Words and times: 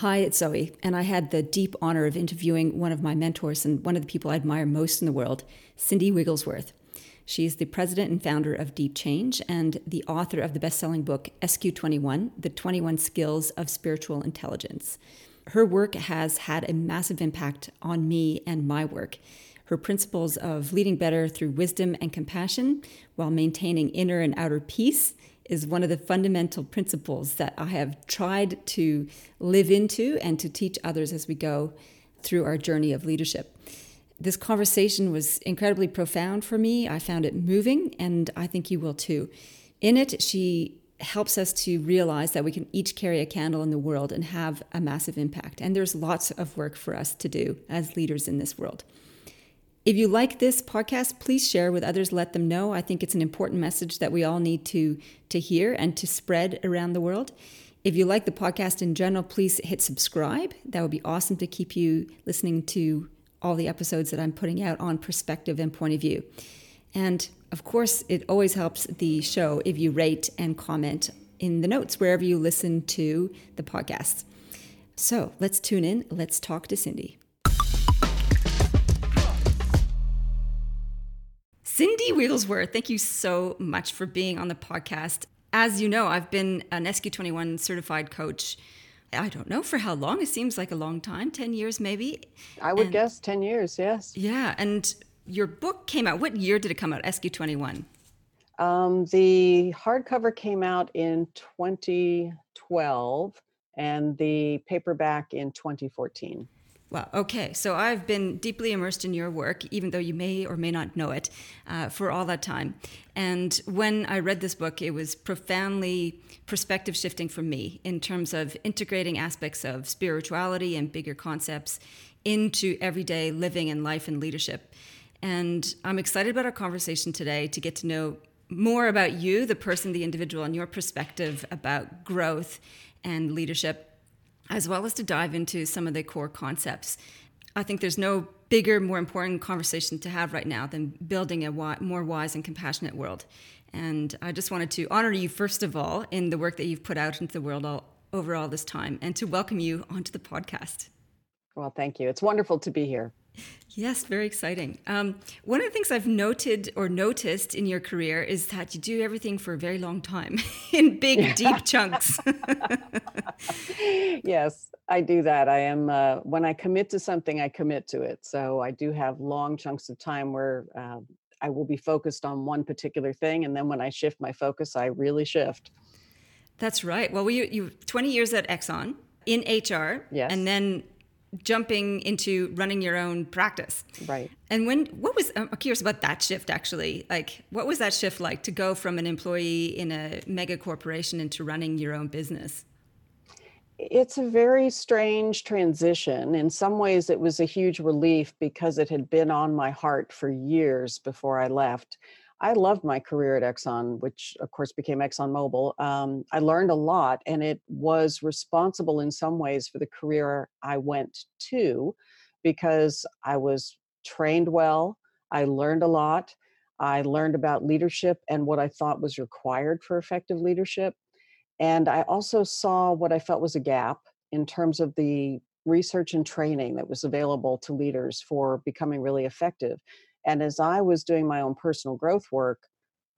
Hi, 0.00 0.16
it's 0.16 0.38
Zoe, 0.38 0.72
and 0.82 0.96
I 0.96 1.02
had 1.02 1.30
the 1.30 1.42
deep 1.42 1.76
honor 1.82 2.06
of 2.06 2.16
interviewing 2.16 2.78
one 2.78 2.90
of 2.90 3.02
my 3.02 3.14
mentors 3.14 3.66
and 3.66 3.84
one 3.84 3.96
of 3.96 4.02
the 4.02 4.08
people 4.08 4.30
I 4.30 4.36
admire 4.36 4.64
most 4.64 5.02
in 5.02 5.06
the 5.06 5.12
world, 5.12 5.44
Cindy 5.76 6.10
Wigglesworth. 6.10 6.72
She's 7.26 7.56
the 7.56 7.66
president 7.66 8.10
and 8.10 8.22
founder 8.22 8.54
of 8.54 8.74
Deep 8.74 8.94
Change 8.94 9.42
and 9.46 9.78
the 9.86 10.02
author 10.08 10.40
of 10.40 10.54
the 10.54 10.58
best 10.58 10.78
selling 10.78 11.02
book 11.02 11.28
SQ21 11.42 12.30
The 12.38 12.48
21 12.48 12.96
Skills 12.96 13.50
of 13.50 13.68
Spiritual 13.68 14.22
Intelligence. 14.22 14.96
Her 15.48 15.66
work 15.66 15.94
has 15.96 16.38
had 16.38 16.66
a 16.66 16.72
massive 16.72 17.20
impact 17.20 17.68
on 17.82 18.08
me 18.08 18.40
and 18.46 18.66
my 18.66 18.86
work. 18.86 19.18
Her 19.64 19.76
principles 19.76 20.38
of 20.38 20.72
leading 20.72 20.96
better 20.96 21.28
through 21.28 21.50
wisdom 21.50 21.94
and 22.00 22.10
compassion 22.10 22.82
while 23.16 23.30
maintaining 23.30 23.90
inner 23.90 24.20
and 24.20 24.32
outer 24.38 24.60
peace 24.60 25.12
is 25.50 25.66
one 25.66 25.82
of 25.82 25.88
the 25.88 25.96
fundamental 25.98 26.62
principles 26.62 27.34
that 27.34 27.52
I 27.58 27.66
have 27.66 28.06
tried 28.06 28.64
to 28.68 29.08
live 29.40 29.70
into 29.70 30.16
and 30.22 30.38
to 30.38 30.48
teach 30.48 30.78
others 30.84 31.12
as 31.12 31.26
we 31.26 31.34
go 31.34 31.74
through 32.22 32.44
our 32.44 32.56
journey 32.56 32.92
of 32.92 33.04
leadership. 33.04 33.56
This 34.18 34.36
conversation 34.36 35.10
was 35.10 35.38
incredibly 35.38 35.88
profound 35.88 36.44
for 36.44 36.56
me. 36.56 36.88
I 36.88 37.00
found 37.00 37.26
it 37.26 37.34
moving, 37.34 37.94
and 37.98 38.30
I 38.36 38.46
think 38.46 38.70
you 38.70 38.78
will 38.78 38.94
too. 38.94 39.28
In 39.80 39.96
it, 39.96 40.22
she 40.22 40.76
helps 41.00 41.36
us 41.36 41.52
to 41.64 41.80
realize 41.80 42.32
that 42.32 42.44
we 42.44 42.52
can 42.52 42.66
each 42.72 42.94
carry 42.94 43.20
a 43.20 43.26
candle 43.26 43.62
in 43.62 43.70
the 43.70 43.78
world 43.78 44.12
and 44.12 44.24
have 44.24 44.62
a 44.72 44.80
massive 44.80 45.18
impact. 45.18 45.60
And 45.60 45.74
there's 45.74 45.94
lots 45.94 46.30
of 46.30 46.56
work 46.56 46.76
for 46.76 46.94
us 46.94 47.14
to 47.14 47.28
do 47.28 47.56
as 47.68 47.96
leaders 47.96 48.28
in 48.28 48.38
this 48.38 48.56
world. 48.56 48.84
If 49.86 49.96
you 49.96 50.08
like 50.08 50.38
this 50.38 50.60
podcast, 50.60 51.20
please 51.20 51.48
share 51.48 51.72
with 51.72 51.82
others, 51.82 52.12
let 52.12 52.34
them 52.34 52.46
know. 52.46 52.74
I 52.74 52.82
think 52.82 53.02
it's 53.02 53.14
an 53.14 53.22
important 53.22 53.60
message 53.60 53.98
that 53.98 54.12
we 54.12 54.22
all 54.22 54.38
need 54.38 54.66
to, 54.66 54.98
to 55.30 55.40
hear 55.40 55.72
and 55.72 55.96
to 55.96 56.06
spread 56.06 56.60
around 56.62 56.92
the 56.92 57.00
world. 57.00 57.32
If 57.82 57.96
you 57.96 58.04
like 58.04 58.26
the 58.26 58.30
podcast 58.30 58.82
in 58.82 58.94
general, 58.94 59.22
please 59.22 59.58
hit 59.64 59.80
subscribe. 59.80 60.52
That 60.66 60.82
would 60.82 60.90
be 60.90 61.00
awesome 61.02 61.38
to 61.38 61.46
keep 61.46 61.76
you 61.76 62.06
listening 62.26 62.62
to 62.64 63.08
all 63.40 63.54
the 63.54 63.68
episodes 63.68 64.10
that 64.10 64.20
I'm 64.20 64.32
putting 64.32 64.62
out 64.62 64.78
on 64.80 64.98
perspective 64.98 65.58
and 65.58 65.72
point 65.72 65.94
of 65.94 66.00
view. 66.02 66.24
And 66.94 67.26
of 67.50 67.64
course, 67.64 68.04
it 68.06 68.24
always 68.28 68.52
helps 68.52 68.84
the 68.84 69.22
show 69.22 69.62
if 69.64 69.78
you 69.78 69.92
rate 69.92 70.28
and 70.36 70.58
comment 70.58 71.08
in 71.38 71.62
the 71.62 71.68
notes 71.68 71.98
wherever 71.98 72.22
you 72.22 72.38
listen 72.38 72.82
to 72.82 73.34
the 73.56 73.62
podcast. 73.62 74.24
So 74.94 75.32
let's 75.40 75.58
tune 75.58 75.84
in. 75.84 76.04
Let's 76.10 76.38
talk 76.38 76.66
to 76.66 76.76
Cindy. 76.76 77.19
Cindy 81.80 82.12
Wigglesworth, 82.12 82.74
thank 82.74 82.90
you 82.90 82.98
so 82.98 83.56
much 83.58 83.94
for 83.94 84.04
being 84.04 84.38
on 84.38 84.48
the 84.48 84.54
podcast. 84.54 85.24
As 85.50 85.80
you 85.80 85.88
know, 85.88 86.08
I've 86.08 86.30
been 86.30 86.62
an 86.70 86.84
SQ21 86.84 87.58
certified 87.58 88.10
coach. 88.10 88.58
I 89.14 89.30
don't 89.30 89.48
know 89.48 89.62
for 89.62 89.78
how 89.78 89.94
long. 89.94 90.20
It 90.20 90.28
seems 90.28 90.58
like 90.58 90.72
a 90.72 90.74
long 90.74 91.00
time 91.00 91.30
10 91.30 91.54
years 91.54 91.80
maybe. 91.80 92.20
I 92.60 92.74
would 92.74 92.82
and, 92.82 92.92
guess 92.92 93.18
10 93.18 93.40
years, 93.40 93.78
yes. 93.78 94.14
Yeah. 94.14 94.54
And 94.58 94.94
your 95.24 95.46
book 95.46 95.86
came 95.86 96.06
out. 96.06 96.20
What 96.20 96.36
year 96.36 96.58
did 96.58 96.70
it 96.70 96.74
come 96.74 96.92
out, 96.92 97.02
SQ21? 97.02 97.84
Um, 98.58 99.06
the 99.06 99.72
hardcover 99.74 100.36
came 100.36 100.62
out 100.62 100.90
in 100.92 101.28
2012 101.34 103.40
and 103.78 104.18
the 104.18 104.62
paperback 104.68 105.32
in 105.32 105.50
2014. 105.52 106.46
Well, 106.90 107.08
okay. 107.14 107.52
So 107.52 107.76
I've 107.76 108.04
been 108.04 108.38
deeply 108.38 108.72
immersed 108.72 109.04
in 109.04 109.14
your 109.14 109.30
work, 109.30 109.64
even 109.70 109.90
though 109.90 109.98
you 109.98 110.12
may 110.12 110.44
or 110.44 110.56
may 110.56 110.72
not 110.72 110.96
know 110.96 111.12
it, 111.12 111.30
uh, 111.68 111.88
for 111.88 112.10
all 112.10 112.24
that 112.24 112.42
time. 112.42 112.74
And 113.14 113.60
when 113.66 114.06
I 114.06 114.18
read 114.18 114.40
this 114.40 114.56
book, 114.56 114.82
it 114.82 114.90
was 114.90 115.14
profoundly 115.14 116.20
perspective 116.46 116.96
shifting 116.96 117.28
for 117.28 117.42
me 117.42 117.80
in 117.84 118.00
terms 118.00 118.34
of 118.34 118.56
integrating 118.64 119.18
aspects 119.18 119.64
of 119.64 119.88
spirituality 119.88 120.74
and 120.76 120.90
bigger 120.90 121.14
concepts 121.14 121.78
into 122.24 122.76
everyday 122.80 123.30
living 123.30 123.70
and 123.70 123.84
life 123.84 124.08
and 124.08 124.18
leadership. 124.18 124.74
And 125.22 125.72
I'm 125.84 125.98
excited 125.98 126.30
about 126.30 126.44
our 126.44 126.52
conversation 126.52 127.12
today 127.12 127.46
to 127.48 127.60
get 127.60 127.76
to 127.76 127.86
know 127.86 128.16
more 128.48 128.88
about 128.88 129.12
you, 129.12 129.46
the 129.46 129.54
person, 129.54 129.92
the 129.92 130.02
individual, 130.02 130.42
and 130.42 130.56
your 130.56 130.66
perspective 130.66 131.44
about 131.52 132.04
growth 132.04 132.58
and 133.04 133.32
leadership 133.32 133.89
as 134.50 134.68
well 134.68 134.84
as 134.84 134.92
to 134.94 135.02
dive 135.02 135.34
into 135.34 135.64
some 135.64 135.86
of 135.86 135.94
the 135.94 136.02
core 136.02 136.28
concepts. 136.28 136.98
I 137.56 137.62
think 137.62 137.80
there's 137.80 137.96
no 137.96 138.28
bigger, 138.48 138.80
more 138.80 138.98
important 138.98 139.40
conversation 139.40 139.98
to 140.00 140.10
have 140.10 140.32
right 140.32 140.46
now 140.46 140.66
than 140.66 140.88
building 141.06 141.44
a 141.44 141.52
more 141.80 142.04
wise 142.04 142.34
and 142.34 142.44
compassionate 142.44 142.94
world. 142.94 143.24
And 143.72 144.14
I 144.20 144.32
just 144.32 144.50
wanted 144.50 144.72
to 144.72 144.88
honor 144.90 145.12
you, 145.12 145.28
first 145.28 145.62
of 145.62 145.76
all, 145.76 146.04
in 146.10 146.30
the 146.30 146.38
work 146.38 146.56
that 146.56 146.66
you've 146.66 146.82
put 146.82 146.98
out 146.98 147.20
into 147.20 147.32
the 147.32 147.40
world 147.40 147.64
all, 147.64 147.84
over 148.12 148.34
all 148.34 148.48
this 148.48 148.64
time 148.64 148.98
and 149.00 149.14
to 149.16 149.26
welcome 149.26 149.60
you 149.60 149.84
onto 149.88 150.10
the 150.10 150.18
podcast. 150.18 150.88
Well, 151.54 151.72
thank 151.74 152.00
you. 152.00 152.08
It's 152.08 152.22
wonderful 152.22 152.58
to 152.60 152.70
be 152.70 152.86
here. 152.86 153.12
Yes, 153.74 154.04
very 154.04 154.26
exciting. 154.26 154.78
Um, 154.86 155.20
one 155.44 155.60
of 155.60 155.66
the 155.66 155.72
things 155.72 155.90
I've 155.90 156.06
noted 156.06 156.72
or 156.74 156.88
noticed 156.88 157.54
in 157.54 157.66
your 157.66 157.78
career 157.78 158.22
is 158.22 158.48
that 158.48 158.74
you 158.74 158.80
do 158.80 159.00
everything 159.00 159.38
for 159.38 159.54
a 159.54 159.58
very 159.58 159.78
long 159.78 160.00
time 160.00 160.38
in 160.72 160.98
big, 160.98 161.36
deep 161.36 161.64
chunks. 161.64 162.18
yes, 164.24 164.70
I 164.88 165.00
do 165.00 165.22
that. 165.22 165.48
I 165.48 165.60
am, 165.60 165.88
uh, 165.88 166.16
when 166.16 166.44
I 166.44 166.52
commit 166.52 166.90
to 166.90 166.98
something, 166.98 167.40
I 167.40 167.48
commit 167.48 167.86
to 167.88 168.02
it. 168.02 168.18
So 168.22 168.60
I 168.60 168.72
do 168.72 168.92
have 168.92 169.20
long 169.20 169.56
chunks 169.56 169.88
of 169.88 169.98
time 169.98 170.32
where 170.32 170.64
uh, 170.76 170.98
I 171.40 171.48
will 171.48 171.64
be 171.64 171.76
focused 171.76 172.24
on 172.24 172.44
one 172.44 172.64
particular 172.64 173.12
thing. 173.12 173.44
And 173.44 173.56
then 173.56 173.68
when 173.68 173.80
I 173.80 173.88
shift 173.90 174.20
my 174.20 174.32
focus, 174.32 174.74
I 174.74 174.86
really 174.86 175.24
shift. 175.24 175.70
That's 176.58 176.82
right. 176.82 177.10
Well, 177.12 177.30
you, 177.30 177.48
you 177.50 177.70
20 177.86 178.10
years 178.10 178.34
at 178.34 178.48
Exxon 178.48 178.96
in 179.26 179.40
HR. 179.40 180.06
Yes. 180.10 180.30
And 180.32 180.46
then 180.46 180.82
jumping 181.42 182.00
into 182.00 182.52
running 182.54 182.82
your 182.82 182.96
own 182.96 183.24
practice. 183.24 183.84
Right. 184.06 184.30
And 184.48 184.66
when 184.66 184.86
what 184.86 185.14
was 185.14 185.30
I'm 185.36 185.48
curious 185.48 185.80
about 185.80 186.00
that 186.00 186.22
shift 186.22 186.50
actually. 186.50 187.06
Like 187.08 187.42
what 187.50 187.66
was 187.66 187.78
that 187.78 187.94
shift 187.94 188.20
like 188.20 188.42
to 188.44 188.50
go 188.50 188.74
from 188.74 188.98
an 188.98 189.06
employee 189.06 189.66
in 189.66 189.92
a 189.92 190.20
mega 190.26 190.56
corporation 190.56 191.20
into 191.20 191.44
running 191.44 191.78
your 191.78 191.94
own 191.94 192.08
business? 192.08 192.64
It's 193.78 194.18
a 194.18 194.28
very 194.28 194.68
strange 194.68 195.44
transition. 195.44 196.34
In 196.34 196.50
some 196.50 196.78
ways 196.78 197.08
it 197.08 197.18
was 197.18 197.40
a 197.40 197.46
huge 197.46 197.80
relief 197.80 198.34
because 198.38 198.78
it 198.78 198.88
had 198.88 199.08
been 199.08 199.30
on 199.30 199.54
my 199.54 199.70
heart 199.70 200.12
for 200.12 200.28
years 200.28 200.98
before 200.98 201.40
I 201.40 201.46
left. 201.46 201.96
I 202.42 202.54
loved 202.54 202.84
my 202.84 202.98
career 202.98 203.36
at 203.36 203.42
Exxon, 203.42 204.00
which 204.00 204.34
of 204.40 204.50
course 204.50 204.72
became 204.72 205.00
ExxonMobil. 205.00 205.78
Um, 205.78 206.24
I 206.32 206.38
learned 206.38 206.70
a 206.70 206.74
lot, 206.74 207.20
and 207.26 207.42
it 207.42 207.60
was 207.68 208.22
responsible 208.22 209.00
in 209.00 209.10
some 209.10 209.38
ways 209.38 209.68
for 209.68 209.78
the 209.78 209.86
career 209.86 210.48
I 210.62 210.78
went 210.78 211.26
to 211.50 211.94
because 212.42 213.04
I 213.24 213.36
was 213.36 213.76
trained 214.06 214.48
well. 214.48 214.96
I 215.30 215.44
learned 215.44 215.82
a 215.82 215.86
lot. 215.88 216.34
I 216.78 217.02
learned 217.02 217.34
about 217.34 217.64
leadership 217.64 218.18
and 218.30 218.46
what 218.46 218.58
I 218.58 218.68
thought 218.68 219.02
was 219.02 219.18
required 219.18 219.82
for 219.84 219.98
effective 219.98 220.40
leadership. 220.40 220.94
And 221.58 221.88
I 221.88 222.02
also 222.02 222.42
saw 222.42 222.92
what 222.92 223.12
I 223.12 223.18
felt 223.18 223.42
was 223.42 223.54
a 223.54 223.60
gap 223.60 223.98
in 224.32 224.46
terms 224.46 224.80
of 224.80 224.94
the 224.96 225.40
research 225.66 226.14
and 226.14 226.24
training 226.24 226.76
that 226.76 226.88
was 226.88 227.04
available 227.04 227.58
to 227.58 227.74
leaders 227.74 228.24
for 228.26 228.62
becoming 228.64 229.02
really 229.02 229.26
effective. 229.26 229.78
And 230.26 230.42
as 230.42 230.60
I 230.60 230.80
was 230.80 231.04
doing 231.04 231.26
my 231.26 231.40
own 231.40 231.54
personal 231.54 231.96
growth 231.96 232.24
work, 232.30 232.58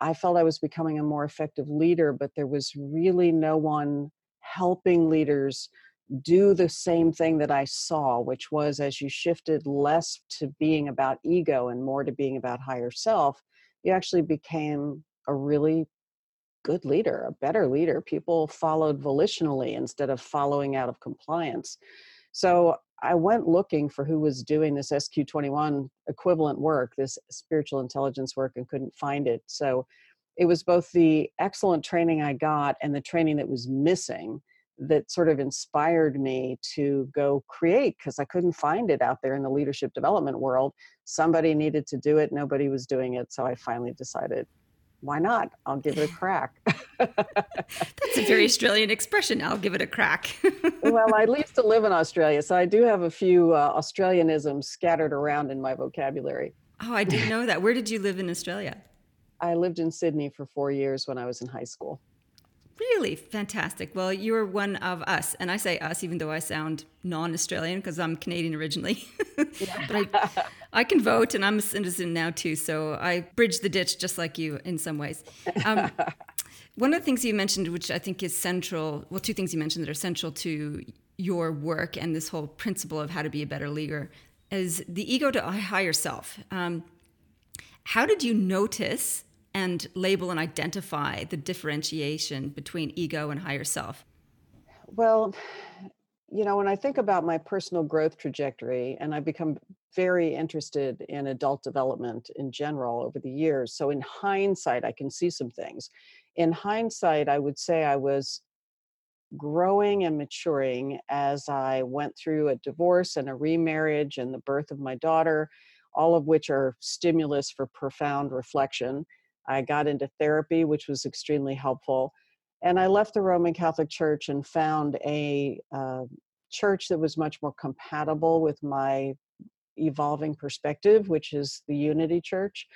I 0.01 0.15
felt 0.15 0.37
I 0.37 0.43
was 0.43 0.59
becoming 0.59 0.99
a 0.99 1.05
more 1.05 1.25
effective 1.25 1.69
leader, 1.69 2.13
but 2.13 2.31
there 2.35 2.47
was 2.47 2.73
really 2.77 3.31
no 3.31 3.57
one 3.57 4.11
helping 4.41 5.09
leaders 5.09 5.69
do 6.23 6.53
the 6.55 6.69
same 6.69 7.13
thing 7.13 7.39
that 7.39 7.51
I 7.51 7.65
saw, 7.65 8.21
which 8.21 8.51
was 8.51 8.81
as 8.81 9.01
you 9.01 9.09
shifted 9.09 9.67
less 9.67 10.21
to 10.39 10.49
being 10.59 10.89
about 10.89 11.19
ego 11.25 11.69
and 11.69 11.83
more 11.83 12.05
to 12.05 12.13
being 12.13 12.37
about 12.37 12.61
higher 12.61 12.91
self, 12.91 13.41
you 13.83 13.93
actually 13.93 14.23
became 14.23 15.05
a 15.29 15.35
really 15.35 15.87
good 16.65 16.85
leader, 16.85 17.27
a 17.29 17.33
better 17.41 17.67
leader. 17.67 18.01
People 18.01 18.47
followed 18.47 19.01
volitionally 19.01 19.75
instead 19.75 20.11
of 20.11 20.21
following 20.21 20.77
out 20.77 20.89
of 20.89 21.01
compliance. 21.01 21.79
So 22.33 22.77
I 23.03 23.15
went 23.15 23.49
looking 23.49 23.89
for 23.89 24.05
who 24.05 24.21
was 24.21 24.43
doing 24.43 24.75
this 24.75 24.91
SQ21 24.91 25.89
equivalent 26.09 26.59
work, 26.61 26.93
this 26.97 27.19
spiritual 27.31 27.81
intelligence 27.81 28.37
work, 28.37 28.53
and 28.57 28.69
couldn't 28.69 28.95
find 28.95 29.27
it. 29.27 29.43
So 29.47 29.87
it 30.37 30.47
was 30.47 30.63
both 30.63 30.91
the 30.93 31.29
excellent 31.41 31.85
training 31.85 32.23
I 32.23 32.33
got 32.33 32.77
and 32.81 32.95
the 32.95 33.01
training 33.01 33.37
that 33.37 33.49
was 33.49 33.69
missing 33.69 34.41
that 34.79 35.11
sort 35.11 35.29
of 35.29 35.39
inspired 35.39 36.21
me 36.21 36.59
to 36.75 37.09
go 37.15 37.45
create 37.49 37.97
because 37.99 38.19
I 38.19 38.25
couldn't 38.25 38.53
find 38.53 38.91
it 38.91 39.03
out 39.03 39.19
there 39.23 39.35
in 39.35 39.43
the 39.43 39.51
leadership 39.51 39.93
development 39.95 40.39
world. 40.39 40.73
Somebody 41.05 41.55
needed 41.55 41.87
to 41.89 41.97
do 41.97 42.19
it, 42.19 42.33
nobody 42.33 42.69
was 42.69 42.87
doing 42.87 43.15
it. 43.15 43.33
So 43.33 43.45
I 43.45 43.55
finally 43.55 43.93
decided 43.93 44.47
why 45.03 45.19
not? 45.19 45.51
I'll 45.67 45.79
give 45.79 45.99
it 45.99 46.09
a 46.09 46.13
crack. 46.13 46.55
That's 46.99 48.17
a 48.17 48.25
very 48.25 48.45
Australian 48.45 48.91
expression. 48.91 49.43
I'll 49.43 49.59
give 49.59 49.75
it 49.75 49.83
a 49.83 49.87
crack. 49.87 50.35
well, 50.83 51.13
I 51.13 51.25
used 51.25 51.57
to 51.57 51.67
live 51.67 51.85
in 51.85 51.93
Australia, 51.93 52.41
so 52.41 52.55
I 52.55 52.65
do 52.65 52.83
have 52.85 53.03
a 53.03 53.11
few 53.11 53.53
uh, 53.53 53.77
Australianisms 53.77 54.65
scattered 54.65 55.13
around 55.13 55.51
in 55.51 55.61
my 55.61 55.75
vocabulary. 55.75 56.55
Oh, 56.81 56.95
I 56.95 57.03
didn't 57.03 57.29
know 57.29 57.47
that. 57.47 57.61
Where 57.61 57.75
did 57.75 57.91
you 57.91 57.99
live 57.99 58.21
in 58.21 58.31
Australia? 58.31 58.77
I 59.41 59.55
lived 59.55 59.81
in 59.81 59.91
Sydney 59.91 60.31
for 60.31 60.47
four 60.47 60.71
years 60.71 61.09
when 61.09 61.19
I 61.19 61.27
was 61.27 61.43
in 61.43 61.49
high 61.49 61.65
school. 61.65 62.01
Really 62.83 63.15
fantastic. 63.15 63.95
Well, 63.95 64.13
you're 64.13 64.45
one 64.45 64.75
of 64.77 65.03
us, 65.03 65.35
and 65.39 65.53
I 65.53 65.57
say 65.57 65.79
us 65.79 66.03
even 66.03 66.19
though 66.19 66.33
I 66.33 66.41
sound 66.41 66.85
non-Australian 67.05 67.79
because 67.79 68.01
I'm 68.01 68.17
Canadian 68.17 68.57
originally. 68.57 69.07
but 69.37 69.91
I, 69.91 70.31
I, 70.73 70.85
can 70.85 71.01
vote, 71.01 71.35
and 71.37 71.45
I'm 71.45 71.59
a 71.59 71.63
citizen 71.63 72.13
now 72.13 72.31
too. 72.31 72.57
So 72.57 72.95
I 72.95 73.21
bridge 73.37 73.61
the 73.61 73.69
ditch 73.69 73.99
just 73.99 74.19
like 74.19 74.37
you 74.37 74.59
in 74.65 74.79
some 74.79 74.99
ways. 74.99 75.23
Um, 75.65 75.93
one 76.75 76.93
of 76.93 77.01
the 77.01 77.05
things 77.05 77.25
you 77.25 77.35
mentioned, 77.35 77.69
which 77.69 77.89
I 77.89 78.01
think 78.01 78.21
is 78.21 78.37
central, 78.37 79.05
well, 79.11 79.21
two 79.21 79.35
things 79.35 79.53
you 79.53 79.61
mentioned 79.61 79.85
that 79.85 79.91
are 79.91 79.95
central 79.95 80.33
to 80.33 80.85
your 81.19 81.53
work 81.53 81.97
and 81.97 82.17
this 82.17 82.29
whole 82.29 82.49
principle 82.49 82.99
of 82.99 83.11
how 83.11 83.23
to 83.23 83.31
be 83.31 83.43
a 83.43 83.47
better 83.47 83.71
leader, 83.71 84.11
is 84.51 84.83
the 84.89 85.15
ego 85.15 85.31
to 85.31 85.47
a 85.47 85.53
higher 85.53 85.93
self. 85.93 86.41
Um, 86.51 86.83
how 87.85 88.07
did 88.07 88.25
you 88.25 88.35
notice? 88.35 89.23
And 89.55 89.87
label 89.95 90.31
and 90.31 90.41
identify 90.41 91.25
the 91.25 91.37
differentiation 91.37 92.49
between 92.49 92.93
ego 92.97 93.31
and 93.31 93.41
higher 93.41 93.65
self? 93.65 94.05
Well, 94.87 95.35
you 96.31 96.45
know, 96.45 96.57
when 96.57 96.69
I 96.69 96.77
think 96.77 96.99
about 96.99 97.25
my 97.25 97.39
personal 97.39 97.83
growth 97.83 98.17
trajectory, 98.17 98.97
and 99.01 99.15
I've 99.15 99.25
become 99.25 99.59
very 99.95 100.35
interested 100.35 101.05
in 101.09 101.27
adult 101.27 101.63
development 101.63 102.31
in 102.37 102.51
general 102.51 103.03
over 103.03 103.19
the 103.19 103.31
years. 103.31 103.75
So, 103.75 103.91
in 103.91 104.01
hindsight, 104.01 104.85
I 104.85 104.93
can 104.93 105.11
see 105.11 105.29
some 105.29 105.51
things. 105.51 105.91
In 106.37 106.51
hindsight, 106.53 107.29
I 107.29 107.39
would 107.39 107.59
say 107.59 107.85
I 107.85 107.97
was 107.97 108.41
growing 109.37 110.05
and 110.05 110.19
maturing 110.19 110.99
as 111.09 111.49
I 111.49 111.83
went 111.83 112.17
through 112.17 112.49
a 112.49 112.57
divorce 112.57 113.17
and 113.17 113.29
a 113.29 113.35
remarriage 113.35 114.19
and 114.19 114.33
the 114.33 114.39
birth 114.39 114.71
of 114.71 114.79
my 114.79 114.95
daughter, 114.97 115.49
all 115.95 116.15
of 116.15 116.27
which 116.27 116.51
are 116.51 116.77
stimulus 116.81 117.51
for 117.51 117.67
profound 117.67 118.33
reflection. 118.33 119.05
I 119.49 119.63
got 119.63 119.87
into 119.87 120.09
therapy, 120.19 120.65
which 120.65 120.89
was 120.89 121.05
extremely 121.05 121.55
helpful. 121.55 122.13
And 122.63 122.79
I 122.79 122.87
left 122.87 123.15
the 123.15 123.23
Roman 123.23 123.55
Catholic 123.55 123.89
Church 123.89 124.29
and 124.29 124.47
found 124.47 124.97
a 125.05 125.61
uh, 125.75 126.05
church 126.51 126.89
that 126.89 126.99
was 126.99 127.17
much 127.17 127.43
more 127.43 127.55
compatible 127.59 128.41
with 128.41 128.63
my 128.63 129.15
evolving 129.77 130.35
perspective, 130.35 131.09
which 131.09 131.33
is 131.33 131.63
the 131.67 131.77
Unity 131.77 132.21
Church, 132.21 132.67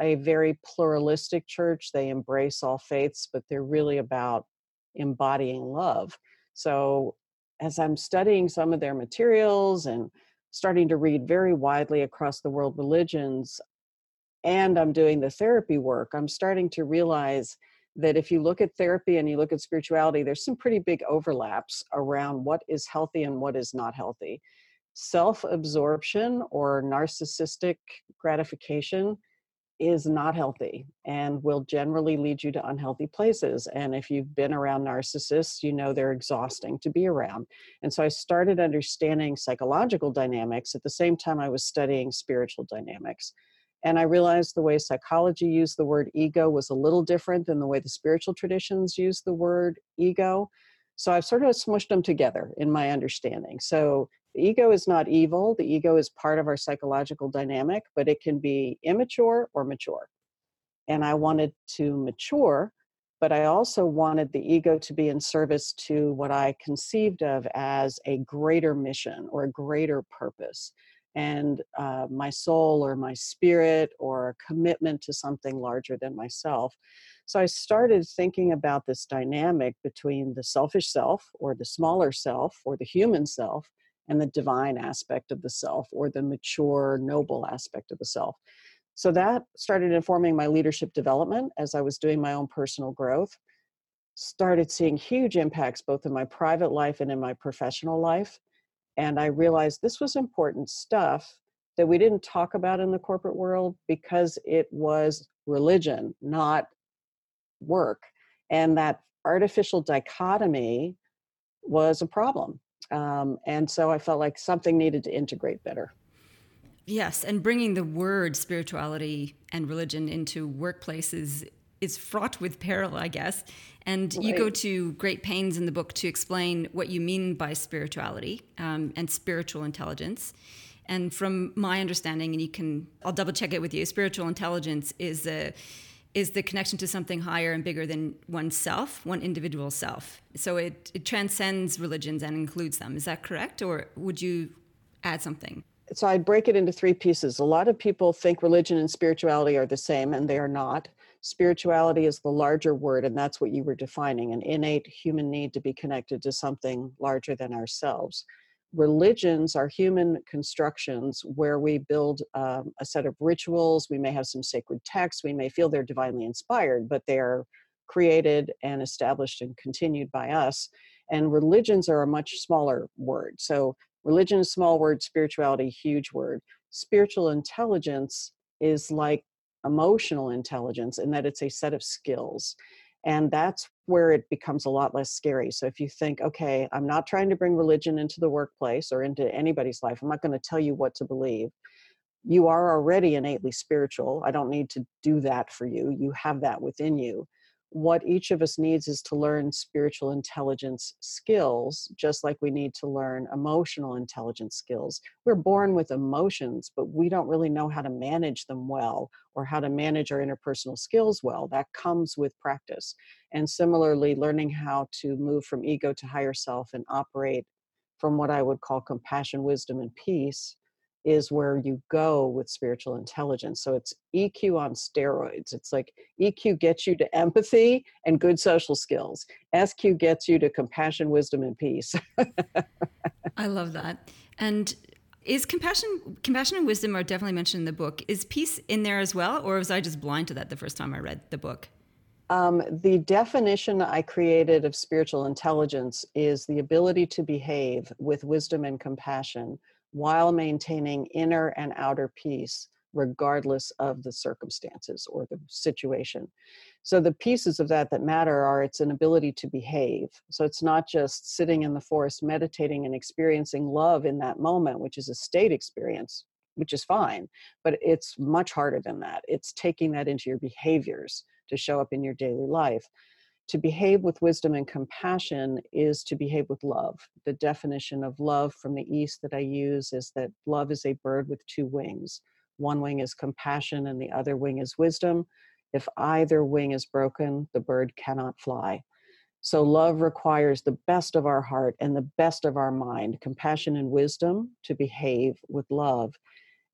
a 0.00 0.16
very 0.16 0.58
pluralistic 0.64 1.46
church. 1.46 1.90
They 1.92 2.08
embrace 2.08 2.62
all 2.62 2.78
faiths, 2.78 3.28
but 3.32 3.44
they're 3.48 3.62
really 3.62 3.98
about 3.98 4.46
embodying 4.94 5.62
love. 5.62 6.18
So, 6.54 7.14
as 7.60 7.78
I'm 7.78 7.96
studying 7.96 8.48
some 8.48 8.74
of 8.74 8.80
their 8.80 8.94
materials 8.94 9.86
and 9.86 10.10
starting 10.50 10.88
to 10.88 10.96
read 10.96 11.26
very 11.26 11.54
widely 11.54 12.02
across 12.02 12.40
the 12.40 12.50
world 12.50 12.76
religions, 12.76 13.60
and 14.46 14.78
I'm 14.78 14.92
doing 14.92 15.20
the 15.20 15.28
therapy 15.28 15.76
work, 15.76 16.12
I'm 16.14 16.28
starting 16.28 16.70
to 16.70 16.84
realize 16.84 17.56
that 17.96 18.16
if 18.16 18.30
you 18.30 18.40
look 18.40 18.60
at 18.60 18.76
therapy 18.76 19.16
and 19.16 19.28
you 19.28 19.36
look 19.36 19.52
at 19.52 19.60
spirituality, 19.60 20.22
there's 20.22 20.44
some 20.44 20.56
pretty 20.56 20.78
big 20.78 21.02
overlaps 21.08 21.82
around 21.92 22.44
what 22.44 22.62
is 22.68 22.86
healthy 22.86 23.24
and 23.24 23.40
what 23.40 23.56
is 23.56 23.74
not 23.74 23.94
healthy. 23.94 24.40
Self 24.94 25.44
absorption 25.44 26.42
or 26.50 26.82
narcissistic 26.82 27.76
gratification 28.18 29.18
is 29.78 30.06
not 30.06 30.34
healthy 30.34 30.86
and 31.04 31.42
will 31.42 31.60
generally 31.62 32.16
lead 32.16 32.42
you 32.42 32.50
to 32.52 32.66
unhealthy 32.66 33.06
places. 33.06 33.66
And 33.74 33.94
if 33.94 34.10
you've 34.10 34.34
been 34.34 34.54
around 34.54 34.84
narcissists, 34.84 35.62
you 35.62 35.72
know 35.72 35.92
they're 35.92 36.12
exhausting 36.12 36.78
to 36.78 36.88
be 36.88 37.06
around. 37.06 37.46
And 37.82 37.92
so 37.92 38.02
I 38.02 38.08
started 38.08 38.58
understanding 38.58 39.36
psychological 39.36 40.12
dynamics 40.12 40.74
at 40.74 40.82
the 40.82 40.88
same 40.90 41.16
time 41.16 41.40
I 41.40 41.48
was 41.48 41.64
studying 41.64 42.10
spiritual 42.10 42.64
dynamics. 42.70 43.34
And 43.86 44.00
I 44.00 44.02
realized 44.02 44.56
the 44.56 44.62
way 44.62 44.78
psychology 44.78 45.46
used 45.46 45.76
the 45.76 45.84
word 45.84 46.10
ego 46.12 46.50
was 46.50 46.70
a 46.70 46.74
little 46.74 47.04
different 47.04 47.46
than 47.46 47.60
the 47.60 47.68
way 47.68 47.78
the 47.78 47.88
spiritual 47.88 48.34
traditions 48.34 48.98
use 48.98 49.20
the 49.20 49.32
word 49.32 49.78
ego. 49.96 50.50
So 50.96 51.12
I've 51.12 51.24
sort 51.24 51.44
of 51.44 51.50
smushed 51.50 51.86
them 51.86 52.02
together 52.02 52.50
in 52.56 52.68
my 52.68 52.90
understanding. 52.90 53.60
So 53.60 54.08
the 54.34 54.42
ego 54.42 54.72
is 54.72 54.88
not 54.88 55.06
evil, 55.06 55.54
the 55.56 55.72
ego 55.72 55.98
is 55.98 56.10
part 56.10 56.40
of 56.40 56.48
our 56.48 56.56
psychological 56.56 57.28
dynamic, 57.28 57.84
but 57.94 58.08
it 58.08 58.20
can 58.20 58.40
be 58.40 58.76
immature 58.82 59.48
or 59.54 59.62
mature. 59.62 60.08
And 60.88 61.04
I 61.04 61.14
wanted 61.14 61.52
to 61.76 61.96
mature, 61.96 62.72
but 63.20 63.30
I 63.30 63.44
also 63.44 63.86
wanted 63.86 64.32
the 64.32 64.52
ego 64.52 64.78
to 64.78 64.94
be 64.94 65.10
in 65.10 65.20
service 65.20 65.72
to 65.86 66.12
what 66.14 66.32
I 66.32 66.56
conceived 66.60 67.22
of 67.22 67.46
as 67.54 68.00
a 68.04 68.18
greater 68.18 68.74
mission 68.74 69.28
or 69.30 69.44
a 69.44 69.50
greater 69.50 70.02
purpose 70.10 70.72
and 71.16 71.62
uh, 71.78 72.06
my 72.10 72.28
soul 72.28 72.84
or 72.84 72.94
my 72.94 73.14
spirit 73.14 73.92
or 73.98 74.28
a 74.28 74.34
commitment 74.46 75.00
to 75.00 75.14
something 75.14 75.56
larger 75.56 75.96
than 76.00 76.14
myself. 76.14 76.76
So 77.24 77.40
I 77.40 77.46
started 77.46 78.06
thinking 78.06 78.52
about 78.52 78.84
this 78.86 79.06
dynamic 79.06 79.74
between 79.82 80.34
the 80.34 80.44
selfish 80.44 80.92
self 80.92 81.28
or 81.40 81.54
the 81.54 81.64
smaller 81.64 82.12
self 82.12 82.60
or 82.66 82.76
the 82.76 82.84
human 82.84 83.24
self 83.24 83.68
and 84.08 84.20
the 84.20 84.26
divine 84.26 84.76
aspect 84.76 85.32
of 85.32 85.40
the 85.40 85.50
self 85.50 85.88
or 85.90 86.10
the 86.10 86.22
mature, 86.22 86.98
noble 87.00 87.46
aspect 87.46 87.90
of 87.90 87.98
the 87.98 88.04
self. 88.04 88.36
So 88.94 89.10
that 89.12 89.42
started 89.56 89.92
informing 89.92 90.36
my 90.36 90.46
leadership 90.46 90.92
development 90.92 91.50
as 91.58 91.74
I 91.74 91.80
was 91.80 91.98
doing 91.98 92.20
my 92.20 92.34
own 92.34 92.46
personal 92.46 92.92
growth. 92.92 93.36
Started 94.14 94.70
seeing 94.70 94.96
huge 94.96 95.36
impacts 95.36 95.82
both 95.82 96.06
in 96.06 96.12
my 96.12 96.24
private 96.26 96.72
life 96.72 97.00
and 97.00 97.10
in 97.10 97.18
my 97.18 97.32
professional 97.32 98.00
life 98.00 98.38
and 98.96 99.20
I 99.20 99.26
realized 99.26 99.80
this 99.82 100.00
was 100.00 100.16
important 100.16 100.70
stuff 100.70 101.36
that 101.76 101.86
we 101.86 101.98
didn't 101.98 102.22
talk 102.22 102.54
about 102.54 102.80
in 102.80 102.90
the 102.90 102.98
corporate 102.98 103.36
world 103.36 103.76
because 103.86 104.38
it 104.44 104.66
was 104.70 105.28
religion, 105.46 106.14
not 106.22 106.66
work. 107.60 108.02
And 108.50 108.76
that 108.78 109.00
artificial 109.24 109.82
dichotomy 109.82 110.94
was 111.62 112.00
a 112.00 112.06
problem. 112.06 112.60
Um, 112.90 113.38
and 113.46 113.68
so 113.70 113.90
I 113.90 113.98
felt 113.98 114.20
like 114.20 114.38
something 114.38 114.78
needed 114.78 115.04
to 115.04 115.14
integrate 115.14 115.62
better. 115.64 115.92
Yes, 116.86 117.24
and 117.24 117.42
bringing 117.42 117.74
the 117.74 117.82
word 117.82 118.36
spirituality 118.36 119.34
and 119.50 119.68
religion 119.68 120.08
into 120.08 120.48
workplaces 120.48 121.46
is 121.86 121.96
fraught 121.96 122.40
with 122.40 122.60
peril, 122.60 122.96
I 122.96 123.08
guess. 123.08 123.44
And 123.86 124.14
right. 124.14 124.24
you 124.24 124.36
go 124.36 124.50
to 124.50 124.92
great 125.04 125.22
pains 125.22 125.56
in 125.56 125.64
the 125.64 125.72
book 125.72 125.92
to 125.94 126.08
explain 126.08 126.68
what 126.72 126.88
you 126.88 127.00
mean 127.00 127.34
by 127.34 127.52
spirituality 127.54 128.42
um, 128.58 128.92
and 128.98 129.08
spiritual 129.08 129.62
intelligence. 129.64 130.34
And 130.86 131.14
from 131.14 131.52
my 131.54 131.80
understanding, 131.80 132.32
and 132.34 132.40
you 132.40 132.48
can, 132.48 132.86
I'll 133.04 133.12
double 133.20 133.32
check 133.32 133.52
it 133.52 133.60
with 133.60 133.72
you. 133.72 133.86
Spiritual 133.86 134.28
intelligence 134.28 134.92
is 134.98 135.26
a 135.26 135.52
is 136.14 136.30
the 136.30 136.42
connection 136.42 136.78
to 136.78 136.86
something 136.86 137.20
higher 137.20 137.52
and 137.52 137.62
bigger 137.62 137.84
than 137.86 138.14
oneself, 138.26 139.04
one 139.04 139.20
individual 139.20 139.70
self. 139.70 140.22
So 140.34 140.56
it, 140.56 140.90
it 140.94 141.04
transcends 141.04 141.78
religions 141.78 142.22
and 142.22 142.34
includes 142.34 142.78
them. 142.78 142.96
Is 142.96 143.04
that 143.04 143.22
correct, 143.22 143.60
or 143.60 143.88
would 143.96 144.22
you 144.22 144.48
add 145.04 145.20
something? 145.20 145.62
So 145.92 146.06
I'd 146.06 146.24
break 146.24 146.48
it 146.48 146.56
into 146.56 146.72
three 146.72 146.94
pieces. 146.94 147.38
A 147.38 147.44
lot 147.44 147.68
of 147.68 147.78
people 147.78 148.14
think 148.14 148.42
religion 148.42 148.78
and 148.78 148.90
spirituality 148.90 149.58
are 149.58 149.66
the 149.66 149.76
same, 149.76 150.14
and 150.14 150.26
they 150.26 150.38
are 150.38 150.48
not. 150.48 150.88
Spirituality 151.26 152.06
is 152.06 152.20
the 152.20 152.30
larger 152.30 152.72
word, 152.72 153.04
and 153.04 153.18
that's 153.18 153.40
what 153.40 153.50
you 153.50 153.64
were 153.64 153.74
defining 153.74 154.32
an 154.32 154.42
innate 154.42 154.86
human 154.86 155.28
need 155.28 155.52
to 155.54 155.60
be 155.60 155.72
connected 155.72 156.22
to 156.22 156.30
something 156.30 156.92
larger 157.00 157.34
than 157.34 157.52
ourselves. 157.52 158.24
Religions 158.72 159.56
are 159.56 159.66
human 159.66 160.18
constructions 160.30 161.22
where 161.24 161.58
we 161.58 161.78
build 161.78 162.22
um, 162.34 162.72
a 162.80 162.84
set 162.84 163.06
of 163.06 163.16
rituals. 163.18 163.88
We 163.90 163.98
may 163.98 164.12
have 164.12 164.26
some 164.26 164.44
sacred 164.44 164.84
texts. 164.84 165.24
We 165.24 165.32
may 165.32 165.48
feel 165.48 165.68
they're 165.68 165.82
divinely 165.82 166.26
inspired, 166.26 166.88
but 166.88 167.02
they're 167.08 167.44
created 167.88 168.52
and 168.62 168.80
established 168.80 169.42
and 169.42 169.56
continued 169.56 170.12
by 170.12 170.30
us. 170.30 170.68
And 171.10 171.32
religions 171.32 171.88
are 171.88 172.02
a 172.02 172.06
much 172.06 172.38
smaller 172.38 172.86
word. 172.96 173.34
So, 173.40 173.74
religion 174.04 174.38
is 174.38 174.46
a 174.46 174.50
small 174.50 174.78
word, 174.78 175.02
spirituality, 175.02 175.70
huge 175.70 176.12
word. 176.12 176.40
Spiritual 176.70 177.30
intelligence 177.30 178.30
is 178.60 178.92
like 178.92 179.24
emotional 179.66 180.30
intelligence 180.30 180.98
and 180.98 181.12
that 181.12 181.26
it's 181.26 181.42
a 181.42 181.48
set 181.48 181.74
of 181.74 181.82
skills. 181.82 182.56
And 183.04 183.30
that's 183.30 183.68
where 183.86 184.10
it 184.10 184.24
becomes 184.30 184.64
a 184.64 184.70
lot 184.70 184.94
less 184.94 185.10
scary. 185.10 185.50
So 185.52 185.66
if 185.66 185.78
you 185.78 185.88
think, 185.88 186.20
okay, 186.20 186.68
I'm 186.72 186.86
not 186.86 187.06
trying 187.06 187.28
to 187.30 187.36
bring 187.36 187.54
religion 187.54 187.98
into 187.98 188.20
the 188.20 188.28
workplace 188.28 188.90
or 188.90 189.02
into 189.02 189.32
anybody's 189.32 189.82
life, 189.82 190.00
I'm 190.02 190.08
not 190.08 190.22
going 190.22 190.32
to 190.32 190.48
tell 190.48 190.58
you 190.58 190.74
what 190.74 190.94
to 190.96 191.04
believe. 191.04 191.50
You 192.24 192.48
are 192.48 192.72
already 192.72 193.14
innately 193.14 193.52
spiritual. 193.52 194.22
I 194.26 194.32
don't 194.32 194.50
need 194.50 194.70
to 194.70 194.84
do 195.04 195.20
that 195.20 195.52
for 195.52 195.66
you. 195.66 195.94
You 195.96 196.12
have 196.12 196.40
that 196.40 196.60
within 196.60 196.98
you 196.98 197.28
what 197.76 198.06
each 198.06 198.30
of 198.30 198.40
us 198.40 198.58
needs 198.58 198.88
is 198.88 199.02
to 199.02 199.14
learn 199.14 199.52
spiritual 199.52 200.10
intelligence 200.10 200.94
skills, 201.00 201.92
just 201.94 202.24
like 202.24 202.38
we 202.40 202.50
need 202.50 202.72
to 202.72 202.86
learn 202.86 203.28
emotional 203.34 203.96
intelligence 203.96 204.56
skills. 204.56 204.98
We're 205.26 205.34
born 205.34 205.74
with 205.74 205.90
emotions, 205.90 206.72
but 206.74 206.86
we 206.86 207.10
don't 207.10 207.28
really 207.28 207.50
know 207.50 207.68
how 207.68 207.82
to 207.82 207.90
manage 207.90 208.46
them 208.46 208.66
well 208.66 209.10
or 209.34 209.44
how 209.44 209.60
to 209.60 209.68
manage 209.68 210.10
our 210.10 210.20
interpersonal 210.20 210.78
skills 210.78 211.20
well. 211.22 211.48
That 211.48 211.66
comes 211.74 212.16
with 212.16 212.32
practice. 212.40 212.94
And 213.34 213.48
similarly, 213.48 214.14
learning 214.14 214.48
how 214.48 214.88
to 215.02 215.14
move 215.16 215.44
from 215.44 215.62
ego 215.62 215.92
to 215.92 216.06
higher 216.06 216.32
self 216.32 216.70
and 216.72 216.82
operate 216.88 217.44
from 217.98 218.16
what 218.16 218.30
I 218.30 218.40
would 218.40 218.62
call 218.62 218.80
compassion, 218.80 219.42
wisdom, 219.42 219.80
and 219.80 219.94
peace 220.02 220.56
is 221.06 221.30
where 221.30 221.56
you 221.56 221.80
go 221.88 222.26
with 222.26 222.50
spiritual 222.50 222.96
intelligence. 222.96 223.62
So 223.62 223.74
it's 223.74 223.94
EQ 224.14 224.58
on 224.58 224.74
steroids. 224.74 225.54
It's 225.54 225.72
like 225.72 225.92
EQ 226.20 226.58
gets 226.58 226.84
you 226.86 226.96
to 226.96 227.16
empathy 227.16 227.86
and 228.04 228.20
good 228.20 228.40
social 228.40 228.74
skills. 228.74 229.24
SQ 229.54 229.98
gets 229.98 230.28
you 230.28 230.40
to 230.40 230.50
compassion, 230.50 231.08
wisdom, 231.08 231.44
and 231.44 231.56
peace. 231.56 231.94
I 233.36 233.46
love 233.46 233.72
that. 233.74 234.10
And 234.38 234.74
is 235.22 235.46
compassion 235.46 236.18
compassion 236.22 236.58
and 236.58 236.66
wisdom 236.66 236.96
are 236.96 237.02
definitely 237.04 237.34
mentioned 237.34 237.62
in 237.62 237.64
the 237.66 237.72
book. 237.72 238.02
Is 238.08 238.24
peace 238.24 238.58
in 238.68 238.82
there 238.82 238.98
as 238.98 239.14
well, 239.14 239.40
or 239.42 239.56
was 239.58 239.70
I 239.70 239.80
just 239.80 240.00
blind 240.00 240.28
to 240.28 240.34
that 240.34 240.50
the 240.50 240.56
first 240.56 240.76
time 240.76 240.92
I 240.92 240.98
read 240.98 241.20
the 241.30 241.38
book? 241.38 241.68
Um, 242.28 242.62
the 242.82 242.98
definition 242.98 243.80
I 243.80 244.02
created 244.02 244.64
of 244.64 244.74
spiritual 244.74 245.26
intelligence 245.26 246.04
is 246.16 246.46
the 246.46 246.58
ability 246.58 247.06
to 247.06 247.22
behave 247.22 247.92
with 247.98 248.24
wisdom 248.24 248.64
and 248.64 248.80
compassion 248.80 249.60
while 249.96 250.30
maintaining 250.30 251.06
inner 251.06 251.48
and 251.56 251.72
outer 251.76 252.12
peace, 252.16 252.68
regardless 252.92 253.72
of 253.78 254.02
the 254.02 254.12
circumstances 254.12 255.06
or 255.10 255.26
the 255.30 255.40
situation. 255.48 256.28
So, 256.82 257.00
the 257.00 257.12
pieces 257.12 257.60
of 257.60 257.68
that 257.68 257.90
that 257.90 258.02
matter 258.02 258.44
are 258.44 258.62
its 258.62 258.80
an 258.80 258.90
ability 258.90 259.32
to 259.32 259.46
behave. 259.46 260.08
So, 260.30 260.44
it's 260.44 260.62
not 260.62 260.86
just 260.86 261.34
sitting 261.34 261.62
in 261.62 261.72
the 261.72 261.80
forest 261.80 262.22
meditating 262.22 262.84
and 262.84 262.94
experiencing 262.94 263.66
love 263.68 264.04
in 264.04 264.18
that 264.18 264.38
moment, 264.38 264.80
which 264.80 264.98
is 264.98 265.08
a 265.08 265.14
state 265.14 265.50
experience, 265.50 266.26
which 266.56 266.74
is 266.74 266.84
fine, 266.84 267.26
but 267.64 267.78
it's 267.80 268.18
much 268.18 268.52
harder 268.52 268.82
than 268.84 269.00
that. 269.00 269.24
It's 269.26 269.54
taking 269.54 269.92
that 269.92 270.08
into 270.08 270.28
your 270.28 270.38
behaviors 270.38 271.24
to 271.48 271.56
show 271.56 271.80
up 271.80 271.88
in 271.92 272.04
your 272.04 272.14
daily 272.14 272.46
life 272.46 272.86
to 273.48 273.58
behave 273.58 274.02
with 274.02 274.20
wisdom 274.20 274.54
and 274.54 274.66
compassion 274.66 275.60
is 275.72 276.02
to 276.04 276.16
behave 276.16 276.48
with 276.48 276.62
love. 276.64 276.98
The 277.24 277.32
definition 277.34 278.02
of 278.02 278.18
love 278.18 278.54
from 278.54 278.74
the 278.74 278.82
East 278.82 279.22
that 279.22 279.34
I 279.34 279.38
use 279.38 279.92
is 279.92 280.12
that 280.16 280.30
love 280.46 280.72
is 280.72 280.84
a 280.84 280.98
bird 281.04 281.28
with 281.28 281.46
two 281.46 281.66
wings. 281.66 282.22
One 282.56 282.80
wing 282.80 283.00
is 283.00 283.14
compassion, 283.14 283.86
and 283.86 284.00
the 284.00 284.10
other 284.10 284.36
wing 284.36 284.58
is 284.58 284.78
wisdom. 284.78 285.26
If 285.72 285.88
either 285.96 286.44
wing 286.44 286.72
is 286.72 286.86
broken, 286.86 287.48
the 287.52 287.60
bird 287.60 287.92
cannot 287.96 288.40
fly. 288.40 288.82
So, 289.42 289.62
love 289.62 290.00
requires 290.00 290.62
the 290.62 290.78
best 290.86 291.14
of 291.14 291.26
our 291.26 291.42
heart 291.42 291.76
and 291.78 291.94
the 291.94 292.08
best 292.16 292.44
of 292.44 292.56
our 292.56 292.72
mind, 292.72 293.20
compassion 293.20 293.76
and 293.76 293.90
wisdom 293.90 294.56
to 294.64 294.74
behave 294.74 295.36
with 295.48 295.66
love 295.70 296.14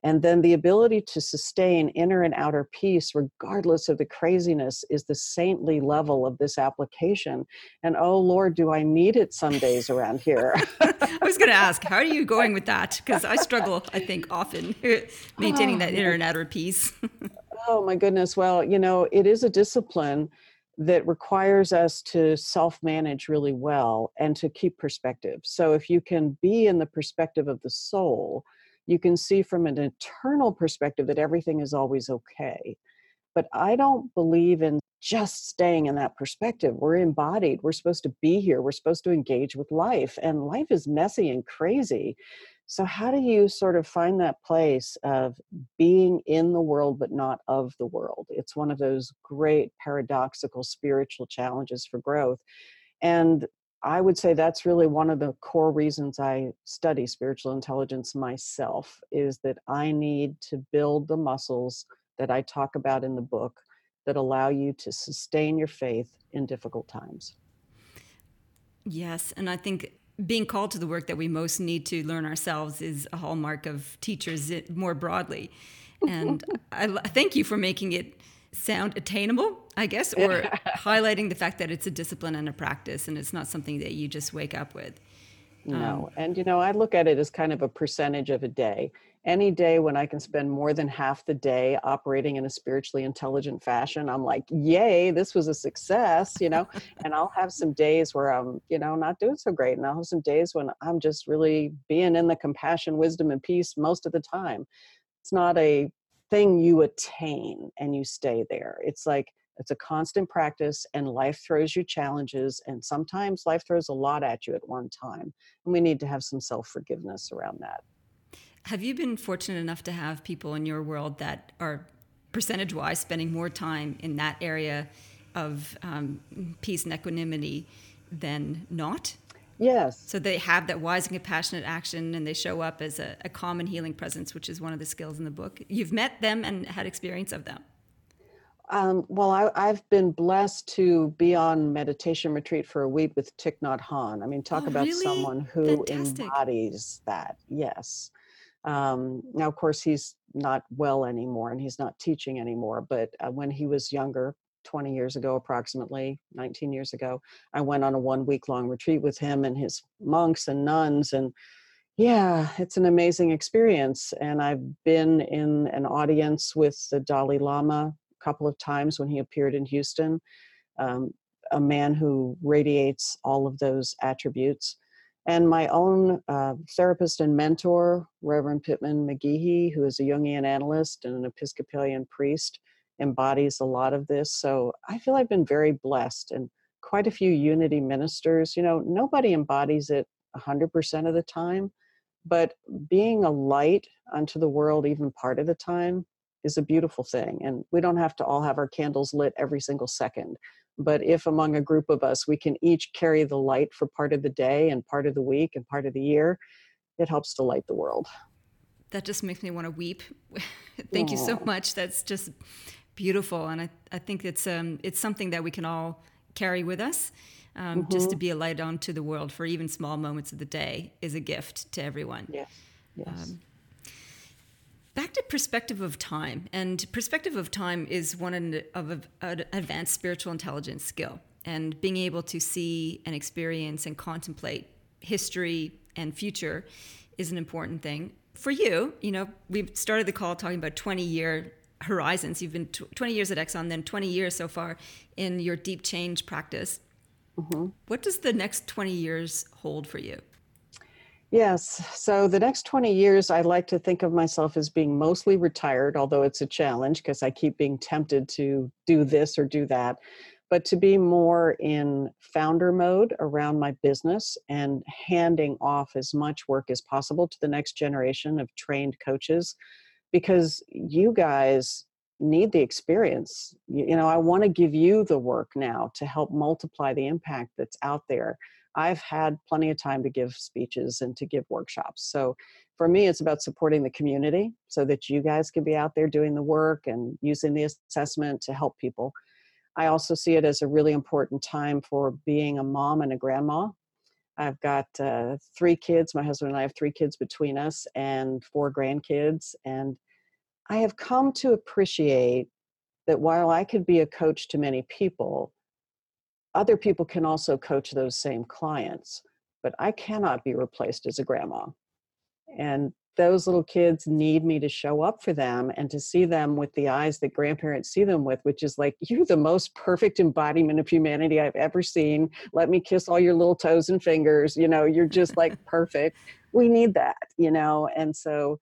and 0.03 0.23
then 0.23 0.41
the 0.43 0.53
ability 0.53 1.01
to 1.03 1.21
sustain 1.21 1.89
inner 1.91 2.23
and 2.23 2.35
outer 2.35 2.69
peace, 2.73 3.15
regardless 3.15 3.89
of 3.89 3.99
the 3.99 4.05
craziness, 4.05 4.85
is 4.91 5.05
the 5.05 5.15
saintly 5.15 5.81
level 5.81 6.27
of 6.27 6.39
this 6.39 6.59
application. 6.59 7.47
And 7.83 7.97
oh 7.97 8.19
Lord, 8.19 8.57
do 8.57 8.73
I 8.73 8.83
need 8.83 9.17
it 9.17 9.33
some 9.33 9.59
days 9.59 9.91
around 9.91 10.21
here? 10.21 10.55
I 10.81 11.19
was 11.23 11.39
going 11.39 11.51
to 11.51 11.57
ask, 11.57 11.85
how 11.85 11.97
are 11.97 12.05
you 12.05 12.25
going 12.25 12.53
with 12.53 12.67
that? 12.67 13.01
Because 13.05 13.25
I 13.25 13.37
struggle, 13.37 13.83
I 13.93 14.01
think, 14.07 14.27
often 14.31 14.75
eh, 14.83 15.03
maintaining 15.39 15.79
that 15.79 15.95
inner 15.95 16.11
oh. 16.11 16.15
and 16.15 16.23
outer 16.23 16.45
peace. 16.45 16.93
oh 17.69 17.85
my 17.85 17.95
goodness. 17.95 18.37
Well, 18.37 18.65
you 18.65 18.79
know, 18.79 19.09
it 19.13 19.27
is 19.27 19.45
a 19.45 19.51
discipline 19.51 20.29
that 20.79 21.07
requires 21.07 21.73
us 21.73 22.03
to 22.03 22.37
self 22.37 22.83
manage 22.83 23.29
really 23.29 23.53
well 23.53 24.13
and 24.19 24.35
to 24.37 24.49
keep 24.49 24.79
perspective. 24.79 25.41
So 25.45 25.75
if 25.75 25.89
you 25.89 26.01
can 26.01 26.37
be 26.43 26.67
in 26.67 26.79
the 26.79 26.87
perspective 26.87 27.47
of 27.47 27.61
the 27.63 27.71
soul, 27.71 28.43
you 28.87 28.99
can 28.99 29.17
see 29.17 29.43
from 29.43 29.67
an 29.67 29.79
eternal 29.79 30.53
perspective 30.53 31.07
that 31.07 31.19
everything 31.19 31.61
is 31.61 31.75
always 31.75 32.11
okay. 32.11 32.77
But 33.35 33.49
I 33.53 33.77
don't 33.77 34.13
believe 34.15 34.63
in 34.63 34.79
just 35.01 35.49
staying 35.49 35.87
in 35.87 35.97
that 35.97 36.17
perspective. 36.17 36.75
We're 36.77 36.97
embodied. 36.97 37.61
We're 37.63 37.73
supposed 37.73 38.05
to 38.05 38.15
be 38.21 38.41
here. 38.41 38.63
We're 38.63 38.73
supposed 38.73 39.05
to 39.05 39.11
engage 39.11 39.57
with 39.57 39.71
life. 39.71 40.19
And 40.23 40.47
life 40.47 40.69
is 40.71 40.87
messy 40.87 41.31
and 41.31 41.45
crazy. 41.45 42.17
So, 42.67 42.85
how 42.85 43.11
do 43.11 43.21
you 43.21 43.49
sort 43.49 43.77
of 43.77 43.87
find 43.87 44.21
that 44.21 44.43
place 44.45 44.97
of 45.03 45.39
being 45.79 46.21
in 46.27 46.53
the 46.53 46.61
world 46.61 46.99
but 46.99 47.11
not 47.11 47.41
of 47.49 47.75
the 47.79 47.87
world? 47.87 48.27
It's 48.31 48.57
one 48.57 48.71
of 48.71 48.79
those 48.79 49.13
great 49.23 49.73
paradoxical 49.83 50.63
spiritual 50.63 51.27
challenges 51.27 51.85
for 51.85 51.99
growth. 51.99 52.39
And 53.03 53.47
I 53.85 54.01
would 54.01 54.17
say 54.17 54.33
that's 54.33 54.65
really 54.65 54.87
one 54.87 55.11
of 55.11 55.19
the 55.19 55.33
core 55.41 55.73
reasons 55.73 56.21
I 56.21 56.53
study 56.65 57.07
spiritual 57.07 57.53
intelligence 57.53 58.15
myself 58.15 59.01
is 59.11 59.39
that 59.39 59.59
I 59.67 59.91
need 59.91 60.41
to 60.43 60.65
build 60.73 61.09
the 61.09 61.17
muscles 61.17 61.87
that 62.19 62.31
I 62.31 62.43
talk 62.43 62.77
about 62.77 63.03
in 63.03 63.17
the 63.17 63.23
book 63.23 63.61
that 64.07 64.17
allow 64.17 64.49
you 64.49 64.73
to 64.75 64.93
sustain 64.93 65.59
your 65.59 65.67
faith 65.67 66.11
in 66.33 66.47
difficult 66.47 66.89
times. 66.89 67.35
Yes, 68.85 69.33
and 69.37 69.49
I 69.51 69.57
think 69.57 69.93
being 70.25 70.47
called 70.47 70.71
to 70.73 70.79
the 70.79 70.87
work 70.87 71.07
that 71.07 71.17
we 71.17 71.29
most 71.29 71.59
need 71.59 71.87
to 71.87 72.07
learn 72.07 72.25
ourselves 72.25 72.83
is 72.83 73.09
a 73.13 73.17
hallmark 73.17 73.67
of 73.67 73.99
teachers 74.01 74.51
eh, 74.51 74.63
more 74.73 74.95
broadly. 74.95 75.51
And 76.07 76.45
I 76.73 76.87
thank 77.09 77.35
you 77.35 77.45
for 77.45 77.57
making 77.57 77.93
it 77.93 78.21
sound 78.53 78.95
attainable, 78.97 79.59
I 79.77 79.87
guess, 79.87 80.13
or 80.15 80.43
highlighting 80.77 81.29
the 81.29 81.35
fact 81.35 81.59
that 81.59 81.71
it's 81.71 81.87
a 81.87 81.91
discipline 81.91 82.35
and 82.35 82.49
a 82.49 82.53
practice 82.53 83.09
and 83.09 83.19
it's 83.19 83.33
not 83.33 83.47
something 83.47 83.79
that 83.81 83.93
you 83.93 84.09
just 84.09 84.33
wake 84.33 84.55
up 84.55 84.75
with. 84.75 85.01
No. 85.65 86.09
Um, 86.09 86.11
and, 86.17 86.37
you 86.37 86.45
know, 86.45 86.61
I 86.61 86.73
look 86.73 86.95
at 86.95 87.07
it 87.07 87.19
as 87.19 87.31
kind 87.31 87.53
of 87.53 87.63
a 87.63 87.69
percentage 87.69 88.31
of 88.31 88.43
a 88.43 88.49
day. 88.49 88.91
Any 89.25 89.53
day 89.53 89.79
when 89.79 89.97
I 89.97 90.07
can 90.07 90.19
spend 90.19 90.51
more 90.51 90.75
than 90.75 90.89
half 90.89 91.25
the 91.25 91.35
day 91.35 91.79
operating 91.85 92.35
in 92.35 92.45
a 92.45 92.51
spiritually 92.51 93.05
intelligent 93.05 93.63
fashion, 93.63 94.09
I'm 94.09 94.25
like, 94.25 94.43
yay, 94.51 95.13
this 95.13 95.33
was 95.33 95.47
a 95.47 95.55
success, 95.55 96.35
you 96.41 96.51
know. 96.51 96.67
and 97.05 97.15
I'll 97.15 97.33
have 97.37 97.53
some 97.53 97.73
days 97.73 98.15
where 98.15 98.33
I'm, 98.33 98.61
you 98.69 98.81
know, 98.81 98.97
not 98.97 99.21
doing 99.21 99.37
so 99.37 99.53
great. 99.53 99.79
And 99.79 99.87
I'll 99.87 99.95
have 99.95 100.07
some 100.07 100.23
days 100.23 100.57
when 100.57 100.71
I'm 100.81 100.99
just 100.99 101.29
really 101.29 101.73
being 101.89 102.17
in 102.17 102.27
the 102.27 102.35
compassion, 102.35 102.97
wisdom, 102.97 103.31
and 103.31 103.41
peace 103.41 103.77
most 103.77 104.07
of 104.07 104.13
the 104.13 104.21
time. 104.21 104.67
It's 105.21 105.33
not 105.33 105.57
a 105.57 105.89
thing 106.33 106.59
you 106.59 106.81
attain 106.81 107.71
and 107.79 107.95
you 107.95 108.05
stay 108.05 108.43
there. 108.49 108.79
It's 108.83 109.07
like 109.07 109.29
it's 109.59 109.71
a 109.71 109.77
constant 109.77 110.31
practice 110.31 110.87
and 110.95 111.07
life 111.07 111.39
throws 111.47 111.77
you 111.77 111.85
challenges 111.85 112.63
and 112.67 112.83
sometimes 112.83 113.43
life 113.45 113.63
throws 113.67 113.91
a 113.91 113.93
lot 113.93 114.23
at 114.23 114.47
you 114.47 114.55
at 114.55 114.67
one 114.67 114.89
time 114.89 115.35
and 115.65 115.73
we 115.75 115.79
need 115.79 116.01
to 116.01 116.07
have 116.07 116.25
some 116.25 116.41
self-forgiveness 116.41 117.33
around 117.33 117.59
that. 117.61 117.83
Have 118.65 118.83
you 118.83 118.95
been 118.95 119.19
fortunate 119.19 119.59
enough 119.59 119.83
to 119.85 119.93
have 119.93 120.25
people 120.25 120.55
in 120.55 120.65
your 120.65 120.83
world 120.83 121.19
that 121.19 121.53
are 121.61 121.87
percentage 122.33 122.73
wise 122.73 123.01
spending 123.01 123.31
more 123.31 123.51
time 123.51 123.99
in 124.01 124.17
that 124.17 124.37
area 124.41 124.89
of 125.35 125.77
um, 125.83 126.21
peace 126.63 126.85
and 126.85 126.95
equanimity 126.95 127.67
than 128.11 128.67
not? 128.71 129.17
Yes. 129.63 130.03
So 130.07 130.19
they 130.19 130.39
have 130.39 130.67
that 130.67 130.81
wise 130.81 131.07
and 131.07 131.15
compassionate 131.15 131.65
action 131.65 132.15
and 132.15 132.27
they 132.27 132.35
show 132.35 132.61
up 132.61 132.83
as 132.83 132.99
a, 132.99 133.17
a 133.25 133.29
common 133.29 133.67
healing 133.67 133.95
presence, 133.95 134.35
which 134.35 134.49
is 134.49 134.61
one 134.61 134.73
of 134.73 134.79
the 134.79 134.87
skills 134.87 135.19
in 135.19 135.25
the 135.25 135.31
book. 135.31 135.61
You've 135.69 135.93
met 135.93 136.21
them 136.21 136.45
and 136.45 136.67
had 136.67 136.87
experience 136.87 137.33
of 137.33 137.45
them. 137.45 137.63
Um, 138.71 139.05
well, 139.09 139.31
I, 139.31 139.67
have 139.67 139.89
been 139.91 140.13
blessed 140.13 140.67
to 140.77 141.15
be 141.19 141.35
on 141.35 141.73
meditation 141.73 142.33
retreat 142.33 142.67
for 142.67 142.83
a 142.83 142.89
week 142.89 143.13
with 143.17 143.37
Thich 143.37 143.57
Nhat 143.63 143.81
Hanh. 143.81 144.23
I 144.23 144.27
mean, 144.27 144.43
talk 144.43 144.65
oh, 144.65 144.69
about 144.69 144.87
really? 144.87 145.05
someone 145.05 145.41
who 145.41 145.85
Fantastic. 145.85 146.25
embodies 146.25 147.03
that. 147.07 147.37
Yes. 147.49 148.11
Um, 148.65 149.23
now, 149.35 149.49
of 149.49 149.57
course, 149.57 149.83
he's 149.83 150.15
not 150.33 150.63
well 150.75 151.05
anymore 151.05 151.51
and 151.51 151.61
he's 151.61 151.79
not 151.79 151.99
teaching 151.99 152.41
anymore. 152.41 152.81
But 152.81 153.11
uh, 153.21 153.31
when 153.31 153.51
he 153.51 153.67
was 153.67 153.93
younger, 153.93 154.35
20 154.65 154.95
years 154.95 155.17
ago, 155.17 155.37
approximately 155.37 156.19
19 156.35 156.73
years 156.73 156.93
ago. 156.93 157.21
I 157.55 157.61
went 157.61 157.85
on 157.85 157.95
a 157.95 157.99
one 157.99 158.27
week 158.27 158.49
long 158.49 158.69
retreat 158.69 159.03
with 159.03 159.19
him 159.19 159.45
and 159.45 159.57
his 159.57 159.83
monks 160.01 160.49
and 160.49 160.65
nuns. 160.65 161.13
And 161.13 161.33
yeah, 161.97 162.49
it's 162.59 162.77
an 162.77 162.87
amazing 162.87 163.31
experience. 163.33 164.13
And 164.21 164.43
I've 164.43 164.63
been 164.85 165.21
in 165.21 165.69
an 165.69 165.87
audience 165.87 166.57
with 166.57 166.77
the 166.91 167.01
Dalai 167.01 167.39
Lama 167.39 167.93
a 168.21 168.25
couple 168.25 168.47
of 168.47 168.59
times 168.59 168.99
when 168.99 169.09
he 169.09 169.19
appeared 169.19 169.55
in 169.55 169.67
Houston, 169.67 170.21
um, 170.79 171.11
a 171.51 171.61
man 171.61 171.95
who 171.95 172.37
radiates 172.43 173.19
all 173.25 173.47
of 173.47 173.59
those 173.59 173.95
attributes. 174.03 174.77
And 175.27 175.49
my 175.49 175.69
own 175.69 176.21
uh, 176.29 176.55
therapist 176.77 177.21
and 177.21 177.37
mentor, 177.37 178.09
Reverend 178.23 178.65
Pittman 178.65 179.07
McGehee, 179.07 179.73
who 179.73 179.85
is 179.85 180.01
a 180.01 180.03
Jungian 180.03 180.45
analyst 180.45 181.05
and 181.05 181.15
an 181.15 181.25
Episcopalian 181.25 182.07
priest, 182.11 182.59
embodies 183.01 183.61
a 183.61 183.65
lot 183.65 183.93
of 183.93 184.07
this. 184.07 184.33
So 184.33 184.73
I 184.89 184.99
feel 184.99 185.15
I've 185.15 185.29
been 185.29 185.47
very 185.47 185.73
blessed 185.73 186.33
and 186.33 186.51
quite 186.83 187.07
a 187.07 187.11
few 187.11 187.31
unity 187.31 187.81
ministers. 187.81 188.57
You 188.57 188.63
know, 188.63 188.83
nobody 188.87 189.33
embodies 189.33 189.91
it 189.91 190.07
100% 190.37 191.09
of 191.09 191.15
the 191.15 191.23
time, 191.23 191.73
but 192.25 192.55
being 192.89 193.25
a 193.25 193.31
light 193.31 193.87
unto 194.15 194.39
the 194.39 194.49
world, 194.49 194.87
even 194.87 195.13
part 195.13 195.39
of 195.39 195.47
the 195.47 195.55
time, 195.55 196.07
is 196.45 196.57
a 196.57 196.63
beautiful 196.63 197.05
thing. 197.05 197.41
And 197.45 197.65
we 197.71 197.81
don't 197.81 197.97
have 197.97 198.17
to 198.17 198.25
all 198.25 198.43
have 198.43 198.59
our 198.59 198.69
candles 198.69 199.15
lit 199.15 199.33
every 199.39 199.61
single 199.61 199.87
second. 199.87 200.37
But 200.79 201.03
if 201.03 201.27
among 201.27 201.57
a 201.57 201.61
group 201.61 201.89
of 201.89 202.03
us 202.03 202.27
we 202.27 202.37
can 202.37 202.57
each 202.63 202.91
carry 202.95 203.25
the 203.25 203.39
light 203.39 203.73
for 203.75 203.87
part 203.87 204.13
of 204.13 204.23
the 204.23 204.31
day 204.31 204.71
and 204.71 204.87
part 204.87 205.07
of 205.07 205.15
the 205.15 205.23
week 205.23 205.53
and 205.55 205.67
part 205.67 205.87
of 205.87 205.95
the 205.95 206.01
year, 206.01 206.39
it 206.99 207.09
helps 207.09 207.35
to 207.35 207.43
light 207.43 207.67
the 207.69 207.75
world. 207.75 208.07
That 208.91 209.05
just 209.05 209.23
makes 209.23 209.43
me 209.43 209.51
want 209.51 209.67
to 209.67 209.71
weep. 209.71 210.03
Thank 210.93 211.09
Aww. 211.09 211.13
you 211.13 211.17
so 211.17 211.39
much. 211.45 211.75
That's 211.75 212.03
just 212.03 212.31
beautiful, 212.95 213.49
and 213.49 213.61
I, 213.63 213.71
I 213.91 213.99
think 213.99 214.25
it's 214.25 214.47
um, 214.47 214.79
it's 214.83 215.01
something 215.01 215.31
that 215.31 215.43
we 215.43 215.51
can 215.51 215.65
all 215.65 216.03
carry 216.35 216.63
with 216.63 216.81
us. 216.81 217.13
Um, 217.55 217.83
mm-hmm. 217.83 217.91
Just 217.91 218.11
to 218.11 218.17
mm-hmm. 218.17 218.21
be 218.21 218.31
a 218.31 218.37
light 218.37 218.61
onto 218.61 218.93
the 218.93 219.03
world 219.03 219.31
for 219.31 219.45
even 219.45 219.69
small 219.69 219.97
moments 219.97 220.33
of 220.33 220.39
the 220.39 220.47
day 220.47 220.95
is 221.03 221.15
a 221.15 221.21
gift 221.21 221.71
to 221.73 221.83
everyone. 221.83 222.27
Yes. 222.31 222.49
Yes. 222.97 223.09
Um, 223.09 223.41
Back 224.95 225.15
to 225.15 225.23
perspective 225.23 225.81
of 225.81 225.99
time, 225.99 226.49
and 226.53 226.85
perspective 226.93 227.37
of 227.37 227.51
time 227.51 227.87
is 227.89 228.15
one 228.15 228.63
of 228.75 229.07
an 229.23 229.45
advanced 229.55 229.95
spiritual 229.95 230.33
intelligence 230.33 230.85
skill, 230.85 231.19
and 231.47 231.81
being 231.81 231.97
able 231.97 232.23
to 232.25 232.39
see 232.39 233.01
and 233.07 233.15
experience 233.15 233.87
and 233.87 233.97
contemplate 233.97 234.69
history 235.01 235.73
and 235.97 236.15
future 236.15 236.67
is 237.17 237.33
an 237.33 237.39
important 237.39 237.81
thing. 237.81 238.13
For 238.35 238.51
you, 238.51 238.93
you 239.01 239.13
know, 239.13 239.29
we 239.49 239.71
started 239.73 240.05
the 240.05 240.13
call 240.13 240.37
talking 240.37 240.59
about 240.59 240.77
20 240.77 241.03
year 241.03 241.53
horizons. 241.85 242.43
You've 242.43 242.53
been 242.53 242.67
20 242.67 243.13
years 243.13 243.31
at 243.31 243.39
Exxon, 243.39 243.69
then 243.69 243.83
20 243.83 244.07
years 244.07 244.35
so 244.37 244.49
far 244.49 244.77
in 245.17 245.41
your 245.41 245.57
deep 245.57 245.83
change 245.83 246.27
practice. 246.27 246.81
Mm-hmm. 247.39 247.69
What 247.87 248.03
does 248.03 248.19
the 248.19 248.33
next 248.33 248.67
20 248.67 248.91
years 248.91 249.47
hold 249.57 249.87
for 249.87 249.99
you? 249.99 250.19
Yes. 251.31 251.83
So 251.95 252.29
the 252.29 252.39
next 252.39 252.67
20 252.67 252.93
years, 252.93 253.31
I 253.31 253.41
like 253.41 253.67
to 253.69 253.79
think 253.79 254.03
of 254.03 254.13
myself 254.13 254.59
as 254.59 254.69
being 254.69 254.99
mostly 254.99 255.39
retired, 255.39 255.97
although 255.97 256.23
it's 256.23 256.43
a 256.43 256.47
challenge 256.47 256.99
because 256.99 257.23
I 257.23 257.31
keep 257.31 257.57
being 257.57 257.79
tempted 257.79 258.29
to 258.31 258.71
do 258.87 259.03
this 259.03 259.39
or 259.39 259.47
do 259.47 259.65
that, 259.67 259.97
but 260.51 260.67
to 260.67 260.77
be 260.77 260.99
more 260.99 261.53
in 261.53 262.11
founder 262.21 262.71
mode 262.71 263.15
around 263.19 263.59
my 263.59 263.71
business 263.83 264.37
and 264.51 264.83
handing 265.07 265.57
off 265.63 265.93
as 265.97 266.13
much 266.13 266.47
work 266.49 266.69
as 266.69 266.83
possible 266.83 267.27
to 267.27 267.39
the 267.41 267.49
next 267.49 267.79
generation 267.79 268.39
of 268.39 268.55
trained 268.55 268.99
coaches 269.03 269.57
because 270.13 270.63
you 270.69 271.13
guys 271.13 271.87
need 272.21 272.53
the 272.53 272.61
experience. 272.61 273.55
You, 273.67 273.87
you 273.89 273.97
know, 273.97 274.09
I 274.09 274.17
want 274.17 274.43
to 274.45 274.49
give 274.49 274.75
you 274.75 275.05
the 275.05 275.19
work 275.19 275.51
now 275.57 275.91
to 275.95 276.07
help 276.07 276.33
multiply 276.33 276.95
the 276.95 277.07
impact 277.07 277.51
that's 277.59 277.77
out 277.83 278.05
there. 278.09 278.39
I've 278.75 279.01
had 279.01 279.39
plenty 279.49 279.71
of 279.71 279.77
time 279.77 280.03
to 280.03 280.11
give 280.11 280.35
speeches 280.35 281.01
and 281.03 281.17
to 281.17 281.27
give 281.27 281.45
workshops. 281.51 282.11
So 282.11 282.37
for 282.79 282.89
me, 282.89 283.07
it's 283.07 283.21
about 283.21 283.43
supporting 283.43 283.83
the 283.83 283.91
community 283.91 284.53
so 284.69 284.85
that 284.87 285.09
you 285.09 285.21
guys 285.21 285.51
can 285.51 285.63
be 285.63 285.77
out 285.77 285.95
there 285.95 286.07
doing 286.07 286.35
the 286.35 286.43
work 286.43 286.87
and 286.87 287.19
using 287.21 287.55
the 287.55 287.65
assessment 287.65 288.41
to 288.43 288.55
help 288.55 288.79
people. 288.79 289.13
I 289.77 289.87
also 289.87 290.15
see 290.15 290.37
it 290.37 290.45
as 290.45 290.63
a 290.63 290.67
really 290.67 290.93
important 290.93 291.43
time 291.43 291.81
for 291.81 292.13
being 292.25 292.59
a 292.59 292.65
mom 292.65 293.03
and 293.03 293.13
a 293.13 293.17
grandma. 293.17 293.69
I've 294.39 294.59
got 294.61 294.87
uh, 294.99 295.37
three 295.57 295.77
kids. 295.77 296.15
My 296.15 296.23
husband 296.23 296.51
and 296.51 296.59
I 296.59 296.63
have 296.63 296.75
three 296.77 296.93
kids 296.93 297.17
between 297.17 297.59
us 297.59 297.87
and 297.95 298.43
four 298.45 298.73
grandkids. 298.73 299.55
And 299.65 299.97
I 300.71 300.79
have 300.79 300.97
come 300.97 301.33
to 301.35 301.53
appreciate 301.53 302.49
that 303.07 303.21
while 303.21 303.51
I 303.51 303.65
could 303.65 303.85
be 303.85 304.01
a 304.01 304.07
coach 304.07 304.49
to 304.49 304.59
many 304.59 304.87
people, 304.89 305.53
other 306.55 306.77
people 306.77 307.05
can 307.05 307.25
also 307.25 307.57
coach 307.57 307.91
those 307.91 308.17
same 308.17 308.45
clients. 308.45 309.23
But 309.63 309.75
I 309.79 309.93
cannot 309.93 310.45
be 310.45 310.55
replaced 310.55 311.07
as 311.07 311.19
a 311.19 311.25
grandma. 311.25 311.67
And 312.59 312.93
those 313.17 313.47
little 313.47 313.63
kids 313.63 314.07
need 314.07 314.45
me 314.45 314.59
to 314.59 314.69
show 314.69 315.03
up 315.03 315.23
for 315.23 315.33
them 315.33 315.71
and 315.77 315.91
to 315.91 316.01
see 316.01 316.25
them 316.25 316.57
with 316.57 316.73
the 316.75 316.89
eyes 316.89 317.19
that 317.19 317.35
grandparents 317.35 317.91
see 317.91 318.05
them 318.05 318.25
with, 318.25 318.41
which 318.43 318.63
is 318.63 318.79
like, 318.79 318.97
you're 319.01 319.27
the 319.27 319.37
most 319.37 319.75
perfect 319.75 320.19
embodiment 320.19 320.81
of 320.81 320.89
humanity 320.89 321.41
I've 321.41 321.57
ever 321.57 321.83
seen. 321.83 322.31
Let 322.53 322.71
me 322.71 322.81
kiss 322.81 323.09
all 323.09 323.21
your 323.21 323.35
little 323.35 323.55
toes 323.55 323.91
and 323.91 324.03
fingers. 324.03 324.57
You 324.57 324.69
know, 324.69 324.85
you're 324.85 325.07
just 325.07 325.37
like 325.37 325.63
perfect. 325.67 326.17
We 326.53 326.69
need 326.69 326.95
that, 326.95 327.17
you 327.37 327.51
know? 327.51 327.89
And 327.95 328.17
so 328.17 328.59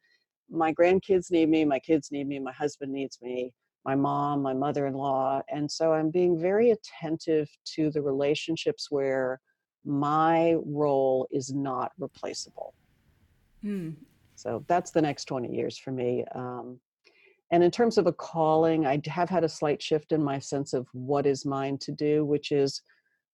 my 0.51 0.73
grandkids 0.73 1.31
need 1.31 1.49
me, 1.49 1.65
my 1.65 1.79
kids 1.79 2.11
need 2.11 2.27
me, 2.27 2.41
my 2.41 2.53
husband 2.53 2.93
needs 2.93 3.19
me, 3.23 3.53
my 3.85 3.95
mom, 3.95 4.43
my 4.43 4.53
mother 4.53 4.87
in 4.89 4.95
law. 4.95 5.43
And 5.49 5.71
so 5.71 5.93
I'm 5.93 6.11
being 6.11 6.41
very 6.41 6.73
attentive 6.73 7.49
to 7.77 7.91
the 7.91 8.03
relationships 8.03 8.91
where 8.91 9.41
my 9.85 10.57
role 10.65 11.29
is 11.31 11.53
not 11.53 11.93
replaceable. 11.99 12.75
Hmm. 13.63 13.91
So 14.41 14.65
that's 14.69 14.91
the 14.91 15.03
next 15.03 15.27
20 15.27 15.55
years 15.55 15.79
for 15.79 15.93
me. 15.93 16.25
Um, 16.35 16.81
and 17.53 17.65
in 17.65 17.71
terms 17.71 17.99
of 17.99 18.07
a 18.07 18.13
calling, 18.13 18.87
I 18.87 19.01
have 19.07 19.29
had 19.29 19.45
a 19.45 19.49
slight 19.49 19.83
shift 19.83 20.13
in 20.13 20.23
my 20.23 20.39
sense 20.39 20.73
of 20.73 20.87
what 20.93 21.27
is 21.27 21.45
mine 21.45 21.79
to 21.79 21.93
do, 21.93 22.25
which 22.25 22.53
is 22.53 22.83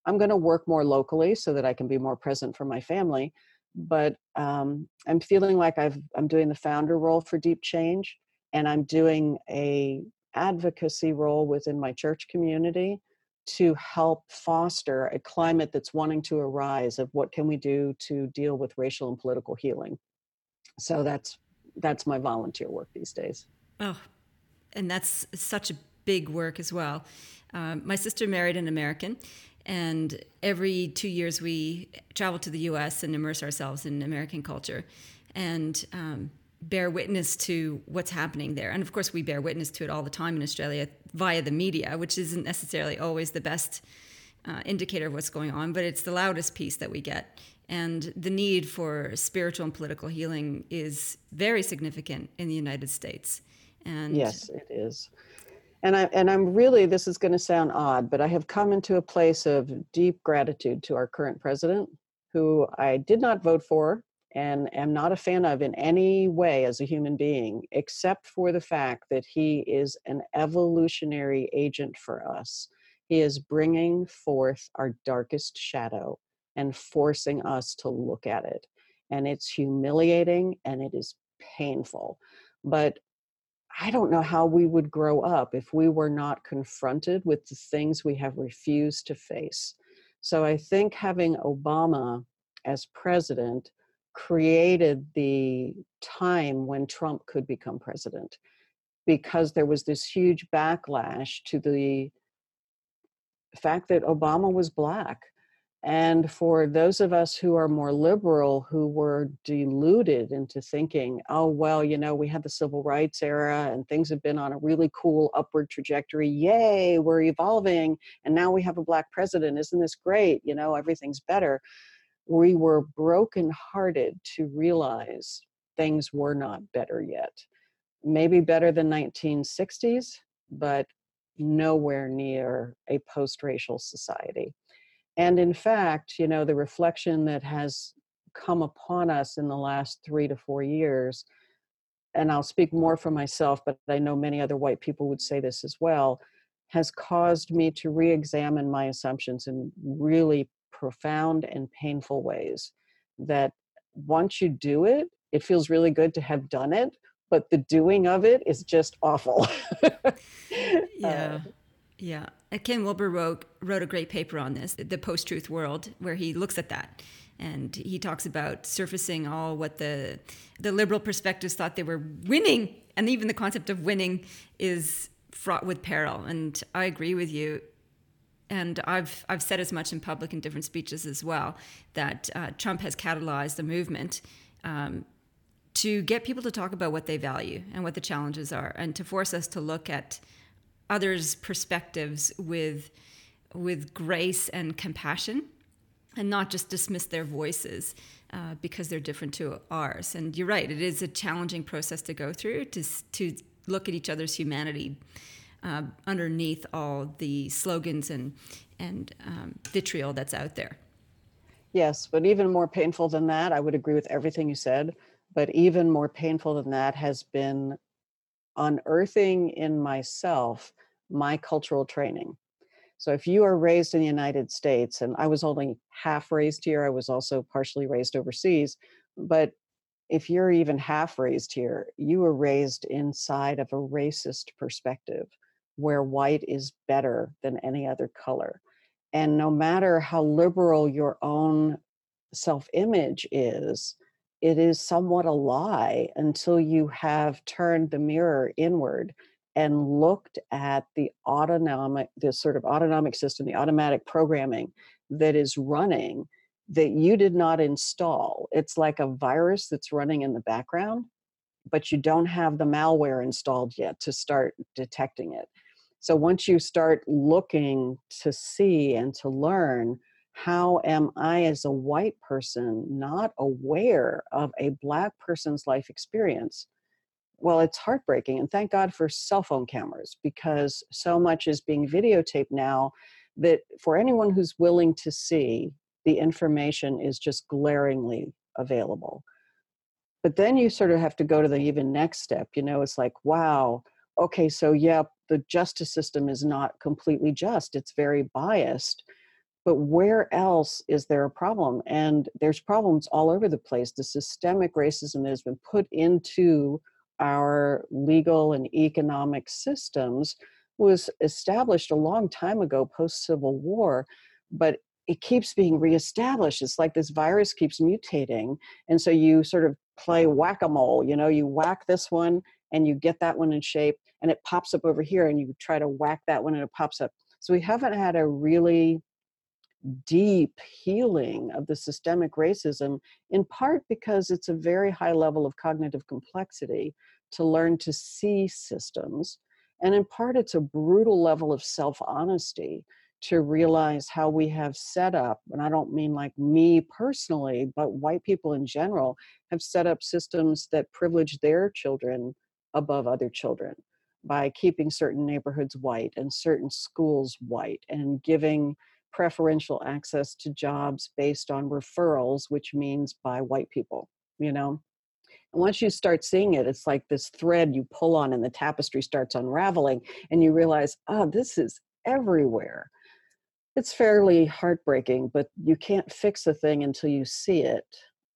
I'm 0.05 0.17
going 0.17 0.29
to 0.29 0.35
work 0.35 0.67
more 0.67 0.83
locally 0.83 1.35
so 1.35 1.53
that 1.53 1.65
I 1.65 1.73
can 1.73 1.87
be 1.87 1.97
more 1.97 2.15
present 2.15 2.55
for 2.55 2.65
my 2.65 2.81
family 2.81 3.33
but 3.77 4.15
um, 4.35 4.87
I'm 5.07 5.19
feeling 5.19 5.57
like 5.57 5.77
I've 5.77 5.97
I'm 6.15 6.27
doing 6.27 6.49
the 6.49 6.55
founder 6.55 6.97
role 6.97 7.21
for 7.21 7.37
Deep 7.37 7.61
Change, 7.61 8.17
and 8.53 8.67
I'm 8.67 8.83
doing 8.83 9.37
a 9.49 10.01
advocacy 10.35 11.13
role 11.13 11.47
within 11.47 11.79
my 11.79 11.93
church 11.93 12.27
community 12.27 12.99
to 13.45 13.73
help 13.75 14.23
foster 14.29 15.07
a 15.07 15.19
climate 15.19 15.71
that's 15.71 15.93
wanting 15.93 16.21
to 16.21 16.37
arise 16.37 16.99
of 16.99 17.09
what 17.13 17.31
can 17.31 17.47
we 17.47 17.55
do 17.55 17.95
to 17.99 18.27
deal 18.27 18.57
with 18.57 18.77
racial 18.77 19.07
and 19.07 19.17
political 19.17 19.55
healing. 19.55 19.97
So 20.79 21.03
that's 21.03 21.37
that's 21.77 22.07
my 22.07 22.17
volunteer 22.17 22.69
work 22.69 22.89
these 22.93 23.13
days. 23.13 23.45
Oh, 23.79 23.99
and 24.73 24.89
that's 24.89 25.27
such 25.35 25.69
a 25.69 25.75
big 26.05 26.29
work 26.29 26.59
as 26.59 26.73
well. 26.73 27.03
Um, 27.53 27.81
my 27.85 27.95
sister 27.95 28.27
married 28.27 28.57
an 28.57 28.67
American, 28.67 29.17
and 29.65 30.23
every 30.41 30.87
two 30.87 31.07
years, 31.07 31.41
we 31.41 31.89
travel 32.13 32.39
to 32.39 32.49
the 32.49 32.59
US 32.59 33.03
and 33.03 33.13
immerse 33.13 33.43
ourselves 33.43 33.85
in 33.85 34.01
American 34.01 34.41
culture 34.41 34.85
and 35.35 35.85
um, 35.93 36.31
bear 36.61 36.89
witness 36.89 37.35
to 37.35 37.81
what's 37.85 38.11
happening 38.11 38.55
there. 38.55 38.71
And 38.71 38.81
of 38.81 38.91
course, 38.91 39.13
we 39.13 39.21
bear 39.21 39.41
witness 39.41 39.69
to 39.71 39.83
it 39.83 39.89
all 39.89 40.03
the 40.03 40.09
time 40.09 40.35
in 40.35 40.41
Australia 40.41 40.87
via 41.13 41.41
the 41.41 41.51
media, 41.51 41.97
which 41.97 42.17
isn't 42.17 42.43
necessarily 42.43 42.97
always 42.97 43.31
the 43.31 43.41
best 43.41 43.83
uh, 44.45 44.61
indicator 44.65 45.07
of 45.07 45.13
what's 45.13 45.29
going 45.29 45.51
on, 45.51 45.73
but 45.73 45.83
it's 45.83 46.01
the 46.01 46.11
loudest 46.11 46.55
piece 46.55 46.77
that 46.77 46.89
we 46.89 47.01
get. 47.01 47.39
And 47.69 48.13
the 48.15 48.29
need 48.29 48.67
for 48.67 49.11
spiritual 49.15 49.65
and 49.65 49.73
political 49.73 50.07
healing 50.07 50.63
is 50.69 51.17
very 51.31 51.61
significant 51.61 52.29
in 52.37 52.47
the 52.47 52.53
United 52.53 52.89
States. 52.89 53.41
And 53.85 54.15
yes, 54.15 54.49
it 54.49 54.67
is 54.69 55.09
and 55.83 55.95
I 55.95 56.03
and 56.13 56.29
I'm 56.29 56.53
really 56.53 56.85
this 56.85 57.07
is 57.07 57.17
going 57.17 57.31
to 57.31 57.39
sound 57.39 57.71
odd, 57.73 58.09
but 58.09 58.21
I 58.21 58.27
have 58.27 58.47
come 58.47 58.73
into 58.73 58.95
a 58.95 59.01
place 59.01 59.45
of 59.45 59.71
deep 59.91 60.21
gratitude 60.23 60.83
to 60.83 60.95
our 60.95 61.07
current 61.07 61.39
president, 61.39 61.89
who 62.33 62.67
I 62.77 62.97
did 62.97 63.21
not 63.21 63.43
vote 63.43 63.63
for 63.63 64.03
and 64.35 64.73
am 64.75 64.93
not 64.93 65.11
a 65.11 65.15
fan 65.15 65.45
of 65.45 65.61
in 65.61 65.73
any 65.75 66.27
way 66.27 66.65
as 66.65 66.81
a 66.81 66.85
human 66.85 67.15
being, 67.15 67.63
except 67.71 68.27
for 68.27 68.51
the 68.51 68.61
fact 68.61 69.05
that 69.09 69.25
he 69.25 69.59
is 69.59 69.97
an 70.05 70.21
evolutionary 70.35 71.49
agent 71.53 71.95
for 71.97 72.29
us. 72.29 72.67
He 73.07 73.21
is 73.21 73.39
bringing 73.39 74.05
forth 74.05 74.69
our 74.75 74.95
darkest 75.05 75.57
shadow 75.57 76.19
and 76.57 76.75
forcing 76.75 77.41
us 77.43 77.75
to 77.75 77.87
look 77.87 78.27
at 78.27 78.43
it. 78.43 78.67
And 79.09 79.25
it's 79.25 79.47
humiliating 79.47 80.57
and 80.65 80.81
it 80.81 80.93
is 80.93 81.15
painful. 81.57 82.19
But 82.65 82.97
I 83.79 83.91
don't 83.91 84.11
know 84.11 84.23
how 84.23 84.47
we 84.47 84.65
would 84.65 84.89
grow 84.89 85.21
up 85.21 85.53
if 85.53 85.71
we 85.71 85.87
were 85.87 86.09
not 86.09 86.43
confronted 86.43 87.21
with 87.23 87.45
the 87.45 87.55
things 87.55 88.03
we 88.03 88.15
have 88.15 88.37
refused 88.37 89.07
to 89.07 89.15
face. 89.15 89.75
So 90.19 90.43
I 90.43 90.57
think 90.57 90.95
having 90.95 91.35
Obama 91.35 92.25
as 92.65 92.87
president 92.93 93.69
created 94.13 95.05
the 95.13 95.75
time 96.01 96.65
when 96.65 96.87
Trump 96.87 97.23
could 97.27 97.45
become 97.45 97.77
president 97.77 98.39
because 99.05 99.53
there 99.53 99.67
was 99.67 99.83
this 99.83 100.03
huge 100.03 100.47
backlash 100.51 101.43
to 101.45 101.59
the 101.59 102.09
fact 103.61 103.89
that 103.89 104.03
Obama 104.03 104.51
was 104.51 104.71
black 104.71 105.21
and 105.87 106.29
for 106.29 106.67
those 106.67 106.99
of 106.99 107.13
us 107.13 107.33
who 107.33 107.55
are 107.55 107.69
more 107.69 107.93
liberal, 107.93 108.67
who 108.69 108.87
were 108.87 109.29
deluded 109.45 110.33
into 110.33 110.59
thinking, 110.59 111.21
oh, 111.29 111.47
well, 111.47 111.81
you 111.81 111.97
know, 111.97 112.13
we 112.13 112.27
had 112.27 112.43
the 112.43 112.49
civil 112.49 112.83
rights 112.83 113.23
era 113.23 113.69
and 113.71 113.87
things 113.87 114.09
have 114.09 114.21
been 114.21 114.37
on 114.37 114.51
a 114.51 114.57
really 114.57 114.91
cool 114.93 115.31
upward 115.33 115.69
trajectory. 115.69 116.27
Yay, 116.27 116.99
we're 116.99 117.21
evolving. 117.21 117.95
And 118.25 118.35
now 118.35 118.51
we 118.51 118.61
have 118.63 118.77
a 118.77 118.83
black 118.83 119.09
president. 119.13 119.57
Isn't 119.57 119.79
this 119.79 119.95
great? 119.95 120.41
You 120.43 120.55
know, 120.55 120.75
everything's 120.75 121.21
better. 121.21 121.61
We 122.25 122.53
were 122.53 122.81
brokenhearted 122.81 124.19
to 124.35 124.51
realize 124.53 125.41
things 125.77 126.11
were 126.11 126.35
not 126.35 126.59
better 126.73 127.01
yet. 127.01 127.31
Maybe 128.03 128.41
better 128.41 128.73
than 128.73 128.89
1960s, 128.89 130.17
but 130.51 130.85
nowhere 131.37 132.09
near 132.09 132.75
a 132.89 132.99
post 133.07 133.41
racial 133.41 133.79
society. 133.79 134.53
And 135.17 135.39
in 135.39 135.53
fact, 135.53 136.13
you 136.19 136.27
know, 136.27 136.45
the 136.45 136.55
reflection 136.55 137.25
that 137.25 137.43
has 137.43 137.93
come 138.33 138.61
upon 138.61 139.09
us 139.09 139.37
in 139.37 139.47
the 139.47 139.57
last 139.57 139.99
three 140.05 140.27
to 140.27 140.35
four 140.35 140.61
years, 140.61 141.25
and 142.13 142.31
I'll 142.31 142.43
speak 142.43 142.71
more 142.71 142.95
for 142.95 143.11
myself, 143.11 143.61
but 143.65 143.77
I 143.89 143.99
know 143.99 144.15
many 144.15 144.39
other 144.39 144.55
white 144.55 144.79
people 144.79 145.09
would 145.09 145.21
say 145.21 145.39
this 145.39 145.63
as 145.63 145.75
well, 145.79 146.19
has 146.67 146.91
caused 146.91 147.51
me 147.51 147.71
to 147.71 147.89
re 147.89 148.11
examine 148.11 148.69
my 148.69 148.85
assumptions 148.85 149.47
in 149.47 149.71
really 149.83 150.49
profound 150.71 151.45
and 151.45 151.69
painful 151.71 152.21
ways. 152.21 152.71
That 153.17 153.53
once 153.95 154.41
you 154.41 154.49
do 154.49 154.85
it, 154.85 155.07
it 155.31 155.43
feels 155.43 155.69
really 155.69 155.91
good 155.91 156.13
to 156.13 156.21
have 156.21 156.49
done 156.49 156.73
it, 156.73 156.95
but 157.31 157.49
the 157.49 157.57
doing 157.57 158.07
of 158.07 158.23
it 158.23 158.43
is 158.45 158.63
just 158.63 158.97
awful. 159.01 159.47
yeah. 159.81 160.11
Uh, 161.03 161.39
yeah. 161.99 162.25
Ken 162.63 162.83
Wilber 162.83 163.09
wrote, 163.09 163.45
wrote 163.61 163.83
a 163.83 163.85
great 163.85 164.09
paper 164.09 164.39
on 164.39 164.53
this, 164.53 164.75
The 164.75 164.97
Post 164.97 165.27
Truth 165.27 165.49
World, 165.49 165.89
where 165.99 166.15
he 166.15 166.33
looks 166.33 166.57
at 166.57 166.69
that. 166.69 167.01
And 167.39 167.75
he 167.75 167.99
talks 167.99 168.25
about 168.25 168.65
surfacing 168.65 169.27
all 169.27 169.57
what 169.57 169.77
the, 169.77 170.19
the 170.59 170.71
liberal 170.71 170.99
perspectives 170.99 171.53
thought 171.53 171.75
they 171.75 171.83
were 171.83 172.01
winning 172.23 172.73
and 172.97 173.07
even 173.07 173.27
the 173.27 173.33
concept 173.33 173.69
of 173.69 173.81
winning 173.81 174.25
is 174.59 175.09
fraught 175.31 175.65
with 175.65 175.81
peril. 175.81 176.25
And 176.25 176.61
I 176.75 176.85
agree 176.85 177.13
with 177.13 177.31
you. 177.31 177.61
And 178.49 178.79
I've 178.85 179.25
I've 179.29 179.43
said 179.43 179.59
as 179.59 179.71
much 179.71 179.93
in 179.93 179.99
public 179.99 180.33
in 180.33 180.39
different 180.39 180.65
speeches 180.65 181.05
as 181.05 181.23
well 181.23 181.55
that 181.93 182.29
uh, 182.33 182.51
Trump 182.57 182.81
has 182.81 182.95
catalyzed 182.95 183.57
the 183.57 183.63
movement 183.63 184.21
um, 184.63 185.05
to 185.75 186.01
get 186.01 186.23
people 186.23 186.41
to 186.41 186.49
talk 186.49 186.73
about 186.73 186.91
what 186.91 187.05
they 187.05 187.17
value 187.17 187.61
and 187.73 187.83
what 187.83 187.93
the 187.93 188.01
challenges 188.01 188.51
are, 188.51 188.73
and 188.77 188.95
to 188.95 189.03
force 189.03 189.33
us 189.33 189.47
to 189.47 189.61
look 189.61 189.89
at 189.89 190.19
others' 190.89 191.35
perspectives 191.35 192.31
with 192.37 192.91
with 193.53 193.93
grace 193.93 194.49
and 194.49 194.77
compassion, 194.77 195.45
and 196.15 196.29
not 196.29 196.49
just 196.49 196.69
dismiss 196.69 197.05
their 197.05 197.23
voices 197.23 197.95
uh, 198.33 198.55
because 198.61 198.89
they're 198.89 198.99
different 198.99 199.33
to 199.35 199.59
ours. 199.71 200.15
And 200.15 200.37
you're 200.37 200.47
right; 200.47 200.69
it 200.69 200.81
is 200.81 201.01
a 201.01 201.07
challenging 201.07 201.63
process 201.63 202.01
to 202.03 202.13
go 202.13 202.33
through 202.33 202.65
to 202.65 202.83
to 203.13 203.35
look 203.67 203.87
at 203.87 203.93
each 203.93 204.09
other's 204.09 204.35
humanity 204.35 204.97
uh, 205.63 205.83
underneath 206.05 206.65
all 206.73 207.13
the 207.17 207.49
slogans 207.49 208.09
and 208.09 208.33
and 208.79 209.13
um, 209.25 209.55
vitriol 209.69 210.13
that's 210.13 210.33
out 210.33 210.55
there. 210.55 210.77
Yes, 211.73 212.07
but 212.07 212.25
even 212.25 212.51
more 212.51 212.67
painful 212.67 213.09
than 213.09 213.27
that, 213.27 213.51
I 213.51 213.59
would 213.59 213.75
agree 213.75 213.93
with 213.93 214.07
everything 214.09 214.49
you 214.49 214.55
said. 214.55 214.95
But 215.33 215.53
even 215.53 215.89
more 215.89 216.09
painful 216.09 216.55
than 216.55 216.71
that 216.71 216.95
has 216.95 217.23
been 217.23 217.77
unearthing 218.57 219.49
in 219.51 219.79
myself 219.79 220.73
my 221.09 221.37
cultural 221.37 221.85
training. 221.85 222.35
So 222.97 223.13
if 223.13 223.27
you 223.27 223.43
are 223.43 223.57
raised 223.57 223.93
in 223.93 224.01
the 224.01 224.07
United 224.07 224.51
States, 224.51 225.01
and 225.01 225.15
I 225.17 225.27
was 225.27 225.43
only 225.43 225.77
half 225.89 226.31
raised 226.31 226.65
here, 226.65 226.83
I 226.83 226.89
was 226.89 227.09
also 227.09 227.45
partially 227.53 227.85
raised 227.85 228.15
overseas, 228.15 228.75
but 229.15 229.51
if 230.09 230.29
you're 230.29 230.51
even 230.51 230.77
half 230.77 231.19
raised 231.19 231.53
here, 231.53 231.87
you 231.97 232.19
were 232.19 232.33
raised 232.33 232.85
inside 232.85 233.59
of 233.59 233.71
a 233.71 233.75
racist 233.75 234.45
perspective 234.57 235.27
where 235.75 236.01
white 236.01 236.43
is 236.47 236.73
better 236.87 237.31
than 237.43 237.59
any 237.59 237.85
other 237.85 238.09
color. 238.09 238.61
And 239.13 239.37
no 239.37 239.51
matter 239.51 239.99
how 239.99 240.23
liberal 240.23 240.87
your 240.89 241.17
own 241.21 241.77
self 242.33 242.67
image 242.73 243.27
is, 243.31 243.95
it 244.47 244.57
is 244.57 244.79
somewhat 244.79 245.25
a 245.25 245.31
lie 245.31 246.07
until 246.15 246.57
you 246.57 246.87
have 246.87 247.43
turned 247.43 247.91
the 247.91 247.99
mirror 247.99 248.53
inward 248.55 249.13
and 249.57 249.99
looked 249.99 250.39
at 250.53 250.85
the 250.95 251.11
autonomic, 251.27 252.07
the 252.15 252.31
sort 252.31 252.55
of 252.55 252.63
autonomic 252.63 253.13
system, 253.13 253.45
the 253.45 253.55
automatic 253.55 254.05
programming 254.05 254.71
that 255.09 255.35
is 255.35 255.57
running 255.57 256.29
that 256.69 256.91
you 256.91 257.17
did 257.17 257.35
not 257.35 257.59
install. 257.59 258.47
It's 258.53 258.77
like 258.77 258.99
a 258.99 259.07
virus 259.07 259.67
that's 259.67 259.91
running 259.91 260.21
in 260.21 260.33
the 260.33 260.39
background, 260.39 261.05
but 261.69 261.91
you 261.91 261.97
don't 261.97 262.27
have 262.27 262.57
the 262.57 262.63
malware 262.63 263.21
installed 263.21 263.73
yet 263.77 263.99
to 263.99 264.13
start 264.13 264.55
detecting 264.75 265.33
it. 265.33 265.49
So 265.99 266.15
once 266.15 266.47
you 266.47 266.57
start 266.57 267.03
looking 267.05 267.97
to 268.21 268.31
see 268.31 268.95
and 268.95 269.13
to 269.15 269.27
learn, 269.27 269.99
how 270.37 270.79
am 270.83 271.09
I, 271.15 271.45
as 271.45 271.65
a 271.65 271.71
white 271.71 272.13
person, 272.21 272.85
not 272.87 273.33
aware 273.39 274.21
of 274.31 274.51
a 274.59 274.69
Black 274.83 275.13
person's 275.17 275.65
life 275.65 275.89
experience? 275.89 276.67
Well, 277.39 277.59
it's 277.59 277.79
heartbreaking. 277.79 278.37
And 278.37 278.49
thank 278.49 278.71
God 278.71 278.93
for 278.93 279.09
cell 279.09 279.41
phone 279.41 279.65
cameras 279.65 280.15
because 280.23 280.83
so 280.91 281.19
much 281.19 281.47
is 281.47 281.59
being 281.59 281.87
videotaped 281.87 282.51
now 282.51 282.91
that 283.37 283.61
for 283.81 283.97
anyone 283.97 284.29
who's 284.29 284.53
willing 284.59 284.93
to 284.95 285.11
see, 285.11 285.71
the 286.05 286.19
information 286.19 287.01
is 287.01 287.17
just 287.17 287.47
glaringly 287.47 288.31
available. 288.59 289.23
But 290.21 290.35
then 290.35 290.55
you 290.55 290.69
sort 290.69 290.91
of 290.91 290.99
have 290.99 291.15
to 291.15 291.23
go 291.23 291.41
to 291.41 291.47
the 291.47 291.57
even 291.57 291.91
next 291.91 292.21
step. 292.21 292.49
You 292.55 292.61
know, 292.61 292.83
it's 292.83 292.97
like, 292.97 293.13
wow, 293.23 293.81
okay, 294.19 294.49
so 294.49 294.71
yeah, 294.73 295.01
the 295.29 295.43
justice 295.49 295.91
system 295.91 296.29
is 296.29 296.45
not 296.45 296.79
completely 296.79 297.31
just, 297.31 297.75
it's 297.75 297.93
very 297.97 298.29
biased 298.35 299.03
but 299.67 299.75
where 299.75 300.33
else 300.33 300.81
is 300.87 301.07
there 301.07 301.25
a 301.25 301.29
problem? 301.29 301.81
And 301.87 302.29
there's 302.39 302.61
problems 302.61 303.05
all 303.07 303.29
over 303.29 303.49
the 303.49 303.57
place. 303.57 303.91
The 303.91 304.01
systemic 304.01 304.75
racism 304.75 305.23
that 305.23 305.29
has 305.29 305.41
been 305.41 305.59
put 305.69 305.85
into 305.91 306.79
our 307.19 307.83
legal 307.91 308.53
and 308.53 308.73
economic 308.73 309.49
systems 309.49 310.37
was 310.77 311.09
established 311.19 311.91
a 311.91 311.95
long 311.95 312.29
time 312.29 312.61
ago, 312.61 312.89
post 312.95 313.25
Civil 313.25 313.59
War, 313.59 314.07
but 314.53 314.77
it 315.05 315.19
keeps 315.19 315.53
being 315.53 315.81
reestablished. 315.81 316.61
It's 316.61 316.79
like 316.79 316.93
this 316.93 317.09
virus 317.09 317.51
keeps 317.51 317.81
mutating. 317.81 318.55
And 318.87 319.01
so 319.01 319.11
you 319.11 319.43
sort 319.43 319.65
of 319.65 319.75
play 319.99 320.27
whack 320.27 320.61
a 320.61 320.69
mole, 320.69 321.03
you 321.03 321.17
know, 321.17 321.27
you 321.27 321.45
whack 321.45 321.85
this 321.87 322.09
one 322.09 322.41
and 322.71 322.87
you 322.87 322.95
get 322.95 323.19
that 323.19 323.37
one 323.37 323.51
in 323.51 323.59
shape 323.59 323.97
and 324.21 324.31
it 324.31 324.39
pops 324.45 324.73
up 324.73 324.85
over 324.85 325.01
here 325.01 325.27
and 325.27 325.37
you 325.37 325.53
try 325.59 325.77
to 325.77 325.89
whack 325.89 326.21
that 326.25 326.41
one 326.41 326.53
and 326.53 326.63
it 326.63 326.71
pops 326.71 327.01
up. 327.01 327.11
So 327.41 327.53
we 327.53 327.59
haven't 327.59 327.93
had 327.93 328.15
a 328.15 328.25
really 328.25 329.01
deep 330.05 330.53
healing 330.59 331.51
of 331.55 331.67
the 331.67 331.75
systemic 331.75 332.33
racism, 332.33 332.99
in 333.31 333.43
part 333.45 333.83
because 333.89 334.29
it's 334.29 334.49
a 334.49 334.53
very 334.53 334.91
high 334.91 335.11
level 335.11 335.45
of 335.45 335.55
cognitive 335.57 336.05
complexity 336.07 336.93
to 337.31 337.43
learn 337.43 337.77
to 337.77 337.93
see 337.93 338.47
systems. 338.47 339.39
And 339.81 339.93
in 339.93 340.05
part, 340.05 340.37
it's 340.37 340.55
a 340.55 340.61
brutal 340.61 341.21
level 341.21 341.53
of 341.53 341.63
self 341.63 342.01
honesty 342.07 342.83
to 343.19 343.41
realize 343.41 344.07
how 344.07 344.29
we 344.29 344.47
have 344.47 344.77
set 344.77 345.15
up, 345.15 345.41
and 345.51 345.61
I 345.61 345.69
don't 345.69 345.91
mean 345.91 346.13
like 346.13 346.37
me 346.37 346.81
personally, 346.81 347.71
but 347.75 347.93
white 347.93 348.23
people 348.23 348.53
in 348.53 348.65
general 348.65 349.17
have 349.51 349.61
set 349.61 349.87
up 349.87 350.03
systems 350.03 350.67
that 350.71 350.91
privilege 350.91 351.39
their 351.39 351.71
children 351.73 352.35
above 352.75 353.07
other 353.07 353.29
children 353.29 353.73
by 354.23 354.51
keeping 354.51 354.91
certain 354.91 355.25
neighborhoods 355.25 355.75
white 355.77 356.13
and 356.15 356.31
certain 356.31 356.69
schools 356.69 357.37
white 357.47 357.81
and 357.89 358.21
giving 358.21 358.75
preferential 359.11 359.81
access 359.85 360.35
to 360.35 360.51
jobs 360.51 361.11
based 361.17 361.51
on 361.51 361.69
referrals, 361.69 362.43
which 362.49 362.73
means 362.73 363.15
by 363.23 363.41
white 363.41 363.69
people, 363.69 364.09
you 364.39 364.51
know? 364.51 364.81
And 365.53 365.61
once 365.61 365.81
you 365.81 365.89
start 365.89 366.23
seeing 366.23 366.53
it, 366.53 366.67
it's 366.67 366.87
like 366.87 367.03
this 367.09 367.29
thread 367.29 367.75
you 367.75 367.87
pull 367.91 368.15
on 368.15 368.33
and 368.33 368.43
the 368.43 368.49
tapestry 368.49 369.01
starts 369.01 369.35
unraveling, 369.35 370.01
and 370.31 370.43
you 370.43 370.53
realize, 370.53 370.97
oh, 371.07 371.29
this 371.29 371.57
is 371.57 371.79
everywhere. 372.05 372.89
It's 373.75 373.93
fairly 373.93 374.45
heartbreaking, 374.45 375.31
but 375.33 375.47
you 375.63 375.75
can't 375.75 376.11
fix 376.11 376.47
a 376.47 376.53
thing 376.53 376.83
until 376.83 377.09
you 377.09 377.25
see 377.25 377.61
it. 377.61 377.85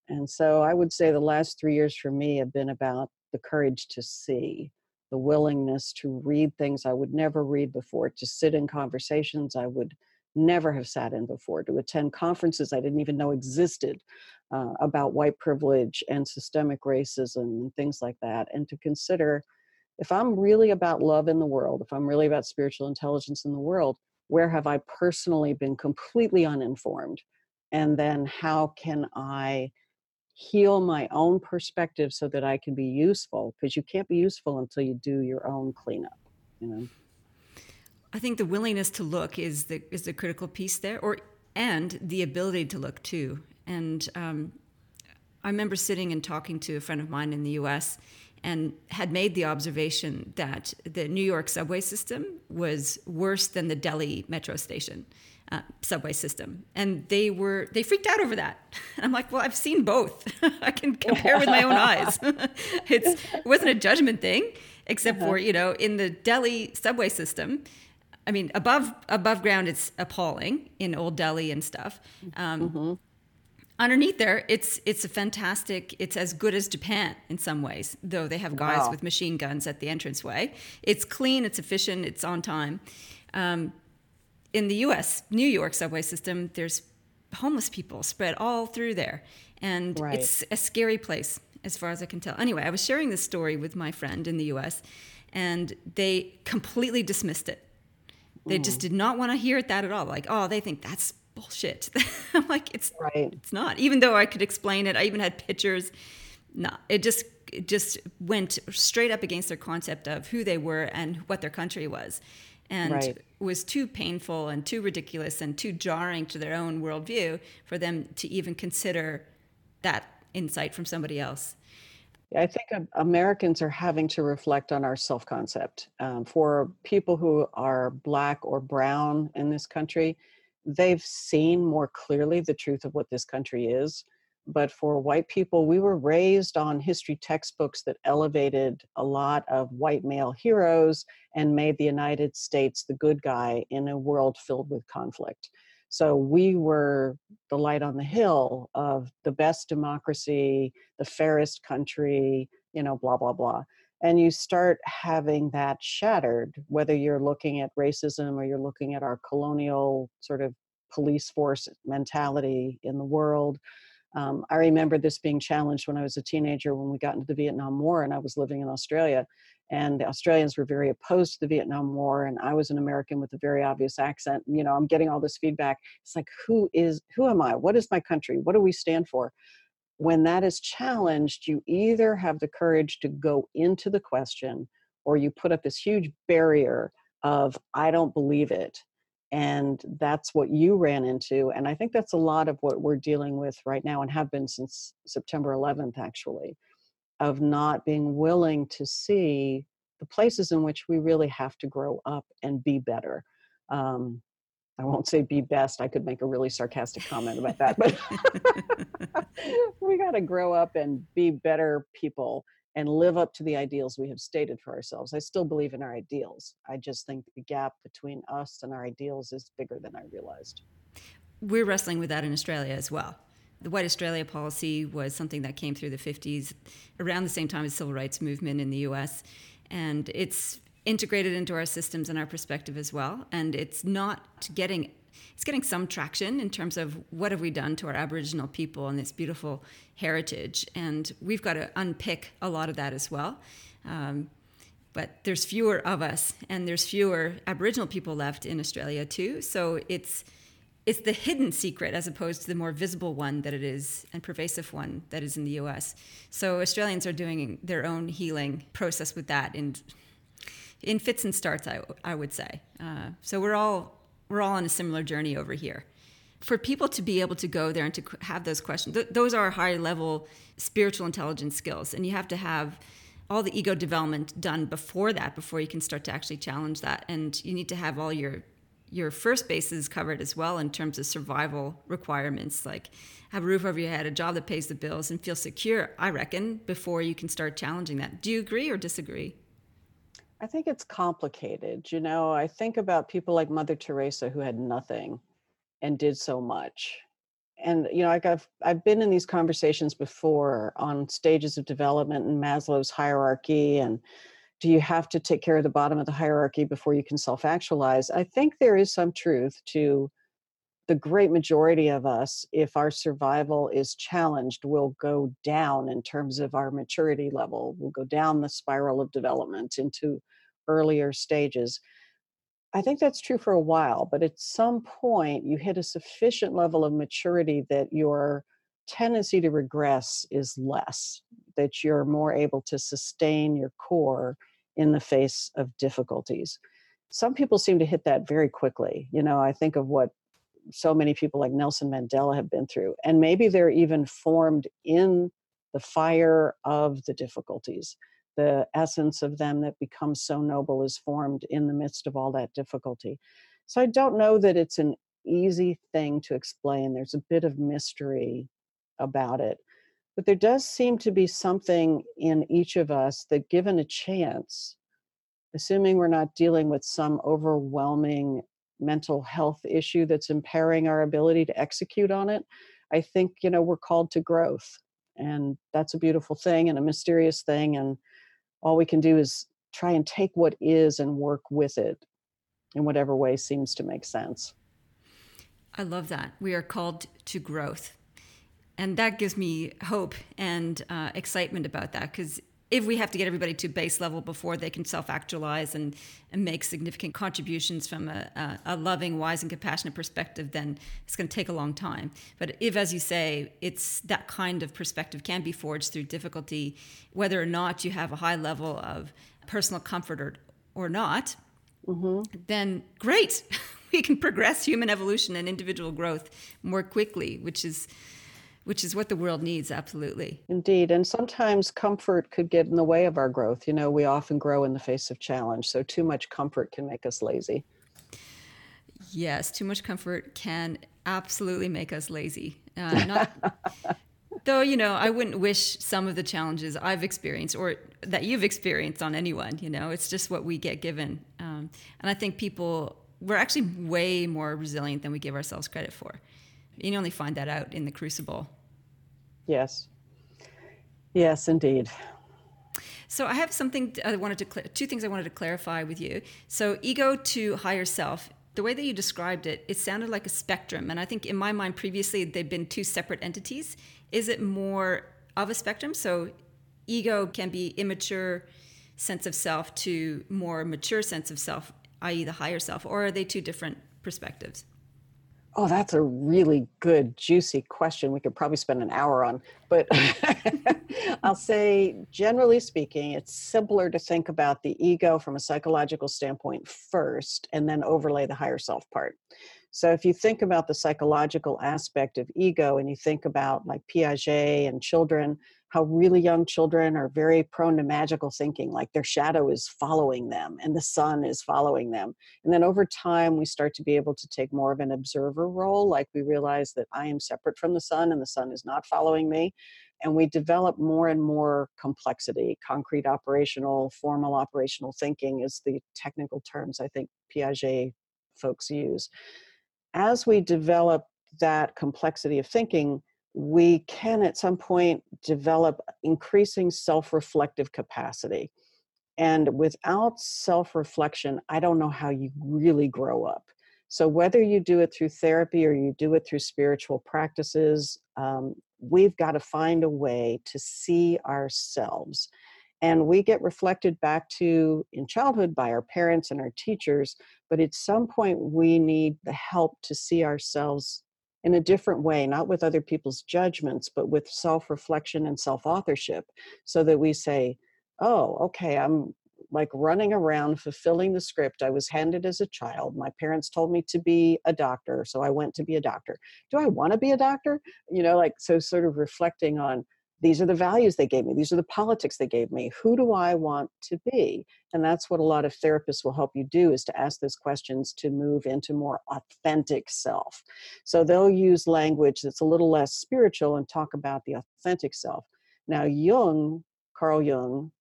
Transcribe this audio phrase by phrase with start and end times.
[0.10, 3.40] And so I would say the last three years for me have been about the
[3.40, 4.72] courage to see,
[5.10, 9.68] the willingness to read things I would never read before, to sit in conversations I
[9.68, 9.94] would
[10.36, 14.00] never have sat in before, to attend conferences I didn't even know existed
[14.54, 19.44] uh, about white privilege and systemic racism and things like that, and to consider
[20.00, 23.52] if I'm really about love in the world, if I'm really about spiritual intelligence in
[23.52, 27.22] the world, where have I personally been completely uninformed?
[27.72, 29.72] And then how can I
[30.34, 33.54] heal my own perspective so that I can be useful?
[33.60, 36.18] Because you can't be useful until you do your own cleanup,
[36.60, 36.88] you know?
[38.14, 41.18] I think the willingness to look is the is the critical piece there, or
[41.56, 43.40] and the ability to look too.
[43.68, 44.52] And um,
[45.44, 47.98] I remember sitting and talking to a friend of mine in the U.S.
[48.44, 53.76] and had made the observation that the New York subway system was worse than the
[53.76, 55.06] Delhi metro station.
[55.54, 58.58] Uh, subway system and they were they freaked out over that
[58.96, 60.26] and i'm like well i've seen both
[60.62, 62.18] i can compare with my own eyes
[62.88, 64.50] it's it wasn't a judgment thing
[64.88, 65.32] except uh-huh.
[65.32, 67.62] for you know in the delhi subway system
[68.28, 72.00] I mean, above above ground, it's appalling in Old Delhi and stuff.
[72.36, 72.94] Um, mm-hmm.
[73.80, 75.96] Underneath there, it's it's a fantastic.
[75.98, 78.92] It's as good as Japan in some ways, though they have guys wow.
[78.92, 80.54] with machine guns at the entranceway.
[80.84, 82.80] It's clean, it's efficient, it's on time.
[83.34, 83.74] Um,
[84.54, 86.84] in the U.S., New York subway system, there's
[87.36, 89.24] homeless people spread all through there,
[89.62, 90.20] and right.
[90.20, 91.40] it's a scary place.
[91.64, 92.36] as far as I can tell.
[92.40, 94.82] Anyway, I was sharing this story with my friend in the US,
[95.34, 97.64] and they completely dismissed it.
[98.46, 98.64] They mm.
[98.64, 100.06] just did not want to hear it that at all.
[100.06, 101.90] Like, oh, they think that's bullshit.
[102.34, 103.30] I'm like, it's right.
[103.34, 103.80] It's not.
[103.80, 105.92] Even though I could explain it, I even had pictures.
[106.54, 110.84] No, it just it just went straight up against their concept of who they were
[110.84, 112.22] and what their country was,
[112.70, 113.18] and right.
[113.40, 118.10] was too painful and too ridiculous and too jarring to their own worldview for them
[118.16, 119.26] to even consider
[119.82, 121.56] that insight from somebody else.
[122.36, 125.90] I think Americans are having to reflect on our self concept.
[126.00, 130.18] Um, for people who are Black or Brown in this country,
[130.66, 134.06] they've seen more clearly the truth of what this country is.
[134.48, 139.72] But for white people, we were raised on history textbooks that elevated a lot of
[139.72, 144.70] white male heroes and made the United States the good guy in a world filled
[144.70, 145.50] with conflict.
[145.92, 147.18] So we were
[147.50, 153.18] the light on the hill of the best democracy, the fairest country, you know, blah,
[153.18, 153.64] blah, blah.
[154.02, 159.04] And you start having that shattered, whether you're looking at racism or you're looking at
[159.04, 160.56] our colonial sort of
[160.94, 163.58] police force mentality in the world.
[164.16, 167.28] Um, I remember this being challenged when I was a teenager when we got into
[167.28, 169.26] the Vietnam War and I was living in Australia
[169.72, 173.22] and the Australians were very opposed to the Vietnam War, and I was an American
[173.22, 174.44] with a very obvious accent.
[174.46, 175.78] You know, I'm getting all this feedback.
[176.04, 177.56] It's like, who is, who am I?
[177.56, 178.38] What is my country?
[178.38, 179.32] What do we stand for?
[179.98, 184.68] When that is challenged, you either have the courage to go into the question,
[185.06, 186.92] or you put up this huge barrier
[187.24, 188.78] of, I don't believe it.
[189.32, 191.52] And that's what you ran into.
[191.52, 194.30] And I think that's a lot of what we're dealing with right now and have
[194.32, 196.58] been since September 11th, actually
[197.22, 199.64] of not being willing to see
[200.00, 203.24] the places in which we really have to grow up and be better.
[203.70, 204.22] Um,
[204.80, 205.80] I won't say be best.
[205.80, 207.96] I could make a really sarcastic comment about that, but
[209.80, 212.44] we got to grow up and be better people
[212.76, 215.14] and live up to the ideals we have stated for ourselves.
[215.14, 216.56] I still believe in our ideals.
[216.68, 220.62] I just think the gap between us and our ideals is bigger than I realized.
[221.42, 223.16] We're wrestling with that in Australia as well
[223.62, 226.54] the White Australia policy was something that came through the 50s,
[227.00, 229.24] around the same time as civil rights movement in the U.S.,
[229.70, 233.26] and it's integrated into our systems and our perspective as well.
[233.32, 234.92] And it's not getting
[235.34, 238.88] it's getting some traction in terms of what have we done to our Aboriginal people
[238.88, 239.64] and this beautiful
[239.96, 243.40] heritage, and we've got to unpick a lot of that as well.
[243.86, 244.30] Um,
[244.94, 249.42] but there's fewer of us, and there's fewer Aboriginal people left in Australia too.
[249.42, 250.24] So it's
[250.92, 254.22] it's the hidden secret as opposed to the more visible one that it is and
[254.22, 255.96] pervasive one that is in the US.
[256.30, 259.76] So Australians are doing their own healing process with that in
[260.82, 262.60] in fits and starts, I, I would say.
[262.78, 265.86] Uh, so we're all we're all on a similar journey over here.
[266.42, 269.34] For people to be able to go there and to have those questions, th- those
[269.34, 270.28] are high level
[270.58, 272.78] spiritual intelligence skills, and you have to have
[273.30, 277.06] all the ego development done before that, before you can start to actually challenge that.
[277.08, 278.44] And you need to have all your
[278.92, 282.66] your first bases covered as well in terms of survival requirements.
[282.66, 282.90] Like
[283.30, 285.92] have a roof over your head a job that pays the bills and feel secure
[285.98, 288.22] i reckon before you can start challenging that.
[288.22, 289.36] Do you agree or disagree?
[290.42, 292.32] I think it's complicated you know?
[292.32, 295.20] I think about people like mother teresa who had nothing
[295.82, 297.00] and did so much.
[297.64, 302.26] And you know like I've, I've been in these conversations before on stages of development
[302.26, 304.00] and maslow's hierarchy and
[304.62, 307.18] do you have to take care of the bottom of the hierarchy before you can
[307.18, 308.10] self actualize?
[308.10, 310.10] I think there is some truth to
[310.88, 316.40] the great majority of us, if our survival is challenged, will go down in terms
[316.40, 317.76] of our maturity level.
[317.80, 320.22] We'll go down the spiral of development into
[320.68, 321.80] earlier stages.
[322.74, 326.54] I think that's true for a while, but at some point you hit a sufficient
[326.54, 328.44] level of maturity that your
[328.88, 331.22] tendency to regress is less,
[331.58, 334.38] that you're more able to sustain your core
[334.82, 336.60] in the face of difficulties.
[337.12, 339.08] Some people seem to hit that very quickly.
[339.12, 340.10] You know, I think of what
[340.72, 345.32] so many people like Nelson Mandela have been through, and maybe they're even formed in
[345.74, 347.96] the fire of the difficulties.
[348.38, 352.32] The essence of them that becomes so noble is formed in the midst of all
[352.34, 353.20] that difficulty.
[353.66, 356.94] So I don't know that it's an easy thing to explain.
[356.94, 358.48] There's a bit of mystery
[359.00, 359.58] about it.
[360.16, 364.76] But there does seem to be something in each of us that, given a chance,
[365.56, 368.42] assuming we're not dealing with some overwhelming
[368.80, 372.46] mental health issue that's impairing our ability to execute on it,
[372.92, 374.78] I think, you know, we're called to growth.
[375.18, 377.78] And that's a beautiful thing and a mysterious thing.
[377.78, 377.98] And
[378.62, 382.04] all we can do is try and take what is and work with it
[382.76, 384.54] in whatever way seems to make sense.
[385.76, 386.34] I love that.
[386.42, 387.94] We are called to growth
[388.82, 392.42] and that gives me hope and uh, excitement about that because
[392.72, 395.96] if we have to get everybody to base level before they can self-actualize and,
[396.32, 401.16] and make significant contributions from a, a, a loving wise and compassionate perspective then it's
[401.16, 404.74] going to take a long time but if as you say it's that kind of
[404.74, 406.76] perspective can be forged through difficulty
[407.14, 409.14] whether or not you have a high level of
[409.46, 410.34] personal comfort or,
[410.74, 411.36] or not
[411.88, 412.24] mm-hmm.
[412.48, 413.44] then great
[413.92, 416.32] we can progress human evolution and individual growth
[416.64, 417.88] more quickly which is
[418.64, 420.42] which is what the world needs absolutely.
[420.48, 423.68] Indeed and sometimes comfort could get in the way of our growth.
[423.68, 426.88] You know we often grow in the face of challenge so too much comfort can
[426.88, 427.64] make us lazy.
[429.12, 432.58] Yes too much comfort can absolutely make us lazy.
[432.78, 433.56] Uh, not,
[434.46, 438.44] though you know i wouldn't wish some of the challenges i've experienced or that you've
[438.44, 439.92] experienced on anyone you know?
[439.92, 441.70] It's just what we get given um,
[442.00, 446.14] and i think people we're actually way more resilient than we give ourselves credit for
[446.84, 448.50] you only find that out in the crucible.
[449.48, 449.88] Yes.
[451.14, 451.90] Yes, indeed.
[453.08, 456.00] So I have something I wanted to cl- two things I wanted to clarify with
[456.00, 456.22] you.
[456.48, 458.30] So ego to higher self.
[458.56, 461.36] The way that you described it, it sounded like a spectrum, and I think in
[461.36, 463.78] my mind previously they've been two separate entities.
[464.12, 465.94] Is it more of a spectrum?
[465.94, 466.32] So
[466.88, 468.46] ego can be immature
[468.96, 473.12] sense of self to more mature sense of self, i.e., the higher self, or are
[473.12, 474.66] they two different perspectives?
[475.56, 478.14] Oh, that's a really good, juicy question.
[478.14, 479.86] We could probably spend an hour on, but
[481.24, 486.70] I'll say, generally speaking, it's simpler to think about the ego from a psychological standpoint
[486.70, 489.18] first and then overlay the higher self part.
[489.72, 493.82] So, if you think about the psychological aspect of ego and you think about like
[493.94, 495.38] Piaget and children,
[495.72, 500.28] how really young children are very prone to magical thinking, like their shadow is following
[500.28, 502.14] them and the sun is following them.
[502.44, 505.48] And then over time, we start to be able to take more of an observer
[505.48, 508.66] role, like we realize that I am separate from the sun and the sun is
[508.66, 509.54] not following me.
[510.04, 516.42] And we develop more and more complexity, concrete operational, formal operational thinking is the technical
[516.42, 517.94] terms I think Piaget
[518.36, 519.10] folks use.
[519.94, 521.04] As we develop
[521.40, 523.02] that complexity of thinking,
[523.34, 528.52] we can at some point develop increasing self reflective capacity.
[529.18, 533.44] And without self reflection, I don't know how you really grow up.
[533.88, 538.56] So, whether you do it through therapy or you do it through spiritual practices, um,
[538.80, 542.30] we've got to find a way to see ourselves.
[542.82, 547.16] And we get reflected back to in childhood by our parents and our teachers,
[547.50, 551.04] but at some point we need the help to see ourselves
[551.44, 555.66] in a different way, not with other people's judgments, but with self reflection and self
[555.66, 556.26] authorship,
[556.66, 557.58] so that we say,
[558.02, 559.14] oh, okay, I'm
[559.52, 562.96] like running around fulfilling the script I was handed as a child.
[562.96, 566.18] My parents told me to be a doctor, so I went to be a doctor.
[566.52, 567.60] Do I want to be a doctor?
[567.90, 569.84] You know, like, so sort of reflecting on
[570.22, 572.96] these are the values they gave me these are the politics they gave me who
[572.96, 574.46] do i want to be?
[574.74, 577.36] And that's what a lot of therapists will help you do is to ask those
[577.36, 580.42] questions to move into more authentic self.
[580.86, 585.26] So they'll use language that's a little less spiritual and talk about the authentic self.
[585.68, 586.64] Now jung
[586.98, 587.72] carl jung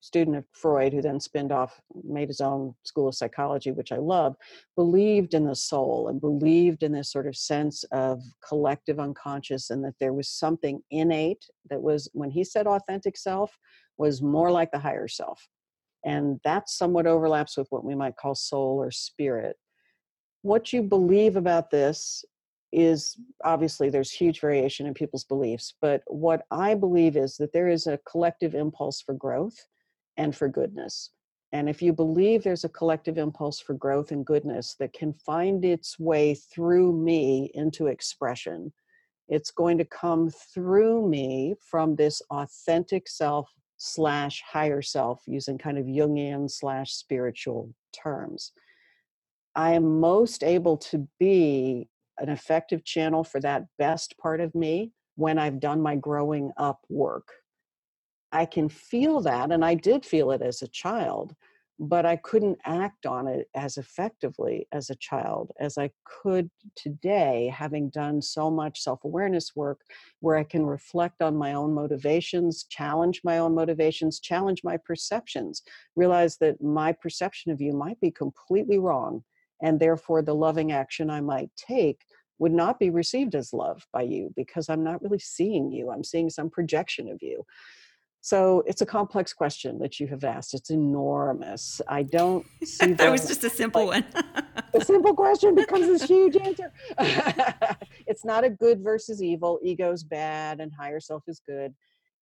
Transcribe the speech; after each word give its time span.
student 0.00 0.36
of 0.36 0.44
Freud, 0.52 0.92
who 0.92 1.02
then 1.02 1.18
spinned 1.20 1.52
off, 1.52 1.80
made 2.04 2.28
his 2.28 2.40
own 2.40 2.74
school 2.84 3.08
of 3.08 3.14
psychology, 3.14 3.72
which 3.72 3.92
I 3.92 3.96
love, 3.96 4.36
believed 4.76 5.34
in 5.34 5.44
the 5.44 5.56
soul 5.56 6.08
and 6.08 6.20
believed 6.20 6.82
in 6.82 6.92
this 6.92 7.10
sort 7.10 7.26
of 7.26 7.36
sense 7.36 7.84
of 7.90 8.22
collective 8.46 9.00
unconscious 9.00 9.70
and 9.70 9.84
that 9.84 9.98
there 9.98 10.12
was 10.12 10.28
something 10.28 10.80
innate 10.90 11.44
that 11.68 11.82
was, 11.82 12.08
when 12.12 12.30
he 12.30 12.44
said 12.44 12.66
authentic 12.66 13.16
self, 13.16 13.58
was 13.96 14.22
more 14.22 14.50
like 14.50 14.70
the 14.70 14.78
higher 14.78 15.08
self. 15.08 15.48
And 16.04 16.40
that 16.44 16.68
somewhat 16.68 17.06
overlaps 17.06 17.56
with 17.56 17.66
what 17.70 17.84
we 17.84 17.96
might 17.96 18.16
call 18.16 18.36
soul 18.36 18.80
or 18.80 18.92
spirit. 18.92 19.56
What 20.42 20.72
you 20.72 20.82
believe 20.82 21.36
about 21.36 21.70
this 21.70 22.24
is 22.70 23.16
obviously 23.44 23.90
there's 23.90 24.12
huge 24.12 24.40
variation 24.40 24.86
in 24.86 24.94
people's 24.94 25.24
beliefs, 25.24 25.74
but 25.80 26.02
what 26.06 26.42
I 26.50 26.74
believe 26.74 27.16
is 27.16 27.36
that 27.38 27.52
there 27.52 27.68
is 27.68 27.86
a 27.86 27.98
collective 28.08 28.54
impulse 28.54 29.00
for 29.00 29.14
growth 29.14 29.56
and 30.18 30.36
for 30.36 30.48
goodness. 30.48 31.10
And 31.52 31.68
if 31.68 31.80
you 31.80 31.94
believe 31.94 32.42
there's 32.42 32.64
a 32.64 32.68
collective 32.68 33.16
impulse 33.16 33.58
for 33.58 33.72
growth 33.72 34.10
and 34.10 34.26
goodness 34.26 34.76
that 34.78 34.92
can 34.92 35.14
find 35.14 35.64
its 35.64 35.98
way 35.98 36.34
through 36.34 36.92
me 36.92 37.50
into 37.54 37.86
expression, 37.86 38.70
it's 39.28 39.50
going 39.50 39.78
to 39.78 39.84
come 39.86 40.30
through 40.30 41.08
me 41.08 41.54
from 41.70 41.96
this 41.96 42.20
authentic 42.30 43.08
self 43.08 43.50
slash 43.78 44.42
higher 44.46 44.82
self, 44.82 45.22
using 45.26 45.56
kind 45.56 45.78
of 45.78 45.86
Jungian 45.86 46.50
slash 46.50 46.92
spiritual 46.92 47.72
terms. 47.92 48.52
I 49.54 49.72
am 49.72 50.00
most 50.00 50.42
able 50.42 50.76
to 50.78 51.08
be 51.18 51.88
an 52.18 52.28
effective 52.28 52.84
channel 52.84 53.24
for 53.24 53.40
that 53.40 53.64
best 53.78 54.18
part 54.18 54.40
of 54.40 54.54
me 54.54 54.92
when 55.14 55.38
I've 55.38 55.60
done 55.60 55.80
my 55.80 55.96
growing 55.96 56.52
up 56.56 56.80
work. 56.88 57.28
I 58.32 58.46
can 58.46 58.68
feel 58.68 59.20
that, 59.22 59.50
and 59.50 59.64
I 59.64 59.74
did 59.74 60.04
feel 60.04 60.30
it 60.32 60.42
as 60.42 60.62
a 60.62 60.68
child, 60.68 61.34
but 61.78 62.04
I 62.04 62.16
couldn't 62.16 62.58
act 62.64 63.06
on 63.06 63.28
it 63.28 63.48
as 63.54 63.76
effectively 63.78 64.66
as 64.72 64.90
a 64.90 64.96
child 64.96 65.52
as 65.60 65.78
I 65.78 65.90
could 66.04 66.50
today, 66.74 67.52
having 67.54 67.88
done 67.90 68.20
so 68.20 68.50
much 68.50 68.80
self 68.80 69.04
awareness 69.04 69.54
work 69.54 69.80
where 70.20 70.36
I 70.36 70.44
can 70.44 70.66
reflect 70.66 71.22
on 71.22 71.36
my 71.36 71.54
own 71.54 71.72
motivations, 71.72 72.64
challenge 72.64 73.20
my 73.24 73.38
own 73.38 73.54
motivations, 73.54 74.20
challenge 74.20 74.62
my 74.64 74.76
perceptions, 74.76 75.62
realize 75.94 76.36
that 76.38 76.60
my 76.60 76.92
perception 76.92 77.52
of 77.52 77.60
you 77.60 77.72
might 77.72 78.00
be 78.00 78.10
completely 78.10 78.78
wrong, 78.78 79.22
and 79.62 79.78
therefore 79.78 80.22
the 80.22 80.34
loving 80.34 80.72
action 80.72 81.10
I 81.10 81.20
might 81.20 81.50
take 81.56 82.00
would 82.40 82.52
not 82.52 82.78
be 82.78 82.90
received 82.90 83.34
as 83.34 83.52
love 83.52 83.86
by 83.92 84.02
you 84.02 84.32
because 84.36 84.68
I'm 84.68 84.84
not 84.84 85.02
really 85.02 85.18
seeing 85.18 85.70
you, 85.70 85.90
I'm 85.90 86.04
seeing 86.04 86.30
some 86.30 86.50
projection 86.50 87.08
of 87.08 87.18
you. 87.22 87.44
So 88.28 88.62
it's 88.66 88.82
a 88.82 88.86
complex 88.86 89.32
question 89.32 89.78
that 89.78 89.98
you 89.98 90.06
have 90.08 90.22
asked. 90.22 90.52
It's 90.52 90.68
enormous. 90.68 91.80
I 91.88 92.02
don't 92.02 92.44
see 92.62 92.92
that 92.92 93.10
was 93.10 93.26
just 93.26 93.42
a 93.42 93.48
simple 93.48 93.86
like, 93.86 94.04
one. 94.14 94.34
the 94.74 94.84
simple 94.84 95.14
question 95.14 95.54
becomes 95.62 95.86
this 95.86 96.02
huge 96.02 96.36
answer. 96.36 96.70
it's 98.06 98.26
not 98.26 98.44
a 98.44 98.50
good 98.50 98.82
versus 98.82 99.22
evil. 99.22 99.58
Ego's 99.62 100.04
bad 100.04 100.60
and 100.60 100.70
higher 100.78 101.00
self 101.00 101.22
is 101.26 101.40
good. 101.48 101.72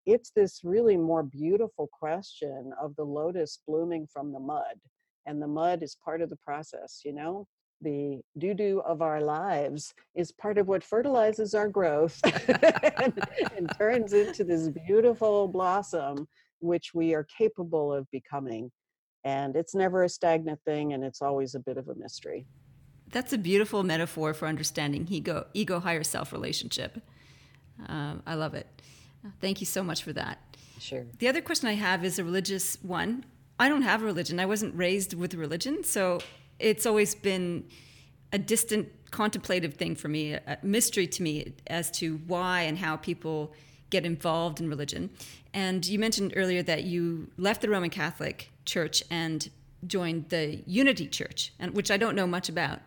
It's 0.05 0.31
this 0.33 0.61
really 0.63 0.95
more 0.95 1.23
beautiful 1.23 1.89
question 1.91 2.71
of 2.81 2.95
the 2.95 3.03
lotus 3.03 3.59
blooming 3.67 4.07
from 4.07 4.31
the 4.31 4.39
mud. 4.39 4.79
And 5.25 5.41
the 5.41 5.47
mud 5.47 5.83
is 5.83 5.97
part 6.05 6.21
of 6.21 6.29
the 6.29 6.37
process, 6.37 7.01
you 7.03 7.11
know? 7.11 7.49
The 7.81 8.19
doo 8.37 8.53
doo 8.53 8.81
of 8.85 9.01
our 9.01 9.21
lives 9.21 9.93
is 10.15 10.31
part 10.31 10.57
of 10.57 10.67
what 10.67 10.83
fertilizes 10.83 11.53
our 11.53 11.67
growth 11.67 12.19
and, 13.03 13.21
and, 13.55 13.71
turns 13.77 14.13
into 14.13 14.43
this 14.43 14.69
beautiful 14.69 15.47
blossom, 15.47 16.27
which 16.59 16.93
we 16.93 17.13
are 17.13 17.27
capable 17.37 17.93
of 17.93 18.09
becoming. 18.11 18.71
And 19.23 19.55
it's 19.55 19.75
never 19.75 20.03
a 20.03 20.09
stagnant 20.09 20.59
thing, 20.65 20.93
and 20.93 21.03
it's 21.03 21.21
always 21.21 21.55
a 21.55 21.59
bit 21.59 21.77
of 21.77 21.89
a 21.89 21.95
mystery. 21.95 22.47
That's 23.11 23.33
a 23.33 23.37
beautiful 23.37 23.83
metaphor 23.83 24.33
for 24.33 24.47
understanding 24.47 25.07
ego, 25.09 25.47
ego 25.53 25.79
higher 25.79 26.03
self 26.03 26.31
relationship. 26.31 27.01
Um, 27.87 28.23
I 28.25 28.35
love 28.35 28.53
it. 28.53 28.67
Thank 29.39 29.59
you 29.59 29.65
so 29.65 29.83
much 29.83 30.03
for 30.03 30.13
that. 30.13 30.39
Sure. 30.79 31.05
The 31.19 31.27
other 31.27 31.41
question 31.41 31.67
I 31.67 31.73
have 31.73 32.05
is 32.05 32.19
a 32.19 32.23
religious 32.23 32.77
one. 32.81 33.25
I 33.59 33.69
don't 33.69 33.81
have 33.81 34.01
a 34.01 34.05
religion. 34.05 34.39
I 34.39 34.45
wasn't 34.45 34.75
raised 34.75 35.13
with 35.13 35.33
religion, 35.33 35.83
so 35.83 36.19
it's 36.59 36.85
always 36.85 37.15
been 37.15 37.65
a 38.33 38.39
distant 38.39 38.89
contemplative 39.11 39.75
thing 39.75 39.95
for 39.95 40.07
me, 40.07 40.33
a 40.33 40.57
mystery 40.61 41.07
to 41.07 41.23
me 41.23 41.53
as 41.67 41.89
to 41.91 42.17
why 42.27 42.61
and 42.61 42.77
how 42.77 42.97
people 42.97 43.53
get 43.89 44.05
involved 44.05 44.59
in 44.59 44.69
religion. 44.69 45.09
And 45.53 45.85
you 45.85 45.97
mentioned 45.97 46.33
earlier 46.35 46.61
that 46.63 46.83
you 46.83 47.31
left 47.37 47.61
the 47.61 47.69
Roman 47.69 47.89
Catholic 47.89 48.51
Church 48.65 49.01
and 49.09 49.49
joined 49.85 50.29
the 50.29 50.61
Unity 50.65 51.07
Church, 51.07 51.53
and 51.59 51.73
which 51.73 51.89
I 51.89 51.97
don't 51.97 52.15
know 52.15 52.27
much 52.27 52.49
about. 52.49 52.79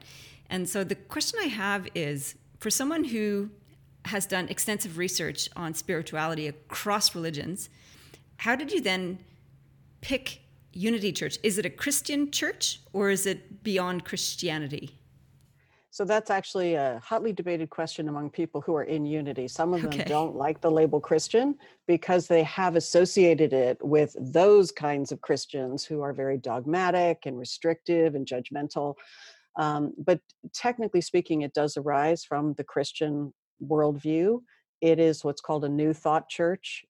And 0.50 0.68
so 0.68 0.84
the 0.84 0.94
question 0.94 1.38
I 1.40 1.46
have 1.46 1.88
is 1.94 2.34
for 2.58 2.70
someone 2.70 3.04
who 3.04 3.50
has 4.06 4.26
done 4.26 4.48
extensive 4.48 4.98
research 4.98 5.48
on 5.56 5.72
spirituality 5.74 6.48
across 6.48 7.14
religions, 7.14 7.70
how 8.38 8.56
did 8.56 8.72
you 8.72 8.80
then 8.80 9.20
pick 10.00 10.40
Unity 10.72 11.12
Church? 11.12 11.38
Is 11.42 11.58
it 11.58 11.66
a 11.66 11.70
Christian 11.70 12.30
church 12.30 12.80
or 12.92 13.10
is 13.10 13.26
it 13.26 13.62
beyond 13.62 14.04
Christianity? 14.04 15.00
So 15.92 16.04
that's 16.04 16.30
actually 16.30 16.74
a 16.74 17.00
hotly 17.04 17.32
debated 17.32 17.68
question 17.68 18.08
among 18.08 18.30
people 18.30 18.60
who 18.60 18.76
are 18.76 18.84
in 18.84 19.04
unity. 19.04 19.48
Some 19.48 19.74
of 19.74 19.82
them 19.82 19.90
okay. 19.90 20.04
don't 20.04 20.36
like 20.36 20.60
the 20.60 20.70
label 20.70 21.00
Christian 21.00 21.56
because 21.88 22.28
they 22.28 22.44
have 22.44 22.76
associated 22.76 23.52
it 23.52 23.76
with 23.84 24.14
those 24.20 24.70
kinds 24.70 25.10
of 25.10 25.20
Christians 25.20 25.84
who 25.84 26.00
are 26.00 26.12
very 26.12 26.38
dogmatic 26.38 27.26
and 27.26 27.36
restrictive 27.36 28.14
and 28.14 28.24
judgmental. 28.24 28.94
Um, 29.58 29.92
but 29.98 30.20
technically 30.54 31.00
speaking, 31.00 31.42
it 31.42 31.54
does 31.54 31.76
arise 31.76 32.24
from 32.24 32.54
the 32.54 32.64
Christian 32.64 33.34
worldview. 33.60 34.42
It 34.80 35.00
is 35.00 35.24
what's 35.24 35.40
called 35.40 35.64
a 35.64 35.68
New 35.68 35.92
Thought 35.92 36.28
Church. 36.28 36.84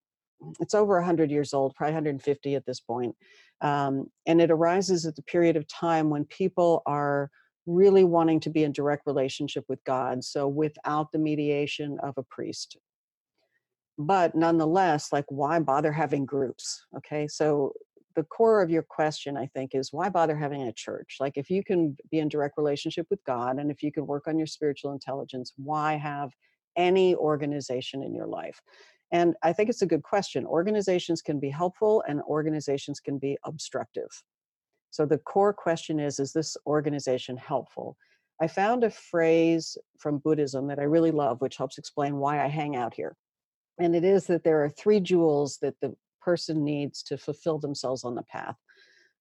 It's 0.60 0.74
over 0.74 0.96
100 0.96 1.30
years 1.30 1.54
old, 1.54 1.74
probably 1.74 1.94
150 1.94 2.54
at 2.54 2.66
this 2.66 2.80
point. 2.80 3.16
Um, 3.62 4.06
and 4.26 4.40
it 4.40 4.50
arises 4.50 5.06
at 5.06 5.16
the 5.16 5.22
period 5.22 5.56
of 5.56 5.66
time 5.68 6.10
when 6.10 6.24
people 6.24 6.82
are 6.86 7.30
really 7.66 8.04
wanting 8.04 8.40
to 8.40 8.50
be 8.50 8.64
in 8.64 8.72
direct 8.72 9.06
relationship 9.06 9.64
with 9.68 9.82
God, 9.84 10.24
so 10.24 10.48
without 10.48 11.12
the 11.12 11.18
mediation 11.18 11.98
of 12.02 12.14
a 12.16 12.22
priest. 12.22 12.78
But 13.98 14.34
nonetheless, 14.34 15.12
like, 15.12 15.26
why 15.28 15.58
bother 15.60 15.92
having 15.92 16.24
groups? 16.24 16.86
Okay, 16.96 17.28
so 17.28 17.74
the 18.16 18.24
core 18.24 18.62
of 18.62 18.70
your 18.70 18.82
question, 18.82 19.36
I 19.36 19.46
think, 19.46 19.74
is 19.74 19.92
why 19.92 20.08
bother 20.08 20.36
having 20.36 20.62
a 20.62 20.72
church? 20.72 21.18
Like, 21.20 21.36
if 21.36 21.50
you 21.50 21.62
can 21.62 21.96
be 22.10 22.18
in 22.18 22.28
direct 22.28 22.56
relationship 22.56 23.06
with 23.10 23.22
God 23.24 23.58
and 23.58 23.70
if 23.70 23.82
you 23.82 23.92
can 23.92 24.06
work 24.06 24.26
on 24.26 24.38
your 24.38 24.46
spiritual 24.46 24.92
intelligence, 24.92 25.52
why 25.56 25.94
have 25.96 26.30
any 26.76 27.14
organization 27.14 28.02
in 28.02 28.14
your 28.14 28.26
life? 28.26 28.60
And 29.12 29.34
I 29.42 29.52
think 29.52 29.68
it's 29.68 29.82
a 29.82 29.86
good 29.86 30.02
question. 30.02 30.46
Organizations 30.46 31.20
can 31.20 31.40
be 31.40 31.50
helpful 31.50 32.04
and 32.08 32.22
organizations 32.22 33.00
can 33.00 33.18
be 33.18 33.36
obstructive. 33.44 34.08
So 34.90 35.06
the 35.06 35.18
core 35.18 35.52
question 35.52 35.98
is 35.98 36.18
Is 36.18 36.32
this 36.32 36.56
organization 36.66 37.36
helpful? 37.36 37.96
I 38.40 38.46
found 38.46 38.84
a 38.84 38.90
phrase 38.90 39.76
from 39.98 40.18
Buddhism 40.18 40.66
that 40.68 40.78
I 40.78 40.84
really 40.84 41.10
love, 41.10 41.40
which 41.40 41.56
helps 41.56 41.76
explain 41.76 42.16
why 42.16 42.42
I 42.42 42.48
hang 42.48 42.74
out 42.74 42.94
here. 42.94 43.16
And 43.78 43.94
it 43.94 44.04
is 44.04 44.26
that 44.26 44.44
there 44.44 44.64
are 44.64 44.70
three 44.70 45.00
jewels 45.00 45.58
that 45.60 45.74
the 45.80 45.94
person 46.20 46.64
needs 46.64 47.02
to 47.04 47.18
fulfill 47.18 47.58
themselves 47.58 48.04
on 48.04 48.14
the 48.14 48.22
path 48.22 48.56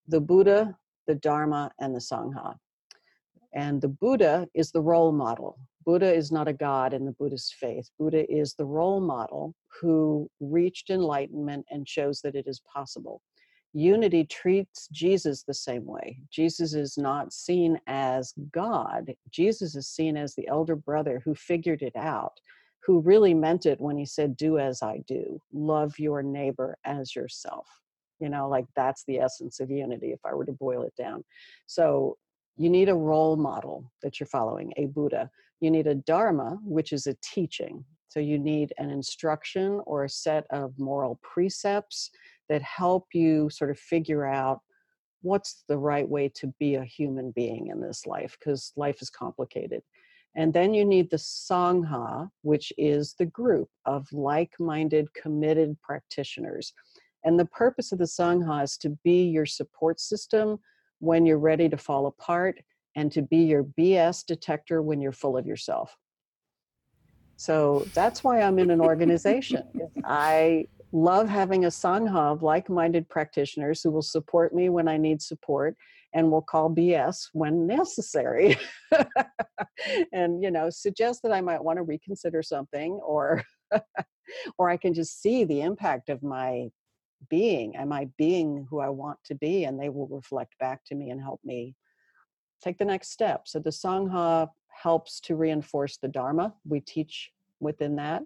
the 0.08 0.20
Buddha, 0.20 0.76
the 1.06 1.14
Dharma, 1.14 1.72
and 1.80 1.94
the 1.94 2.00
Sangha. 2.00 2.56
And 3.54 3.82
the 3.82 3.88
Buddha 3.88 4.48
is 4.54 4.72
the 4.72 4.82
role 4.82 5.12
model. 5.12 5.58
Buddha 5.86 6.14
is 6.14 6.32
not 6.32 6.48
a 6.48 6.54
god 6.54 6.94
in 6.94 7.06
the 7.06 7.14
Buddhist 7.14 7.56
faith. 7.56 7.90
Buddha 7.98 8.32
is 8.32 8.54
the 8.54 8.66
role 8.66 9.00
model 9.00 9.56
who 9.82 10.30
reached 10.40 10.90
enlightenment 10.90 11.66
and 11.72 11.88
shows 11.88 12.22
that 12.22 12.36
it 12.36 12.46
is 12.48 12.62
possible. 12.72 13.22
Unity 13.74 14.24
treats 14.26 14.88
Jesus 14.92 15.44
the 15.44 15.54
same 15.54 15.86
way. 15.86 16.20
Jesus 16.32 16.74
is 16.74 16.98
not 16.98 17.32
seen 17.32 17.80
as 17.88 18.34
God, 18.52 19.14
Jesus 19.30 19.76
is 19.76 19.88
seen 19.88 20.18
as 20.18 20.34
the 20.34 20.48
elder 20.48 20.76
brother 20.76 21.22
who 21.24 21.36
figured 21.36 21.84
it 21.84 21.96
out, 21.96 22.40
who 22.84 23.00
really 23.00 23.34
meant 23.34 23.66
it 23.68 23.80
when 23.80 23.98
he 23.98 24.06
said, 24.06 24.36
Do 24.36 24.58
as 24.58 24.82
I 24.82 25.04
do, 25.08 25.40
love 25.54 26.00
your 26.00 26.24
neighbor 26.24 26.78
as 26.84 27.16
yourself. 27.16 27.68
You 28.20 28.30
know, 28.30 28.50
like 28.50 28.66
that's 28.76 29.04
the 29.06 29.20
essence 29.20 29.60
of 29.60 29.70
unity 29.70 30.12
if 30.12 30.20
I 30.26 30.34
were 30.34 30.46
to 30.46 30.52
boil 30.52 30.82
it 30.84 30.94
down. 30.98 31.24
So 31.68 32.18
you 32.60 32.70
need 32.70 32.90
a 32.90 32.96
role 32.96 33.38
model 33.38 33.90
that 34.04 34.20
you're 34.20 34.28
following, 34.28 34.74
a 34.76 34.88
Buddha. 34.88 35.32
You 35.62 35.72
need 35.72 35.88
a 35.88 35.96
Dharma, 35.96 36.60
which 36.64 36.92
is 36.92 37.08
a 37.08 37.16
teaching. 37.24 37.86
So 38.10 38.20
you 38.20 38.38
need 38.38 38.74
an 38.78 38.90
instruction 38.90 39.82
or 39.86 40.04
a 40.04 40.10
set 40.10 40.44
of 40.52 40.78
moral 40.78 41.20
precepts 41.24 42.12
that 42.50 42.62
help 42.62 43.08
you 43.14 43.50
sort 43.50 43.72
of 43.72 43.80
figure 43.80 44.26
out 44.26 44.60
what's 45.22 45.64
the 45.70 45.78
right 45.78 46.08
way 46.08 46.28
to 46.36 46.54
be 46.60 46.76
a 46.76 46.84
human 46.84 47.32
being 47.32 47.68
in 47.68 47.80
this 47.80 48.06
life, 48.06 48.36
because 48.38 48.74
life 48.76 49.02
is 49.02 49.10
complicated. 49.10 49.82
And 50.36 50.54
then 50.54 50.74
you 50.74 50.84
need 50.84 51.10
the 51.10 51.18
Sangha, 51.18 52.30
which 52.42 52.74
is 52.78 53.16
the 53.18 53.26
group 53.26 53.70
of 53.86 54.12
like 54.12 54.52
minded, 54.60 55.08
committed 55.14 55.78
practitioners. 55.82 56.74
And 57.24 57.40
the 57.40 57.46
purpose 57.46 57.94
of 57.94 58.00
the 58.00 58.06
Sangha 58.06 58.64
is 58.64 58.76
to 58.78 58.98
be 59.04 59.24
your 59.24 59.46
support 59.46 60.02
system 60.02 60.60
when 61.00 61.26
you're 61.26 61.40
ready 61.40 61.70
to 61.70 61.78
fall 61.78 62.08
apart 62.08 62.60
and 62.96 63.12
to 63.12 63.22
be 63.22 63.38
your 63.38 63.64
BS 63.64 64.26
detector 64.26 64.82
when 64.82 65.02
you're 65.02 65.12
full 65.12 65.38
of 65.38 65.46
yourself. 65.46 65.96
So 67.38 67.88
that's 67.94 68.24
why 68.24 68.42
I'm 68.42 68.60
in 68.60 68.70
an 68.70 68.82
organization. 68.82 69.64
I 70.04 70.66
love 70.92 71.30
having 71.30 71.66
a 71.66 71.70
sangha 71.70 72.34
of 72.34 72.44
like-minded 72.44 73.08
practitioners 73.08 73.82
who 73.82 73.92
will 73.92 74.02
support 74.02 74.54
me 74.54 74.70
when 74.70 74.88
I 74.88 74.98
need 74.98 75.22
support 75.22 75.78
and 76.14 76.32
will 76.32 76.42
call 76.42 76.70
BS 76.70 77.30
when 77.34 77.68
necessary. 77.68 78.58
and 80.12 80.42
you 80.42 80.52
know, 80.52 80.70
suggest 80.70 81.22
that 81.24 81.32
I 81.32 81.42
might 81.42 81.64
want 81.64 81.78
to 81.78 81.84
reconsider 81.84 82.42
something 82.44 82.94
or 83.04 83.44
or 84.58 84.70
I 84.70 84.78
can 84.78 84.94
just 84.94 85.22
see 85.22 85.44
the 85.44 85.62
impact 85.62 86.10
of 86.10 86.24
my 86.24 86.70
being 87.30 87.76
am 87.76 87.92
i 87.92 88.08
being 88.18 88.66
who 88.70 88.80
i 88.80 88.90
want 88.90 89.20
to 89.26 89.36
be? 89.36 89.66
And 89.66 89.80
they 89.80 89.90
will 89.90 90.08
reflect 90.08 90.58
back 90.60 90.86
to 90.86 90.96
me 90.96 91.10
and 91.10 91.22
help 91.22 91.42
me 91.44 91.76
take 92.62 92.78
the 92.78 92.86
next 92.86 93.12
step. 93.12 93.48
So 93.48 93.60
the 93.60 93.70
sangha 93.70 94.50
helps 94.70 95.20
to 95.22 95.36
reinforce 95.36 95.98
the 95.98 96.08
dharma. 96.08 96.54
We 96.66 96.80
teach 96.82 97.32
within 97.60 97.96
that. 97.98 98.24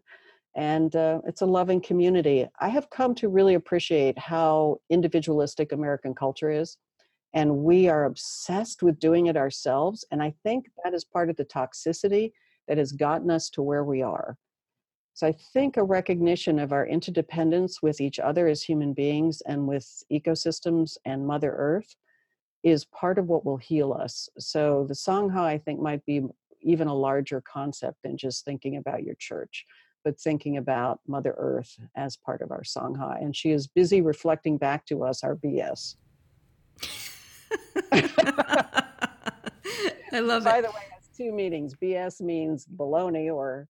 And 0.55 0.95
uh, 0.95 1.21
it's 1.25 1.41
a 1.41 1.47
loving 1.47 1.81
community. 1.81 2.47
I 2.59 2.69
have 2.69 2.89
come 2.91 3.15
to 3.15 3.29
really 3.29 3.55
appreciate 3.55 4.17
how 4.19 4.79
individualistic 4.89 5.71
american 5.71 6.13
culture 6.13 6.49
is 6.49 6.77
and 7.33 7.57
we 7.57 7.89
are 7.89 8.05
obsessed 8.05 8.83
with 8.83 8.99
doing 8.99 9.27
it 9.27 9.37
ourselves 9.37 10.05
and 10.11 10.21
i 10.21 10.33
think 10.43 10.65
that 10.83 10.93
is 10.93 11.03
part 11.03 11.29
of 11.29 11.35
the 11.35 11.45
toxicity 11.45 12.31
that 12.67 12.77
has 12.77 12.91
gotten 12.91 13.29
us 13.29 13.49
to 13.49 13.61
where 13.61 13.83
we 13.83 14.01
are 14.01 14.37
so 15.13 15.27
I 15.27 15.31
think 15.31 15.77
a 15.77 15.83
recognition 15.83 16.57
of 16.57 16.71
our 16.71 16.87
interdependence 16.87 17.81
with 17.83 18.01
each 18.01 18.19
other 18.19 18.47
as 18.47 18.63
human 18.63 18.93
beings 18.93 19.41
and 19.45 19.67
with 19.67 20.03
ecosystems 20.11 20.97
and 21.05 21.25
Mother 21.25 21.53
Earth 21.55 21.95
is 22.63 22.85
part 22.85 23.19
of 23.19 23.27
what 23.27 23.45
will 23.45 23.57
heal 23.57 23.93
us. 23.93 24.27
So 24.39 24.85
the 24.87 24.95
Sangha, 24.95 25.41
I 25.41 25.59
think, 25.59 25.79
might 25.79 26.03
be 26.05 26.23
even 26.61 26.87
a 26.87 26.95
larger 26.95 27.41
concept 27.41 27.97
than 28.03 28.17
just 28.17 28.43
thinking 28.43 28.77
about 28.77 29.03
your 29.03 29.15
church, 29.19 29.65
but 30.03 30.19
thinking 30.19 30.57
about 30.57 30.99
Mother 31.07 31.35
Earth 31.37 31.77
as 31.95 32.17
part 32.17 32.41
of 32.41 32.51
our 32.51 32.63
Sangha. 32.63 33.21
And 33.21 33.35
she 33.35 33.51
is 33.51 33.67
busy 33.67 34.01
reflecting 34.01 34.57
back 34.57 34.85
to 34.87 35.03
us 35.03 35.23
our 35.23 35.35
BS. 35.35 35.95
I 40.11 40.19
love 40.19 40.43
By 40.43 40.57
it. 40.57 40.61
By 40.61 40.61
the 40.61 40.69
way, 40.69 40.83
that's 40.89 41.15
two 41.15 41.31
meanings. 41.31 41.75
BS 41.75 42.21
means 42.21 42.65
baloney 42.65 43.31
or 43.31 43.67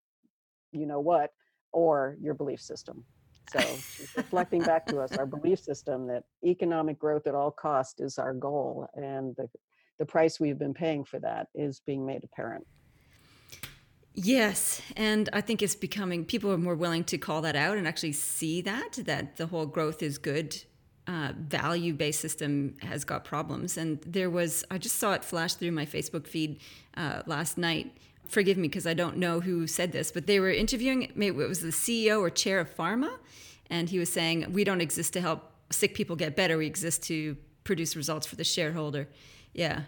you 0.73 0.85
know 0.85 0.99
what 0.99 1.31
or 1.71 2.17
your 2.21 2.33
belief 2.33 2.61
system 2.61 3.03
So 3.51 3.59
she's 3.59 4.15
reflecting 4.15 4.61
back 4.61 4.85
to 4.87 4.99
us 4.99 5.17
our 5.17 5.25
belief 5.25 5.59
system 5.59 6.07
that 6.07 6.23
economic 6.45 6.97
growth 6.97 7.27
at 7.27 7.35
all 7.35 7.51
cost 7.51 7.99
is 7.99 8.17
our 8.17 8.33
goal, 8.33 8.87
and 8.95 9.35
the 9.35 9.49
the 9.99 10.05
price 10.05 10.39
we've 10.39 10.57
been 10.57 10.73
paying 10.73 11.03
for 11.03 11.19
that 11.19 11.47
is 11.53 11.81
being 11.85 12.05
made 12.05 12.23
apparent. 12.23 12.65
Yes, 14.15 14.81
and 14.95 15.29
I 15.33 15.41
think 15.41 15.61
it's 15.61 15.75
becoming 15.75 16.25
people 16.25 16.51
are 16.51 16.57
more 16.57 16.75
willing 16.75 17.03
to 17.05 17.17
call 17.17 17.41
that 17.41 17.55
out 17.55 17.77
and 17.77 17.87
actually 17.87 18.13
see 18.13 18.61
that 18.61 18.99
that 19.05 19.37
the 19.37 19.47
whole 19.47 19.65
growth 19.65 20.01
is 20.01 20.17
good. 20.17 20.63
Uh, 21.05 21.33
value 21.37 21.93
based 21.93 22.21
system 22.21 22.75
has 22.81 23.03
got 23.03 23.25
problems, 23.25 23.77
and 23.77 24.01
there 24.03 24.29
was 24.29 24.63
I 24.71 24.77
just 24.77 24.95
saw 24.95 25.11
it 25.13 25.25
flash 25.25 25.53
through 25.55 25.71
my 25.71 25.85
Facebook 25.85 26.27
feed 26.27 26.61
uh, 26.95 27.23
last 27.25 27.57
night. 27.57 27.97
Forgive 28.27 28.57
me 28.57 28.67
because 28.67 28.87
I 28.87 28.93
don't 28.93 29.17
know 29.17 29.39
who 29.39 29.67
said 29.67 29.91
this, 29.91 30.11
but 30.11 30.27
they 30.27 30.39
were 30.39 30.51
interviewing. 30.51 31.11
Maybe 31.15 31.43
it 31.43 31.47
was 31.47 31.59
the 31.59 31.69
CEO 31.69 32.19
or 32.19 32.29
chair 32.29 32.59
of 32.59 32.75
pharma, 32.75 33.17
and 33.69 33.89
he 33.89 33.99
was 33.99 34.11
saying 34.11 34.51
we 34.51 34.63
don't 34.63 34.81
exist 34.81 35.13
to 35.13 35.21
help 35.21 35.51
sick 35.71 35.93
people 35.93 36.15
get 36.15 36.35
better. 36.35 36.57
We 36.57 36.65
exist 36.65 37.03
to 37.03 37.37
produce 37.63 37.95
results 37.95 38.25
for 38.25 38.35
the 38.35 38.43
shareholder. 38.43 39.07
Yeah, 39.53 39.83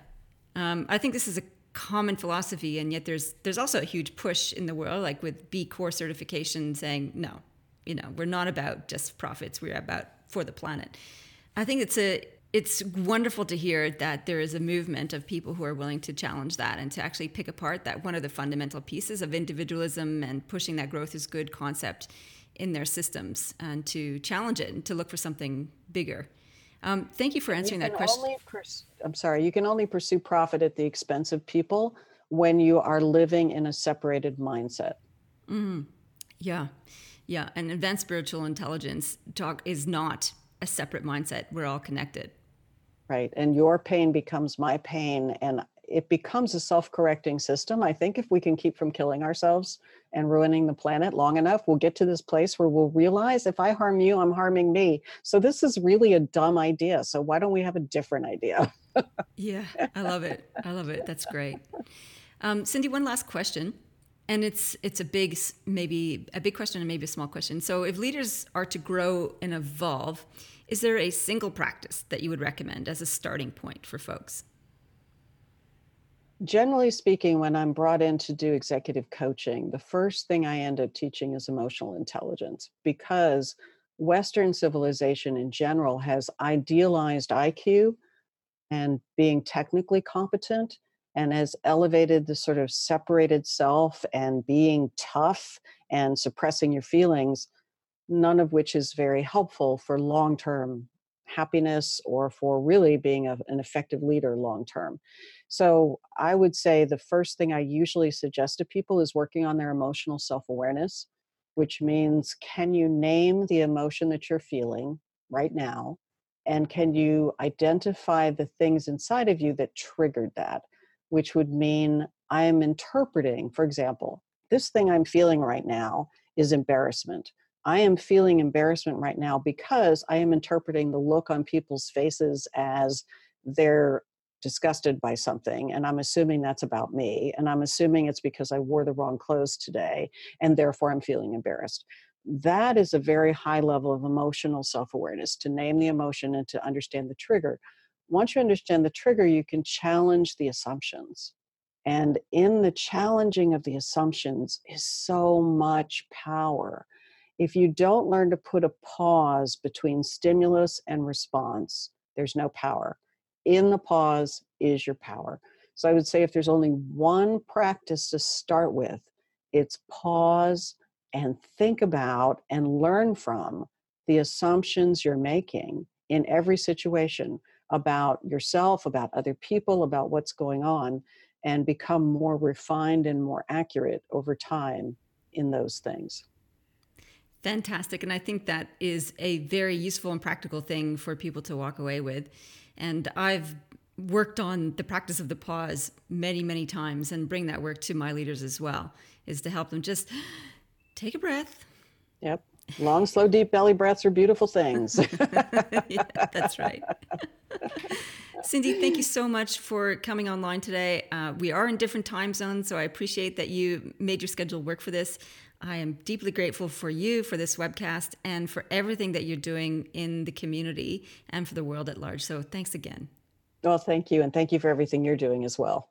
um, 0.55 0.85
I 0.89 0.97
think 0.97 1.13
this 1.13 1.27
is 1.27 1.37
a 1.37 1.43
common 1.73 2.15
philosophy, 2.15 2.79
and 2.79 2.91
yet 2.91 3.05
there's 3.05 3.33
there's 3.43 3.57
also 3.57 3.81
a 3.81 3.85
huge 3.85 4.15
push 4.15 4.53
in 4.53 4.65
the 4.65 4.75
world, 4.75 5.01
like 5.01 5.23
with 5.23 5.49
B 5.49 5.65
Corp 5.65 5.93
certification, 5.93 6.75
saying 6.75 7.11
no, 7.15 7.41
you 7.85 7.95
know, 7.95 8.09
we're 8.15 8.25
not 8.25 8.47
about 8.47 8.87
just 8.87 9.17
profits; 9.17 9.61
we're 9.61 9.75
about 9.75 10.05
for 10.29 10.43
the 10.43 10.51
planet. 10.51 10.97
I 11.55 11.63
think 11.63 11.81
it's 11.81 11.97
a 11.97 12.21
it's 12.55 12.81
wonderful 12.85 13.43
to 13.43 13.57
hear 13.57 13.91
that 13.91 14.25
there 14.25 14.39
is 14.39 14.53
a 14.53 14.61
movement 14.61 15.11
of 15.11 15.27
people 15.27 15.53
who 15.53 15.65
are 15.65 15.73
willing 15.73 15.99
to 15.99 16.13
challenge 16.13 16.55
that 16.55 16.79
and 16.79 16.89
to 16.89 17.03
actually 17.03 17.27
pick 17.27 17.49
apart 17.49 17.83
that 17.83 18.05
one 18.05 18.15
of 18.15 18.21
the 18.21 18.29
fundamental 18.29 18.79
pieces 18.79 19.21
of 19.21 19.33
individualism 19.33 20.23
and 20.23 20.47
pushing 20.47 20.77
that 20.77 20.89
growth 20.89 21.13
is 21.13 21.27
good 21.27 21.51
concept 21.51 22.07
in 22.55 22.71
their 22.71 22.85
systems 22.85 23.53
and 23.59 23.85
to 23.85 24.19
challenge 24.19 24.61
it 24.61 24.73
and 24.73 24.85
to 24.85 24.95
look 24.95 25.09
for 25.09 25.17
something 25.17 25.69
bigger. 25.91 26.29
Um, 26.81 27.09
thank 27.15 27.35
you 27.35 27.41
for 27.41 27.53
answering 27.53 27.81
you 27.81 27.89
that 27.89 27.97
question. 27.97 28.23
Pers- 28.45 28.85
I'm 29.03 29.13
sorry, 29.13 29.43
you 29.43 29.51
can 29.51 29.65
only 29.65 29.85
pursue 29.85 30.17
profit 30.17 30.61
at 30.61 30.77
the 30.77 30.85
expense 30.85 31.33
of 31.33 31.45
people 31.45 31.97
when 32.29 32.57
you 32.57 32.79
are 32.79 33.01
living 33.01 33.51
in 33.51 33.65
a 33.65 33.73
separated 33.73 34.37
mindset. 34.37 34.93
Mm-hmm. 35.49 35.81
Yeah, 36.39 36.67
yeah. 37.27 37.49
And 37.53 37.69
advanced 37.69 38.03
spiritual 38.03 38.45
intelligence 38.45 39.17
talk 39.33 39.61
is 39.65 39.85
not 39.85 40.31
a 40.61 40.65
separate 40.65 41.03
mindset. 41.03 41.47
We're 41.51 41.65
all 41.65 41.79
connected. 41.79 42.31
Right. 43.07 43.31
And 43.37 43.55
your 43.55 43.77
pain 43.77 44.11
becomes 44.11 44.57
my 44.57 44.77
pain. 44.77 45.37
And 45.41 45.61
it 45.87 46.09
becomes 46.09 46.55
a 46.55 46.59
self-correcting 46.59 47.39
system 47.39 47.83
i 47.83 47.93
think 47.93 48.17
if 48.17 48.29
we 48.29 48.39
can 48.39 48.55
keep 48.55 48.77
from 48.77 48.91
killing 48.91 49.23
ourselves 49.23 49.79
and 50.13 50.29
ruining 50.29 50.67
the 50.67 50.73
planet 50.73 51.13
long 51.13 51.37
enough 51.37 51.61
we'll 51.67 51.77
get 51.77 51.95
to 51.95 52.05
this 52.05 52.21
place 52.21 52.57
where 52.57 52.69
we'll 52.69 52.89
realize 52.89 53.45
if 53.45 53.59
i 53.59 53.71
harm 53.71 53.99
you 53.99 54.19
i'm 54.19 54.31
harming 54.31 54.71
me 54.71 55.01
so 55.23 55.39
this 55.39 55.63
is 55.63 55.77
really 55.77 56.13
a 56.13 56.19
dumb 56.19 56.57
idea 56.57 57.03
so 57.03 57.21
why 57.21 57.39
don't 57.39 57.51
we 57.51 57.61
have 57.61 57.75
a 57.75 57.79
different 57.79 58.25
idea 58.25 58.71
yeah 59.35 59.63
i 59.95 60.01
love 60.01 60.23
it 60.23 60.49
i 60.63 60.71
love 60.71 60.89
it 60.89 61.05
that's 61.05 61.25
great 61.25 61.57
um, 62.41 62.65
cindy 62.65 62.87
one 62.87 63.03
last 63.03 63.27
question 63.27 63.73
and 64.27 64.43
it's 64.43 64.75
it's 64.81 64.99
a 64.99 65.05
big 65.05 65.37
maybe 65.65 66.27
a 66.33 66.41
big 66.41 66.55
question 66.55 66.81
and 66.81 66.87
maybe 66.87 67.03
a 67.03 67.07
small 67.07 67.27
question 67.27 67.61
so 67.61 67.83
if 67.83 67.97
leaders 67.97 68.45
are 68.55 68.65
to 68.65 68.77
grow 68.77 69.35
and 69.41 69.53
evolve 69.53 70.25
is 70.67 70.81
there 70.81 70.97
a 70.97 71.09
single 71.09 71.51
practice 71.51 72.05
that 72.09 72.23
you 72.23 72.29
would 72.29 72.41
recommend 72.41 72.89
as 72.89 73.01
a 73.01 73.05
starting 73.05 73.51
point 73.51 73.85
for 73.85 73.97
folks? 73.97 74.43
Generally 76.43 76.91
speaking, 76.91 77.39
when 77.39 77.55
I'm 77.55 77.71
brought 77.71 78.01
in 78.01 78.17
to 78.19 78.33
do 78.33 78.53
executive 78.53 79.09
coaching, 79.09 79.71
the 79.71 79.79
first 79.79 80.27
thing 80.27 80.45
I 80.45 80.59
end 80.59 80.79
up 80.79 80.93
teaching 80.93 81.33
is 81.33 81.47
emotional 81.47 81.95
intelligence 81.95 82.71
because 82.83 83.55
Western 83.97 84.53
civilization 84.53 85.37
in 85.37 85.49
general 85.49 85.97
has 85.99 86.29
idealized 86.41 87.29
IQ 87.29 87.95
and 88.71 88.99
being 89.15 89.43
technically 89.43 90.01
competent 90.01 90.79
and 91.15 91.31
has 91.31 91.55
elevated 91.63 92.27
the 92.27 92.35
sort 92.35 92.57
of 92.57 92.69
separated 92.69 93.47
self 93.47 94.03
and 94.13 94.45
being 94.45 94.91
tough 94.97 95.59
and 95.89 96.19
suppressing 96.19 96.73
your 96.73 96.81
feelings, 96.81 97.47
none 98.07 98.39
of 98.39 98.51
which 98.51 98.75
is 98.75 98.93
very 98.93 99.23
helpful 99.23 99.77
for 99.77 99.99
long 99.99 100.37
term 100.37 100.87
happiness 101.25 101.99
or 102.05 102.29
for 102.29 102.61
really 102.61 102.97
being 102.97 103.27
a, 103.27 103.37
an 103.47 103.59
effective 103.59 104.03
leader 104.03 104.35
long 104.35 104.65
term. 104.65 104.99
So 105.47 105.99
I 106.17 106.35
would 106.35 106.55
say 106.55 106.85
the 106.85 106.97
first 106.97 107.37
thing 107.37 107.51
I 107.51 107.59
usually 107.59 108.11
suggest 108.11 108.57
to 108.59 108.65
people 108.65 108.99
is 109.01 109.15
working 109.15 109.45
on 109.45 109.57
their 109.57 109.71
emotional 109.71 110.19
self 110.19 110.45
awareness, 110.49 111.07
which 111.55 111.81
means 111.81 112.35
can 112.41 112.73
you 112.73 112.87
name 112.87 113.45
the 113.47 113.61
emotion 113.61 114.09
that 114.09 114.29
you're 114.29 114.39
feeling 114.39 114.99
right 115.29 115.53
now? 115.53 115.97
And 116.47 116.69
can 116.69 116.93
you 116.93 117.33
identify 117.39 118.29
the 118.29 118.49
things 118.59 118.87
inside 118.87 119.29
of 119.29 119.41
you 119.41 119.53
that 119.53 119.75
triggered 119.75 120.31
that? 120.35 120.61
Which 121.09 121.33
would 121.33 121.49
mean 121.49 122.07
I 122.29 122.43
am 122.43 122.61
interpreting, 122.61 123.49
for 123.49 123.65
example, 123.65 124.23
this 124.51 124.69
thing 124.69 124.89
I'm 124.89 125.05
feeling 125.05 125.39
right 125.39 125.65
now 125.65 126.09
is 126.37 126.51
embarrassment. 126.51 127.31
I 127.65 127.79
am 127.79 127.97
feeling 127.97 128.39
embarrassment 128.39 128.99
right 128.99 129.17
now 129.17 129.39
because 129.39 130.03
I 130.09 130.17
am 130.17 130.33
interpreting 130.33 130.91
the 130.91 130.99
look 130.99 131.29
on 131.29 131.43
people's 131.43 131.89
faces 131.89 132.47
as 132.55 133.03
they're 133.43 134.03
disgusted 134.41 135.01
by 135.01 135.15
something 135.15 135.71
and 135.73 135.87
i'm 135.87 135.97
assuming 135.97 136.39
that's 136.39 136.61
about 136.61 136.93
me 136.93 137.33
and 137.35 137.49
i'm 137.49 137.63
assuming 137.63 138.05
it's 138.05 138.19
because 138.19 138.51
i 138.51 138.59
wore 138.59 138.85
the 138.85 138.91
wrong 138.91 139.17
clothes 139.17 139.57
today 139.57 140.07
and 140.39 140.55
therefore 140.55 140.91
i'm 140.91 141.01
feeling 141.01 141.33
embarrassed. 141.33 141.83
That 142.27 142.77
is 142.77 142.93
a 142.93 142.99
very 142.99 143.33
high 143.33 143.59
level 143.59 143.91
of 143.91 144.03
emotional 144.03 144.63
self-awareness 144.63 145.35
to 145.37 145.49
name 145.49 145.79
the 145.79 145.87
emotion 145.87 146.35
and 146.35 146.47
to 146.49 146.63
understand 146.65 147.09
the 147.09 147.15
trigger. 147.15 147.59
Once 148.09 148.35
you 148.35 148.41
understand 148.41 148.85
the 148.85 148.91
trigger 148.91 149.25
you 149.25 149.43
can 149.43 149.63
challenge 149.63 150.35
the 150.35 150.47
assumptions 150.47 151.33
and 151.87 152.19
in 152.31 152.61
the 152.61 152.71
challenging 152.71 153.55
of 153.55 153.63
the 153.63 153.75
assumptions 153.75 154.59
is 154.67 154.83
so 154.83 155.41
much 155.41 156.05
power 156.11 156.85
if 157.37 157.55
you 157.55 157.67
don't 157.67 158.07
learn 158.07 158.29
to 158.29 158.37
put 158.37 158.63
a 158.63 158.71
pause 158.83 159.57
between 159.57 160.03
stimulus 160.03 160.81
and 160.87 161.05
response, 161.05 161.91
there's 162.15 162.35
no 162.35 162.49
power. 162.49 162.97
In 163.45 163.69
the 163.69 163.77
pause 163.77 164.43
is 164.59 164.87
your 164.87 164.95
power. 164.95 165.39
So 165.75 165.89
I 165.89 165.93
would 165.93 166.07
say 166.07 166.23
if 166.23 166.31
there's 166.31 166.47
only 166.47 166.69
one 166.69 167.39
practice 167.47 168.09
to 168.11 168.19
start 168.19 168.73
with, 168.73 169.01
it's 169.51 169.79
pause 169.91 170.75
and 171.13 171.37
think 171.57 171.81
about 171.81 172.41
and 172.49 172.79
learn 172.79 173.15
from 173.15 173.65
the 174.07 174.19
assumptions 174.19 175.03
you're 175.03 175.17
making 175.17 175.85
in 176.09 176.27
every 176.29 176.57
situation 176.57 177.39
about 177.71 178.19
yourself, 178.23 178.85
about 178.85 179.09
other 179.13 179.33
people, 179.33 179.83
about 179.83 180.09
what's 180.09 180.31
going 180.31 180.63
on, 180.63 181.01
and 181.43 181.65
become 181.65 182.05
more 182.05 182.37
refined 182.37 183.07
and 183.07 183.23
more 183.23 183.43
accurate 183.49 184.03
over 184.11 184.35
time 184.35 184.95
in 185.33 185.51
those 185.51 185.79
things. 185.79 186.23
Fantastic. 187.45 188.01
And 188.01 188.11
I 188.11 188.17
think 188.17 188.47
that 188.47 188.69
is 188.79 189.13
a 189.19 189.37
very 189.37 189.75
useful 189.75 190.11
and 190.11 190.19
practical 190.19 190.61
thing 190.61 190.97
for 190.97 191.15
people 191.15 191.43
to 191.43 191.55
walk 191.55 191.77
away 191.77 192.01
with. 192.01 192.27
And 192.75 193.07
I've 193.15 193.53
worked 193.99 194.39
on 194.39 194.73
the 194.77 194.83
practice 194.83 195.19
of 195.19 195.29
the 195.29 195.35
pause 195.35 195.91
many, 196.09 196.41
many 196.41 196.65
times 196.65 197.11
and 197.11 197.29
bring 197.29 197.45
that 197.45 197.61
work 197.61 197.81
to 197.81 197.93
my 197.93 198.13
leaders 198.13 198.41
as 198.41 198.59
well, 198.59 198.91
is 199.27 199.41
to 199.41 199.51
help 199.51 199.69
them 199.69 199.83
just 199.83 200.09
take 200.95 201.13
a 201.13 201.19
breath. 201.19 201.63
Yep. 202.21 202.41
Long, 202.79 203.05
slow, 203.05 203.27
deep 203.27 203.51
belly 203.51 203.73
breaths 203.73 204.03
are 204.05 204.09
beautiful 204.09 204.47
things. 204.47 204.99
yeah, 205.87 206.01
that's 206.33 206.57
right. 206.57 206.83
Cindy, 208.41 208.79
thank 208.81 208.97
you 208.97 209.03
so 209.03 209.27
much 209.27 209.59
for 209.59 209.95
coming 209.97 210.29
online 210.29 210.61
today. 210.61 211.07
Uh, 211.11 211.33
we 211.37 211.51
are 211.51 211.67
in 211.67 211.77
different 211.77 212.07
time 212.07 212.33
zones, 212.33 212.67
so 212.67 212.75
I 212.75 212.83
appreciate 212.83 213.35
that 213.37 213.49
you 213.49 213.93
made 213.99 214.23
your 214.23 214.29
schedule 214.29 214.63
work 214.63 214.81
for 214.81 214.89
this. 214.89 215.19
I 215.61 215.77
am 215.77 215.93
deeply 216.05 216.31
grateful 216.31 216.67
for 216.67 216.89
you, 216.89 217.23
for 217.23 217.37
this 217.37 217.55
webcast, 217.55 218.15
and 218.23 218.49
for 218.49 218.65
everything 218.69 219.13
that 219.13 219.23
you're 219.23 219.37
doing 219.37 219.87
in 219.93 220.25
the 220.25 220.31
community 220.31 221.07
and 221.29 221.47
for 221.47 221.55
the 221.55 221.63
world 221.63 221.89
at 221.89 221.97
large. 221.97 222.23
So 222.23 222.41
thanks 222.41 222.75
again. 222.75 223.09
Well, 223.63 223.77
thank 223.77 224.11
you. 224.11 224.21
And 224.21 224.31
thank 224.31 224.51
you 224.51 224.59
for 224.59 224.69
everything 224.69 225.03
you're 225.03 225.15
doing 225.15 225.43
as 225.43 225.57
well. 225.57 225.89